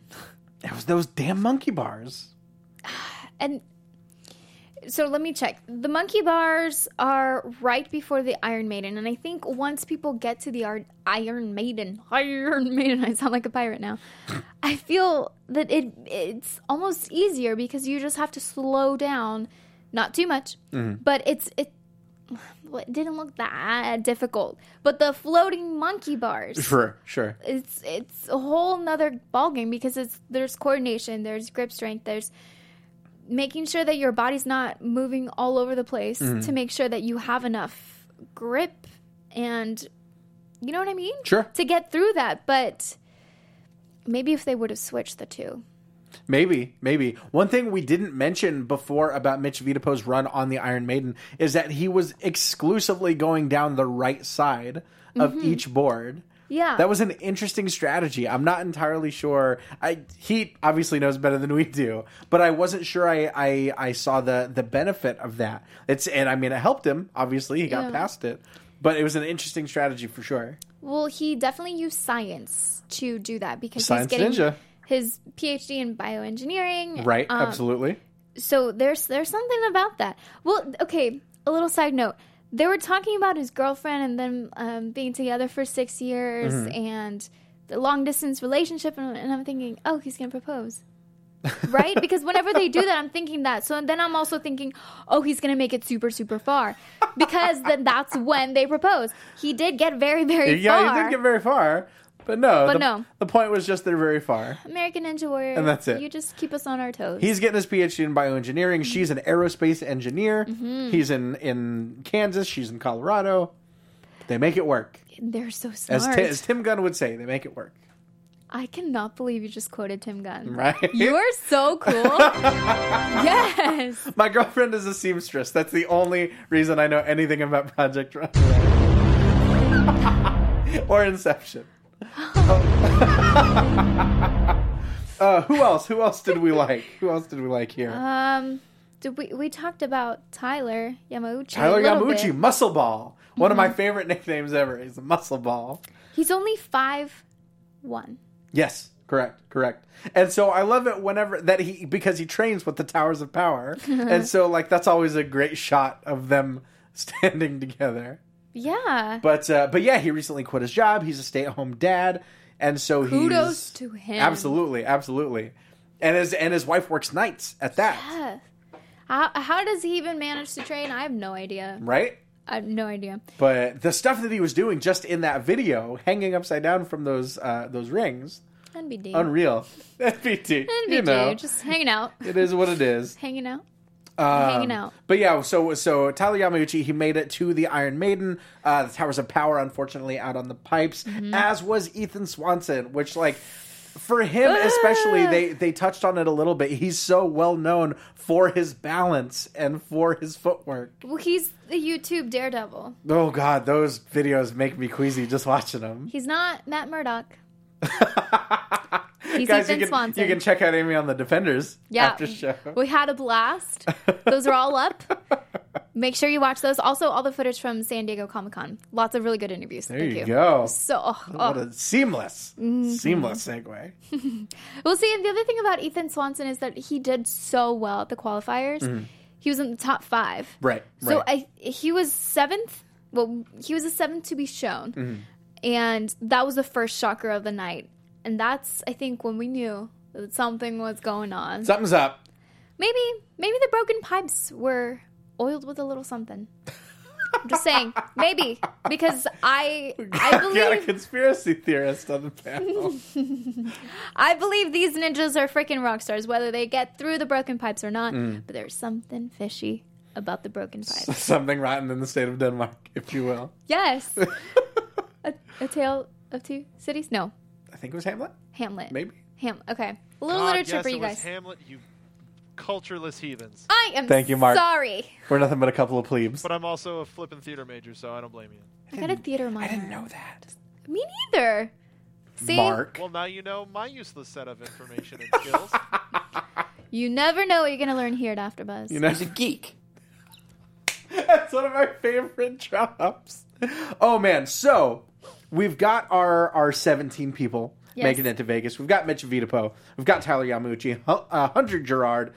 It 0.63 0.72
was 0.72 0.86
those 0.86 1.05
damn 1.05 1.41
monkey 1.41 1.72
bars. 1.72 2.30
And 3.41 3.61
so 4.89 5.07
let 5.07 5.21
me 5.21 5.31
check. 5.33 5.61
The 5.67 5.87
monkey 5.87 6.21
bars 6.21 6.87
are 6.97 7.45
right 7.61 7.89
before 7.89 8.21
the 8.23 8.35
Iron 8.43 8.67
Maiden, 8.67 8.97
and 8.97 9.07
I 9.07 9.15
think 9.15 9.45
once 9.45 9.85
people 9.85 10.13
get 10.13 10.39
to 10.41 10.51
the 10.51 10.65
Ar- 10.65 10.85
Iron 11.05 11.53
Maiden, 11.55 12.01
Iron 12.11 12.75
Maiden, 12.75 13.03
I 13.05 13.13
sound 13.13 13.31
like 13.31 13.45
a 13.45 13.49
pirate 13.49 13.81
now. 13.81 13.97
I 14.63 14.75
feel 14.75 15.31
that 15.47 15.71
it 15.71 15.93
it's 16.05 16.59
almost 16.67 17.11
easier 17.11 17.55
because 17.55 17.87
you 17.87 17.99
just 17.99 18.17
have 18.17 18.31
to 18.31 18.39
slow 18.39 18.97
down, 18.97 19.47
not 19.93 20.13
too 20.13 20.27
much, 20.27 20.57
mm-hmm. 20.73 20.95
but 21.03 21.21
it's 21.25 21.49
it. 21.57 21.71
well, 22.69 22.83
It 22.87 22.93
didn't 22.93 23.15
look 23.17 23.35
that 23.37 24.03
difficult, 24.03 24.57
but 24.83 24.99
the 24.99 25.13
floating 25.13 25.79
monkey 25.79 26.15
bars 26.15 26.57
Sure, 26.63 26.97
sure. 27.05 27.37
it's 27.45 27.81
it's 27.85 28.27
a 28.29 28.37
whole 28.37 28.77
nother 28.77 29.19
ballgame 29.33 29.69
because 29.71 29.97
it's 29.97 30.19
there's 30.29 30.55
coordination, 30.55 31.23
there's 31.23 31.49
grip 31.49 31.71
strength, 31.71 32.05
there's 32.05 32.31
making 33.30 33.65
sure 33.67 33.86
that 33.86 33.97
your 33.97 34.11
body's 34.11 34.45
not 34.45 34.82
moving 34.82 35.30
all 35.38 35.57
over 35.57 35.75
the 35.75 35.84
place 35.84 36.19
Mm-hmm. 36.19 36.41
to 36.41 36.51
make 36.51 36.71
sure 36.71 36.89
that 36.89 37.03
you 37.03 37.17
have 37.17 37.45
enough 37.45 38.07
grip 38.36 38.88
and 39.32 39.88
you 40.61 40.73
know 40.73 40.80
what 40.80 40.89
I 40.89 40.93
mean? 40.93 41.13
Sure. 41.23 41.43
To 41.53 41.63
get 41.63 41.91
through 41.91 42.11
that, 42.15 42.45
but 42.45 42.97
maybe 44.05 44.34
if 44.34 44.43
they 44.43 44.55
would 44.55 44.71
have 44.71 44.80
switched 44.80 45.17
the 45.19 45.25
two. 45.25 45.63
Maybe, 46.27 46.75
maybe. 46.82 47.15
One 47.32 47.47
thing 47.47 47.71
we 47.71 47.82
didn't 47.82 48.13
mention 48.13 48.65
before 48.65 49.11
about 49.11 49.39
Mitch 49.41 49.63
Vitapo's 49.63 50.05
run 50.07 50.27
on 50.27 50.49
the 50.49 50.57
Iron 50.57 50.86
Maiden 50.86 51.15
is 51.38 51.53
that 51.53 51.71
he 51.71 51.88
was 51.88 52.13
exclusively 52.19 53.13
going 53.13 53.47
down 53.47 53.75
the 53.75 53.86
right 53.86 54.25
side 54.25 54.82
of 55.15 55.36
each 55.43 55.71
board. 55.71 56.23
Yeah. 56.50 56.76
That 56.78 56.89
was 56.89 57.00
an 57.00 57.12
interesting 57.12 57.70
strategy. 57.70 58.28
I'm 58.28 58.43
not 58.43 58.62
entirely 58.62 59.12
sure. 59.12 59.60
I 59.82 60.00
he 60.18 60.56
obviously 60.62 61.00
knows 61.00 61.18
better 61.18 61.38
than 61.38 61.54
we 61.54 61.64
do, 61.64 62.06
but 62.30 62.41
I 62.41 62.52
wasn't 62.52 62.86
sure 62.86 63.08
I 63.08 63.32
I, 63.34 63.72
I 63.78 63.91
saw 63.93 64.20
the 64.22 64.52
the 64.54 64.64
benefit 64.64 65.18
of 65.20 65.38
that. 65.38 65.64
It's 65.88 66.08
and 66.08 66.28
I 66.28 66.36
mean 66.36 66.52
it 66.52 66.58
helped 66.60 66.86
him. 66.86 67.10
Obviously, 67.16 67.62
he 67.62 67.68
got 67.68 67.86
Yeah. 67.86 67.91
past 67.91 68.26
it, 68.26 68.41
but 68.82 68.97
it 68.97 69.04
was 69.04 69.16
an 69.16 69.24
interesting 69.24 69.68
strategy 69.68 70.08
for 70.08 70.22
sure. 70.24 70.58
Well, 70.82 71.06
he 71.06 71.36
definitely 71.36 71.76
used 71.80 72.00
science 72.00 72.82
to 72.91 73.20
do 73.20 73.38
that 73.39 73.60
because 73.60 73.86
Science 73.86 74.12
he's 74.12 74.20
getting 74.20 74.34
ninja. 74.34 74.56
his 74.88 75.20
PhD 75.38 75.78
in 75.82 75.95
bioengineering. 75.95 77.06
Right? 77.06 77.28
Um, 77.30 77.41
Absolutely. 77.41 77.97
so 78.38 78.72
there's 78.72 79.08
there's 79.08 79.30
something 79.30 79.60
about 79.70 79.97
that. 80.00 80.18
Well, 80.43 80.74
okay, 80.82 81.20
a 81.45 81.52
little 81.52 81.70
side 81.70 81.93
note. 81.93 82.16
They 82.52 82.66
were 82.66 82.78
talking 82.78 83.16
about 83.16 83.38
his 83.38 83.52
girlfriend 83.52 84.04
and 84.04 84.20
them 84.20 84.50
um, 84.58 84.91
being 84.91 85.14
together 85.14 85.47
for 85.47 85.66
six 85.66 86.02
years 86.02 86.54
Mm-hmm. 86.54 86.72
and 86.86 87.30
the 87.68 87.80
long 87.80 88.04
distance 88.04 88.41
relationship, 88.41 88.97
and, 88.97 89.16
and 89.16 89.32
I'm 89.32 89.45
thinking, 89.45 89.80
oh, 89.86 90.00
he's 90.00 90.18
gonna 90.18 90.32
propose, 90.32 90.84
right? 91.70 91.95
because 92.02 92.24
whenever 92.24 92.52
they 92.52 92.68
do 92.68 92.82
that, 92.82 92.97
I'm 92.97 93.10
thinking 93.12 93.43
that. 93.43 93.64
So 93.64 93.80
then 93.80 94.00
I'm 94.00 94.16
also 94.16 94.39
thinking, 94.39 94.74
oh, 95.08 95.22
he's 95.22 95.39
gonna 95.39 95.56
make 95.56 95.72
it 95.72 95.84
super 95.86 96.10
super 96.10 96.39
far, 96.39 96.76
because 97.16 97.62
then 97.62 97.84
that's 97.84 98.18
when 98.18 98.56
they 98.56 98.66
propose. 98.66 99.12
He 99.39 99.54
did 99.54 99.78
get 99.78 100.00
very 100.00 100.24
very 100.26 100.54
Yeah, 100.56 100.72
far. 100.78 100.84
Yeah, 100.86 100.95
he 100.95 101.04
did 101.04 101.10
get 101.12 101.20
very 101.22 101.39
far, 101.39 101.88
but 102.26 102.39
no. 102.39 102.65
But 102.67 102.74
the, 102.74 102.80
no. 102.80 103.05
The 103.20 103.26
point 103.26 103.51
was 103.51 103.65
just 103.65 103.86
they're 103.86 103.97
very 103.97 104.20
far. 104.20 104.57
American 104.65 105.03
Ninja 105.05 105.30
Warrior, 105.30 105.55
And 105.55 105.67
that's 105.67 105.88
it. 105.88 106.01
You 106.01 106.09
just 106.09 106.36
keep 106.38 106.53
us 106.53 106.67
on 106.67 106.80
our 106.80 106.91
toes. 106.91 107.22
He's 107.22 107.39
getting 107.39 107.55
his 107.55 107.65
PhD 107.65 108.03
in 108.05 108.13
bioengineering. 108.13 108.86
She's 108.86 109.09
an 109.09 109.20
aerospace 109.26 109.82
engineer. 109.82 110.45
Mm-hmm. 110.45 110.89
He's 110.89 111.09
in 111.09 111.36
in 111.36 112.01
Kansas. 112.03 112.47
She's 112.47 112.70
in 112.70 112.80
Colorado. 112.80 113.51
They 114.28 114.38
make 114.38 114.57
it 114.57 114.65
work, 114.67 114.99
They're 115.20 115.49
so 115.49 115.70
as, 115.70 115.80
smart. 115.80 116.20
As 116.20 116.41
Tim 116.41 116.61
Gunn 116.61 116.84
would 116.84 116.95
say. 116.95 117.15
They 117.15 117.26
make 117.26 117.45
it 117.45 117.55
work, 117.55 117.74
I 118.51 118.67
cannot 118.67 119.15
believe 119.15 119.41
you 119.41 119.49
just 119.49 119.72
quoted 119.72 120.03
Tim 120.03 120.22
Gunn. 120.22 120.55
right? 120.55 120.76
You 120.93 121.15
are 121.15 121.32
so 121.47 121.78
cool. 121.78 121.93
yes. 123.24 124.07
My 124.15 124.30
girlfriend 124.30 124.76
is 124.76 124.86
a 124.86 124.93
seamstress. 124.93 125.49
That's 125.49 125.72
the 125.72 125.88
only 125.88 126.32
reason 126.49 126.78
I 126.78 126.86
know 126.86 126.99
anything 126.99 127.41
about 127.41 127.76
Project 127.76 128.13
Runway 128.13 128.32
or 130.88 131.03
Inception. 131.05 131.65
Uh, 135.20 135.41
who 135.43 135.58
else? 135.58 135.86
Who 135.88 136.02
else 136.02 136.22
did 136.22 136.38
we 136.38 136.52
like? 136.52 136.86
Who 137.00 137.10
else 137.10 137.28
did 137.28 137.41
we 137.41 137.47
like 137.47 137.72
here? 137.72 137.91
Um, 137.91 138.62
did 139.02 139.18
we 139.18 139.28
we 139.34 139.50
talked 139.50 139.82
about 139.82 140.32
Tyler 140.32 140.95
Yamauchi? 141.12 141.50
Tyler 141.50 141.82
Yamauchi, 141.82 142.10
bit. 142.10 142.18
Mm-hmm. 142.20 142.39
Muscle 142.39 142.70
Ball. 142.70 143.18
One 143.36 143.52
of 143.52 143.58
my 143.58 143.70
favorite 143.70 144.08
nicknames 144.08 144.54
ever. 144.54 144.78
He's 144.78 144.97
a 144.97 145.02
Muscle 145.02 145.38
Ball. 145.38 145.82
He's 146.16 146.32
only 146.32 146.56
five 146.56 147.24
one. 147.82 148.18
Yes, 148.52 148.89
correct, 149.08 149.50
correct. 149.50 149.86
And 150.16 150.32
so 150.32 150.50
I 150.50 150.62
love 150.62 150.88
it 150.88 151.02
whenever 151.02 151.41
that 151.41 151.60
he 151.60 151.86
because 151.86 152.20
he 152.20 152.26
trains 152.26 152.66
with 152.66 152.78
the 152.78 152.84
Towers 152.84 153.22
of 153.22 153.32
Power, 153.32 153.78
and 153.88 154.28
so 154.28 154.47
like 154.47 154.70
that's 154.70 154.88
always 154.88 155.16
a 155.16 155.24
great 155.24 155.58
shot 155.58 156.02
of 156.06 156.30
them 156.30 156.62
standing 156.93 157.60
together. 157.60 158.22
Yeah. 158.54 159.20
But 159.22 159.50
uh, 159.50 159.68
but 159.72 159.82
yeah, 159.82 159.97
he 160.00 160.12
recently 160.12 160.43
quit 160.43 160.62
his 160.62 160.72
job. 160.72 161.04
He's 161.04 161.20
a 161.20 161.24
stay 161.24 161.45
at 161.45 161.54
home 161.54 161.76
dad, 161.76 162.24
and 162.60 162.80
so 162.82 163.08
Kudos 163.08 163.72
to 163.72 163.89
him. 163.91 164.20
absolutely, 164.20 164.86
absolutely. 164.86 165.52
And 166.02 166.16
his 166.16 166.34
and 166.34 166.54
his 166.54 166.66
wife 166.66 166.89
works 166.89 167.14
nights 167.14 167.56
at 167.62 167.76
that, 167.76 167.97
Yeah. 168.10 168.39
How, 169.08 169.32
how 169.34 169.64
does 169.64 169.82
he 169.82 169.97
even 169.97 170.20
manage 170.20 170.54
to 170.54 170.62
train? 170.62 170.91
I 170.91 171.02
have 171.02 171.12
no 171.12 171.34
idea. 171.34 171.78
right? 171.82 172.18
I 172.47 172.56
have 172.56 172.64
no 172.66 172.86
idea. 172.86 173.22
But 173.38 173.82
the 173.82 173.91
stuff 173.91 174.22
that 174.22 174.32
he 174.32 174.39
was 174.39 174.54
doing 174.54 174.80
just 174.80 175.04
in 175.06 175.22
that 175.22 175.43
video, 175.43 176.00
hanging 176.06 176.34
upside 176.36 176.64
down 176.64 176.86
from 176.86 177.04
those 177.04 177.38
uh, 177.38 177.68
those 177.72 177.89
rings, 177.89 178.41
NBD. 178.76 179.12
unreal. 179.16 179.66
FPT, 180.00 180.68
NBD. 180.68 180.89
you 180.89 181.02
know, 181.02 181.34
Just 181.36 181.62
hanging 181.62 181.89
out. 181.89 182.14
it 182.24 182.38
is 182.38 182.54
what 182.54 182.70
it 182.70 182.82
is. 182.82 183.16
Hanging 183.26 183.45
out. 183.47 183.64
Um, 184.20 184.49
hanging 184.51 184.72
out. 184.72 184.93
But 185.07 185.17
yeah, 185.20 185.41
so 185.41 185.74
so 185.74 186.11
Tyler 186.11 186.38
Yamauchi 186.39 186.84
he 186.84 186.91
made 186.93 187.17
it 187.17 187.30
to 187.32 187.53
the 187.53 187.67
Iron 187.67 187.97
Maiden, 187.99 188.39
uh, 188.63 188.84
the 188.84 188.93
Towers 188.93 189.17
of 189.20 189.28
Power, 189.28 189.59
unfortunately 189.59 190.20
out 190.20 190.36
on 190.36 190.47
the 190.47 190.55
pipes, 190.55 191.03
Mm-hmm. 191.05 191.34
as 191.34 191.63
was 191.63 191.95
Ethan 191.95 192.26
Swanson, 192.28 192.91
which 192.93 193.15
like 193.15 193.36
for 193.36 194.22
him 194.22 194.51
especially 194.51 195.26
they 195.26 195.53
they 195.53 195.72
touched 195.72 196.05
on 196.05 196.17
it 196.17 196.28
a 196.28 196.32
little 196.32 196.55
bit. 196.55 196.72
He's 196.72 196.97
so 196.99 197.26
well 197.26 197.55
known 197.57 197.95
for 198.15 198.49
his 198.49 198.74
balance 198.74 199.49
and 199.55 199.82
for 199.84 200.13
his 200.15 200.36
footwork. 200.38 200.93
Well, 201.03 201.17
he's 201.17 201.51
the 201.70 201.76
YouTube 201.76 202.30
daredevil. 202.30 202.95
Oh 203.09 203.32
god, 203.32 203.65
those 203.65 203.99
videos 203.99 204.53
make 204.55 204.78
me 204.78 204.88
queasy 204.88 205.26
just 205.28 205.45
watching 205.45 205.82
them. 205.82 206.07
He's 206.07 206.28
not 206.28 206.67
Matt 206.67 206.89
Murdock. 206.89 207.26
He's 209.22 209.47
Guys, 209.47 209.67
you 209.67 209.76
Ethan 209.76 209.80
can, 209.80 209.88
Swanson. 209.89 210.22
you 210.24 210.30
can 210.30 210.39
check 210.39 210.61
out 210.61 210.74
Amy 210.74 210.95
on 210.95 211.07
the 211.07 211.13
Defenders 211.13 211.78
Yeah. 211.89 212.05
after 212.07 212.26
show. 212.28 212.55
We 212.76 212.88
had 212.88 213.09
a 213.09 213.13
blast. 213.13 213.86
Those 214.26 214.47
are 214.47 214.53
all 214.53 214.76
up. 214.76 215.03
Make 215.93 216.15
sure 216.15 216.30
you 216.30 216.39
watch 216.39 216.61
those. 216.61 216.80
Also, 216.80 217.09
all 217.09 217.24
the 217.24 217.32
footage 217.34 217.59
from 217.59 217.84
San 217.84 218.05
Diego 218.05 218.26
Comic 218.28 218.53
Con. 218.53 218.78
Lots 218.93 219.15
of 219.15 219.26
really 219.26 219.38
good 219.38 219.51
interviews. 219.51 219.88
There 219.88 219.99
Thank 219.99 220.13
you 220.13 220.20
you. 220.20 220.26
go. 220.28 220.65
So, 220.67 221.01
oh, 221.03 221.24
What 221.32 221.57
oh. 221.57 221.61
a 221.61 221.74
seamless, 221.74 222.53
Mm-hmm. 222.57 222.91
seamless 222.91 223.45
segue. 223.45 223.91
well, 224.86 224.95
see, 224.95 225.13
and 225.13 225.26
the 225.26 225.30
other 225.30 225.43
thing 225.43 225.59
about 225.59 225.82
Ethan 225.82 226.09
Swanson 226.09 226.47
is 226.47 226.59
that 226.59 226.78
he 226.78 226.99
did 226.99 227.28
so 227.28 227.74
well 227.74 228.01
at 228.01 228.09
the 228.09 228.15
qualifiers. 228.15 229.05
He 229.39 229.49
was 229.49 229.59
in 229.59 229.72
the 229.72 229.78
top 229.78 230.03
five. 230.03 230.45
Mm-hmm. 230.45 230.67
Right, 230.67 230.84
So 231.01 231.17
right. 231.17 231.26
I, 231.28 231.47
he 231.70 231.91
was 231.91 232.13
seventh. 232.13 232.84
Well, 233.11 233.43
he 233.61 233.74
was 233.74 233.84
a 233.84 233.89
seventh 233.89 234.26
to 234.30 234.36
be 234.36 234.45
shown, 234.45 235.26
and 235.63 236.15
that 236.22 236.45
was 236.45 236.55
the 236.55 236.63
first 236.63 236.97
shocker 236.97 237.30
of 237.30 237.43
the 237.43 237.51
night. 237.51 237.89
And 238.24 238.39
that's, 238.39 238.84
I 238.88 238.93
think, 238.93 239.24
when 239.24 239.38
we 239.38 239.47
knew 239.47 239.89
that 240.13 240.34
something 240.34 240.80
was 240.80 240.99
going 240.99 241.34
on. 241.34 241.65
Something's 241.65 241.93
up. 241.93 242.28
Maybe, 242.78 242.99
maybe 243.38 243.57
the 243.61 243.67
broken 243.70 244.01
pipes 244.01 244.51
were 244.51 245.01
oiled 245.39 245.65
with 245.65 245.80
a 245.80 245.84
little 245.84 246.03
something. 246.03 246.47
I'm 247.34 247.47
just 247.47 247.63
saying, 247.63 247.93
maybe 248.15 248.59
because 248.89 249.28
I 249.43 249.93
I 250.11 250.38
believe 250.38 250.55
Got 250.55 250.74
a 250.74 250.78
conspiracy 250.78 251.53
theorist 251.53 252.09
on 252.09 252.24
the 252.24 252.32
panel. 252.32 252.95
I 254.15 254.34
believe 254.36 254.74
these 254.74 254.95
ninjas 254.97 255.36
are 255.36 255.47
freaking 255.47 255.84
rock 255.84 256.01
stars, 256.01 256.28
whether 256.28 256.51
they 256.51 256.65
get 256.65 256.97
through 256.97 257.17
the 257.20 257.26
broken 257.26 257.57
pipes 257.57 257.84
or 257.84 257.91
not. 257.91 258.13
Mm. 258.13 258.43
But 258.45 258.53
there's 258.53 258.74
something 258.74 259.30
fishy 259.30 259.84
about 260.15 260.43
the 260.43 260.49
broken 260.49 260.82
pipes. 260.82 261.17
Something 261.17 261.59
rotten 261.59 261.91
in 261.91 261.99
the 261.99 262.07
state 262.07 262.28
of 262.28 262.39
Denmark, 262.39 262.89
if 262.95 263.13
you 263.13 263.26
will. 263.26 263.51
Yes, 263.67 264.17
a, 265.24 265.34
a 265.61 265.67
tale 265.67 266.07
of 266.32 266.43
two 266.43 266.65
cities. 266.78 267.11
No, 267.11 267.32
think 267.80 267.93
it 267.93 267.97
was 267.97 268.05
Hamlet. 268.05 268.32
Hamlet. 268.51 268.91
Maybe. 268.91 269.11
Ham. 269.38 269.61
Okay, 269.69 269.97
a 270.21 270.25
little 270.25 270.41
God, 270.41 270.51
literature 270.51 270.75
yes, 270.75 270.84
for 270.84 270.89
you 270.89 270.95
it 270.97 270.99
was 270.99 271.09
guys. 271.09 271.23
Hamlet, 271.23 271.59
you 271.67 271.80
cultureless 272.55 273.17
heathens. 273.17 273.65
I 273.69 273.91
am. 273.95 274.07
Thank 274.07 274.30
you, 274.30 274.38
Mark. 274.38 274.57
Sorry, 274.57 275.05
We're 275.30 275.39
nothing 275.39 275.59
but 275.59 275.69
a 275.69 275.71
couple 275.71 275.97
of 275.97 276.05
plebes. 276.05 276.41
But 276.41 276.51
I'm 276.51 276.65
also 276.65 276.99
a 276.99 277.05
flippin' 277.05 277.41
theater 277.41 277.65
major, 277.65 277.95
so 277.95 278.13
I 278.13 278.21
don't 278.21 278.32
blame 278.32 278.51
you. 278.53 278.59
I 278.91 279.01
got 279.01 279.11
a 279.11 279.15
theater 279.15 279.49
minor. 279.49 279.65
I 279.65 279.75
didn't 279.75 279.89
know 279.89 280.07
that. 280.07 280.53
Me 280.88 281.03
neither. 281.32 281.71
See, 282.36 282.55
Mark. 282.55 282.97
Well, 282.99 283.09
now 283.09 283.25
you 283.25 283.41
know 283.41 283.67
my 283.73 283.86
useless 283.86 284.27
set 284.27 284.47
of 284.47 284.61
information 284.61 285.19
and 285.21 285.41
skills. 285.41 285.71
you 286.91 287.09
never 287.09 287.45
know 287.45 287.61
what 287.61 287.71
you're 287.71 287.77
gonna 287.80 287.95
learn 287.95 288.13
here 288.13 288.34
at 288.34 288.38
AfterBuzz. 288.38 288.91
You 288.91 288.99
know, 288.99 289.09
He's 289.09 289.21
a 289.21 289.25
geek. 289.25 289.75
That's 291.09 291.53
one 291.53 291.65
of 291.65 291.73
my 291.73 291.88
favorite 292.01 292.59
drops. 292.59 293.43
Oh 293.99 294.19
man, 294.19 294.47
so 294.47 295.03
we've 295.52 295.78
got 295.78 296.08
our 296.12 296.50
our 296.52 296.72
17 296.72 297.32
people 297.34 297.74
Yes. 297.95 298.04
making 298.04 298.26
it 298.28 298.38
to 298.38 298.43
Vegas. 298.43 298.80
We've 298.80 298.88
got 298.88 299.08
Mitch 299.08 299.24
Vitapo, 299.26 299.74
we've 299.97 300.06
got 300.06 300.22
Tyler 300.22 300.45
Yamauchi, 300.45 301.00
uh, 301.08 301.47
Hunter 301.50 301.80
Guerard, 301.80 302.32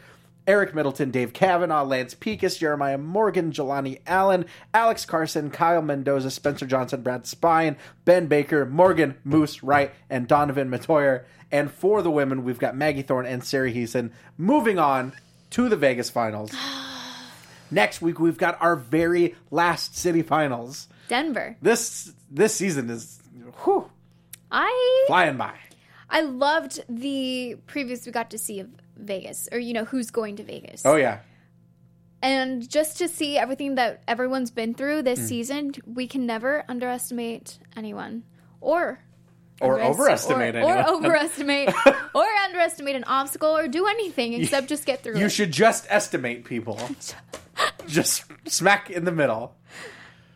Eric 0.46 0.74
Middleton, 0.74 1.12
Dave 1.12 1.32
Cavanagh, 1.32 1.84
Lance 1.84 2.14
Pekus, 2.16 2.58
Jeremiah 2.58 2.98
Morgan, 2.98 3.52
Jelani 3.52 4.00
Allen, 4.06 4.46
Alex 4.74 5.04
Carson, 5.04 5.50
Kyle 5.50 5.82
Mendoza, 5.82 6.30
Spencer 6.32 6.66
Johnson, 6.66 7.02
Brad 7.02 7.26
Spine, 7.26 7.76
Ben 8.04 8.26
Baker, 8.26 8.66
Morgan 8.66 9.14
Moose 9.22 9.62
Wright, 9.62 9.92
and 10.10 10.26
Donovan 10.26 10.68
Metoyer. 10.68 11.22
And 11.52 11.70
for 11.70 12.02
the 12.02 12.10
women, 12.10 12.42
we've 12.44 12.58
got 12.58 12.74
Maggie 12.74 13.02
Thorne 13.02 13.26
and 13.26 13.44
Sarah 13.44 13.70
Heesen. 13.70 14.10
Moving 14.36 14.78
on 14.80 15.12
to 15.50 15.68
the 15.68 15.76
Vegas 15.76 16.10
finals. 16.10 16.50
Next 17.70 18.02
week 18.02 18.18
we've 18.18 18.36
got 18.38 18.60
our 18.60 18.74
very 18.74 19.34
last 19.50 19.96
city 19.96 20.22
finals. 20.22 20.88
Denver. 21.12 21.58
This 21.60 22.10
this 22.30 22.54
season 22.54 22.88
is 22.88 23.20
whew, 23.64 23.90
I 24.50 25.04
flying 25.06 25.36
by. 25.36 25.52
I 26.08 26.22
loved 26.22 26.82
the 26.88 27.56
previews 27.66 28.06
we 28.06 28.12
got 28.12 28.30
to 28.30 28.38
see 28.38 28.60
of 28.60 28.68
Vegas, 28.96 29.46
or 29.52 29.58
you 29.58 29.74
know 29.74 29.84
who's 29.84 30.10
going 30.10 30.36
to 30.36 30.42
Vegas. 30.42 30.86
Oh 30.86 30.96
yeah. 30.96 31.18
And 32.22 32.66
just 32.66 32.96
to 32.98 33.08
see 33.08 33.36
everything 33.36 33.74
that 33.74 34.02
everyone's 34.08 34.50
been 34.50 34.72
through 34.72 35.02
this 35.02 35.18
hmm. 35.18 35.26
season, 35.26 35.72
we 35.84 36.06
can 36.06 36.24
never 36.24 36.64
underestimate 36.66 37.58
anyone, 37.76 38.22
or 38.62 39.00
Or 39.60 39.78
underest- 39.78 39.90
overestimate 39.90 40.54
or, 40.54 40.58
anyone. 40.60 40.78
or 40.78 40.88
overestimate, 40.96 41.74
or 42.14 42.24
underestimate 42.46 42.96
an 42.96 43.04
obstacle, 43.04 43.54
or 43.54 43.68
do 43.68 43.86
anything 43.86 44.32
except 44.32 44.66
just 44.66 44.86
get 44.86 45.02
through 45.02 45.18
You 45.18 45.26
it. 45.26 45.32
should 45.32 45.52
just 45.52 45.84
estimate 45.90 46.46
people. 46.46 46.80
just 47.86 48.24
smack 48.46 48.88
in 48.88 49.04
the 49.04 49.12
middle. 49.12 49.56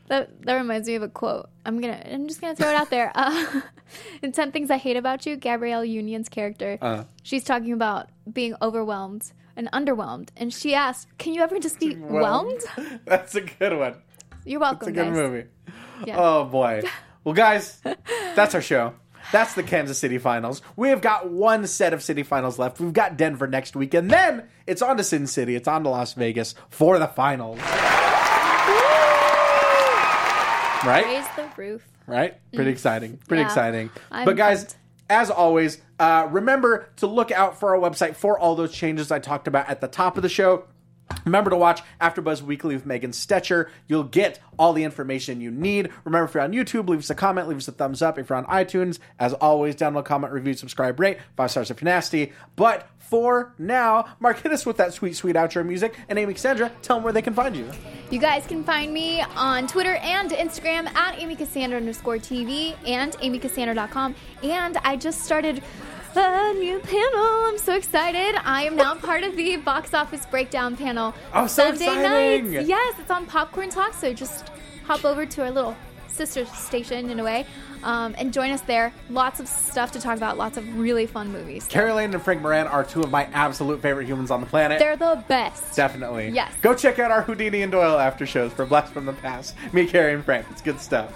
That 0.08 0.42
that 0.44 0.54
reminds 0.54 0.86
me 0.88 0.94
of 0.94 1.02
a 1.02 1.08
quote. 1.08 1.48
I'm 1.64 1.80
gonna 1.80 2.00
I'm 2.10 2.28
just 2.28 2.40
gonna 2.40 2.54
throw 2.54 2.68
it 2.70 2.74
out 2.76 2.90
there. 2.90 3.10
Uh, 3.14 3.60
in 4.22 4.32
Ten 4.32 4.52
Things 4.52 4.70
I 4.70 4.76
Hate 4.76 4.96
About 4.96 5.26
You, 5.26 5.36
Gabrielle 5.36 5.84
Union's 5.84 6.28
character, 6.28 6.78
Uh. 6.80 7.04
she's 7.22 7.44
talking 7.44 7.72
about 7.72 8.08
being 8.32 8.54
overwhelmed 8.62 9.32
and 9.56 9.70
underwhelmed, 9.72 10.28
and 10.36 10.52
she 10.52 10.74
asked, 10.74 11.08
"Can 11.18 11.34
you 11.34 11.42
ever 11.42 11.58
just 11.58 11.80
be 11.80 11.94
whelmed?" 11.96 12.60
That's 13.04 13.34
a 13.34 13.40
good 13.40 13.76
one. 13.76 13.96
You're 14.44 14.60
welcome. 14.60 14.88
It's 14.88 14.98
a 14.98 15.02
good 15.02 15.12
guys. 15.12 15.16
movie. 15.16 15.44
Yeah. 16.06 16.16
Oh 16.18 16.44
boy. 16.44 16.82
Well, 17.24 17.34
guys, 17.34 17.80
that's 18.36 18.54
our 18.54 18.60
show. 18.62 18.94
That's 19.32 19.54
the 19.54 19.64
Kansas 19.64 19.98
City 19.98 20.18
finals. 20.18 20.62
We 20.76 20.90
have 20.90 21.00
got 21.00 21.28
one 21.28 21.66
set 21.66 21.92
of 21.92 22.00
city 22.00 22.22
finals 22.22 22.56
left. 22.60 22.78
We've 22.78 22.92
got 22.92 23.16
Denver 23.16 23.48
next 23.48 23.74
week, 23.74 23.94
and 23.94 24.08
then 24.08 24.44
it's 24.68 24.80
on 24.82 24.96
to 24.98 25.02
Sin 25.02 25.26
City. 25.26 25.56
It's 25.56 25.66
on 25.66 25.82
to 25.82 25.88
Las 25.90 26.12
Vegas 26.12 26.54
for 26.70 27.00
the 27.00 27.08
finals. 27.08 27.58
Right? 30.86 31.04
Raise 31.04 31.26
the 31.36 31.48
roof. 31.56 31.86
right? 32.06 32.36
Pretty 32.54 32.70
exciting. 32.70 33.18
Pretty 33.28 33.40
Yeah. 33.42 33.46
exciting. 33.48 33.90
I'm 34.12 34.24
but 34.24 34.36
guys, 34.36 34.60
pumped. 34.64 34.76
as 35.10 35.30
always, 35.30 35.78
uh, 35.98 36.28
remember 36.30 36.88
to 36.96 37.06
look 37.06 37.30
out 37.32 37.58
for 37.58 37.74
our 37.74 37.80
website 37.90 38.14
for 38.14 38.38
all 38.38 38.54
those 38.54 38.72
changes 38.72 39.10
I 39.10 39.18
talked 39.18 39.48
about 39.48 39.68
at 39.68 39.80
the 39.80 39.88
top 39.88 40.16
of 40.16 40.22
the 40.22 40.28
show. 40.28 40.64
Remember 41.24 41.50
to 41.50 41.56
watch 41.56 41.82
AfterBuzz 42.00 42.42
Weekly 42.42 42.74
with 42.74 42.86
Megan 42.86 43.10
Stetcher. 43.10 43.68
You'll 43.88 44.04
get 44.04 44.38
all 44.58 44.72
the 44.72 44.84
information 44.84 45.40
you 45.40 45.50
need. 45.50 45.90
Remember, 46.04 46.24
if 46.24 46.34
you're 46.34 46.42
on 46.42 46.52
YouTube, 46.52 46.88
leave 46.88 47.00
us 47.00 47.10
a 47.10 47.14
comment, 47.14 47.48
leave 47.48 47.58
us 47.58 47.68
a 47.68 47.72
thumbs 47.72 48.02
up. 48.02 48.18
If 48.18 48.28
you're 48.28 48.38
on 48.38 48.46
iTunes, 48.46 48.98
as 49.18 49.32
always, 49.34 49.76
download, 49.76 50.04
comment, 50.04 50.32
review, 50.32 50.54
subscribe, 50.54 50.98
rate. 51.00 51.18
Five 51.36 51.50
stars 51.50 51.70
if 51.70 51.80
you're 51.80 51.86
nasty. 51.86 52.32
But 52.54 52.88
for 52.98 53.54
now, 53.58 54.16
Mark, 54.18 54.40
hit 54.40 54.52
us 54.52 54.66
with 54.66 54.78
that 54.78 54.92
sweet, 54.92 55.16
sweet 55.16 55.36
outro 55.36 55.64
music. 55.64 55.94
And 56.08 56.18
Amy 56.18 56.34
Cassandra, 56.34 56.72
tell 56.82 56.96
them 56.96 57.04
where 57.04 57.12
they 57.12 57.22
can 57.22 57.34
find 57.34 57.56
you. 57.56 57.70
You 58.10 58.18
guys 58.18 58.46
can 58.46 58.64
find 58.64 58.92
me 58.92 59.20
on 59.36 59.66
Twitter 59.66 59.96
and 59.96 60.30
Instagram 60.30 60.86
at 60.94 61.20
Amy 61.20 61.36
Cassandra 61.36 61.78
underscore 61.78 62.16
TV 62.16 62.76
and 62.86 63.12
AmyCassandra.com. 63.14 64.14
And 64.42 64.76
I 64.78 64.96
just 64.96 65.22
started 65.22 65.62
a 66.16 66.54
new 66.54 66.78
panel. 66.80 67.46
I'm 67.46 67.58
so 67.58 67.74
excited. 67.74 68.36
I 68.44 68.64
am 68.64 68.76
now 68.76 68.94
part 68.94 69.22
of 69.22 69.36
the 69.36 69.56
box 69.56 69.94
office 69.94 70.26
breakdown 70.26 70.76
panel. 70.76 71.14
Oh, 71.34 71.46
so 71.46 71.64
Sunday 71.64 71.86
exciting. 71.86 72.52
nights. 72.52 72.68
Yes, 72.68 72.94
it's 72.98 73.10
on 73.10 73.26
Popcorn 73.26 73.70
Talk. 73.70 73.94
So 73.94 74.12
just 74.12 74.50
hop 74.84 75.04
over 75.04 75.26
to 75.26 75.42
our 75.42 75.50
little 75.50 75.76
sister 76.08 76.46
station 76.46 77.10
in 77.10 77.20
a 77.20 77.24
way 77.24 77.46
um, 77.82 78.14
and 78.18 78.32
join 78.32 78.50
us 78.50 78.62
there. 78.62 78.92
Lots 79.10 79.40
of 79.40 79.46
stuff 79.46 79.92
to 79.92 80.00
talk 80.00 80.16
about. 80.16 80.38
Lots 80.38 80.56
of 80.56 80.78
really 80.78 81.06
fun 81.06 81.30
movies. 81.30 81.66
Carrie 81.68 81.92
Lane 81.92 82.14
and 82.14 82.22
Frank 82.22 82.40
Moran 82.42 82.66
are 82.66 82.84
two 82.84 83.02
of 83.02 83.10
my 83.10 83.24
absolute 83.32 83.80
favorite 83.82 84.06
humans 84.06 84.30
on 84.30 84.40
the 84.40 84.46
planet. 84.46 84.78
They're 84.78 84.96
the 84.96 85.22
best. 85.28 85.76
Definitely. 85.76 86.30
Yes. 86.30 86.52
Go 86.62 86.74
check 86.74 86.98
out 86.98 87.10
our 87.10 87.22
Houdini 87.22 87.62
and 87.62 87.70
Doyle 87.70 87.98
after 87.98 88.26
shows 88.26 88.52
for 88.52 88.66
Blast 88.66 88.92
from 88.92 89.06
the 89.06 89.12
Past. 89.12 89.54
Me, 89.72 89.86
Carrie, 89.86 90.14
and 90.14 90.24
Frank. 90.24 90.46
It's 90.50 90.62
good 90.62 90.80
stuff. 90.80 91.12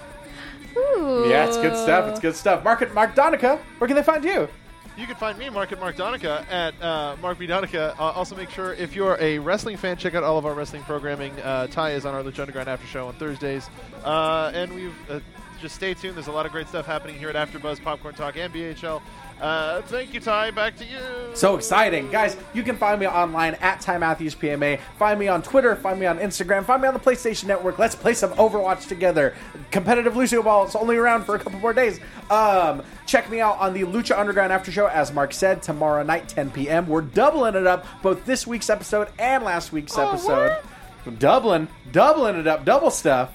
Ooh. 0.77 1.25
Yeah, 1.27 1.47
it's 1.47 1.57
good 1.57 1.75
stuff. 1.75 2.09
It's 2.09 2.19
good 2.19 2.35
stuff. 2.35 2.63
Mark, 2.63 2.93
Mark 2.93 3.15
Donica, 3.15 3.59
where 3.77 3.87
can 3.87 3.95
they 3.95 4.03
find 4.03 4.23
you? 4.23 4.47
You 4.97 5.07
can 5.07 5.15
find 5.15 5.37
me, 5.37 5.49
Mark 5.49 5.71
at 5.71 5.79
Mark 5.79 5.95
Donica, 5.95 6.45
at 6.49 6.79
uh, 6.81 7.15
Mark 7.21 7.39
B. 7.39 7.47
Donica. 7.47 7.95
Uh, 7.97 8.11
also, 8.11 8.35
make 8.35 8.49
sure 8.49 8.73
if 8.73 8.93
you're 8.95 9.17
a 9.21 9.39
wrestling 9.39 9.77
fan, 9.77 9.95
check 9.97 10.15
out 10.15 10.23
all 10.23 10.37
of 10.37 10.45
our 10.45 10.53
wrestling 10.53 10.83
programming. 10.83 11.31
Uh, 11.39 11.67
Ty 11.67 11.91
is 11.91 12.05
on 12.05 12.13
our 12.13 12.21
Lucha 12.21 12.39
Underground 12.39 12.67
After 12.67 12.85
Show 12.87 13.07
on 13.07 13.13
Thursdays. 13.13 13.69
Uh, 14.03 14.51
and 14.53 14.73
we've 14.73 14.93
uh, 15.09 15.21
just 15.61 15.75
stay 15.75 15.93
tuned. 15.93 16.15
There's 16.15 16.27
a 16.27 16.31
lot 16.31 16.45
of 16.45 16.51
great 16.51 16.67
stuff 16.67 16.85
happening 16.85 17.15
here 17.17 17.29
at 17.29 17.35
AfterBuzz, 17.35 17.81
Popcorn 17.83 18.15
Talk, 18.15 18.35
and 18.37 18.53
BHL. 18.53 19.01
Uh, 19.39 19.81
thank 19.83 20.13
you, 20.13 20.19
Ty. 20.19 20.51
Back 20.51 20.75
to 20.77 20.85
you. 20.85 20.99
So 21.33 21.55
exciting. 21.55 22.11
Guys, 22.11 22.37
you 22.53 22.61
can 22.61 22.75
find 22.77 22.99
me 22.99 23.07
online 23.07 23.55
at 23.55 23.81
Ty 23.81 23.97
Matthews 23.97 24.35
PMA. 24.35 24.79
Find 24.99 25.19
me 25.19 25.27
on 25.27 25.41
Twitter. 25.41 25.75
Find 25.75 25.99
me 25.99 26.05
on 26.05 26.19
Instagram. 26.19 26.63
Find 26.63 26.81
me 26.81 26.87
on 26.87 26.93
the 26.93 26.99
PlayStation 26.99 27.45
Network. 27.45 27.79
Let's 27.79 27.95
play 27.95 28.13
some 28.13 28.31
Overwatch 28.33 28.87
together. 28.87 29.33
Competitive 29.71 30.15
Lucio 30.15 30.43
Ball. 30.43 30.65
It's 30.65 30.75
only 30.75 30.95
around 30.95 31.23
for 31.23 31.35
a 31.35 31.39
couple 31.39 31.59
more 31.59 31.73
days. 31.73 31.99
Um, 32.29 32.83
check 33.07 33.31
me 33.31 33.39
out 33.39 33.57
on 33.59 33.73
the 33.73 33.81
Lucha 33.81 34.17
Underground 34.17 34.53
After 34.53 34.71
Show, 34.71 34.85
as 34.87 35.11
Mark 35.11 35.33
said, 35.33 35.63
tomorrow 35.63 36.03
night, 36.03 36.29
10 36.29 36.51
p.m. 36.51 36.87
We're 36.87 37.01
doubling 37.01 37.55
it 37.55 37.65
up, 37.65 37.85
both 38.03 38.25
this 38.25 38.45
week's 38.45 38.69
episode 38.69 39.07
and 39.17 39.43
last 39.43 39.71
week's 39.71 39.97
Oh, 39.97 40.09
episode. 40.09 40.57
Doubling, 41.17 41.67
doubling 41.91 42.35
it 42.35 42.45
up, 42.45 42.63
double 42.63 42.91
stuff. 42.91 43.31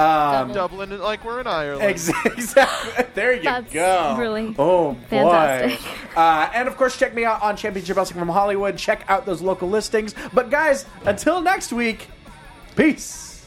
Um, 0.00 0.48
Double. 0.52 0.78
Dublin 0.78 1.00
like 1.00 1.24
we're 1.24 1.40
in 1.40 1.46
Ireland. 1.46 1.82
Ex- 1.82 2.10
Exactly. 2.24 3.04
There 3.14 3.34
you 3.34 3.42
That's 3.42 3.72
go. 3.72 4.16
really 4.18 4.54
oh 4.58 4.92
boy. 4.92 4.98
fantastic. 5.08 5.80
Uh, 6.16 6.50
and 6.52 6.66
of 6.66 6.76
course, 6.76 6.98
check 6.98 7.14
me 7.14 7.24
out 7.24 7.40
on 7.40 7.56
Championship 7.56 7.96
Wrestling 7.96 8.18
from 8.18 8.28
Hollywood. 8.28 8.76
Check 8.76 9.04
out 9.08 9.26
those 9.26 9.40
local 9.40 9.68
listings. 9.68 10.12
But 10.34 10.50
guys, 10.50 10.84
until 11.04 11.40
next 11.40 11.72
week, 11.72 12.08
peace. 12.74 13.46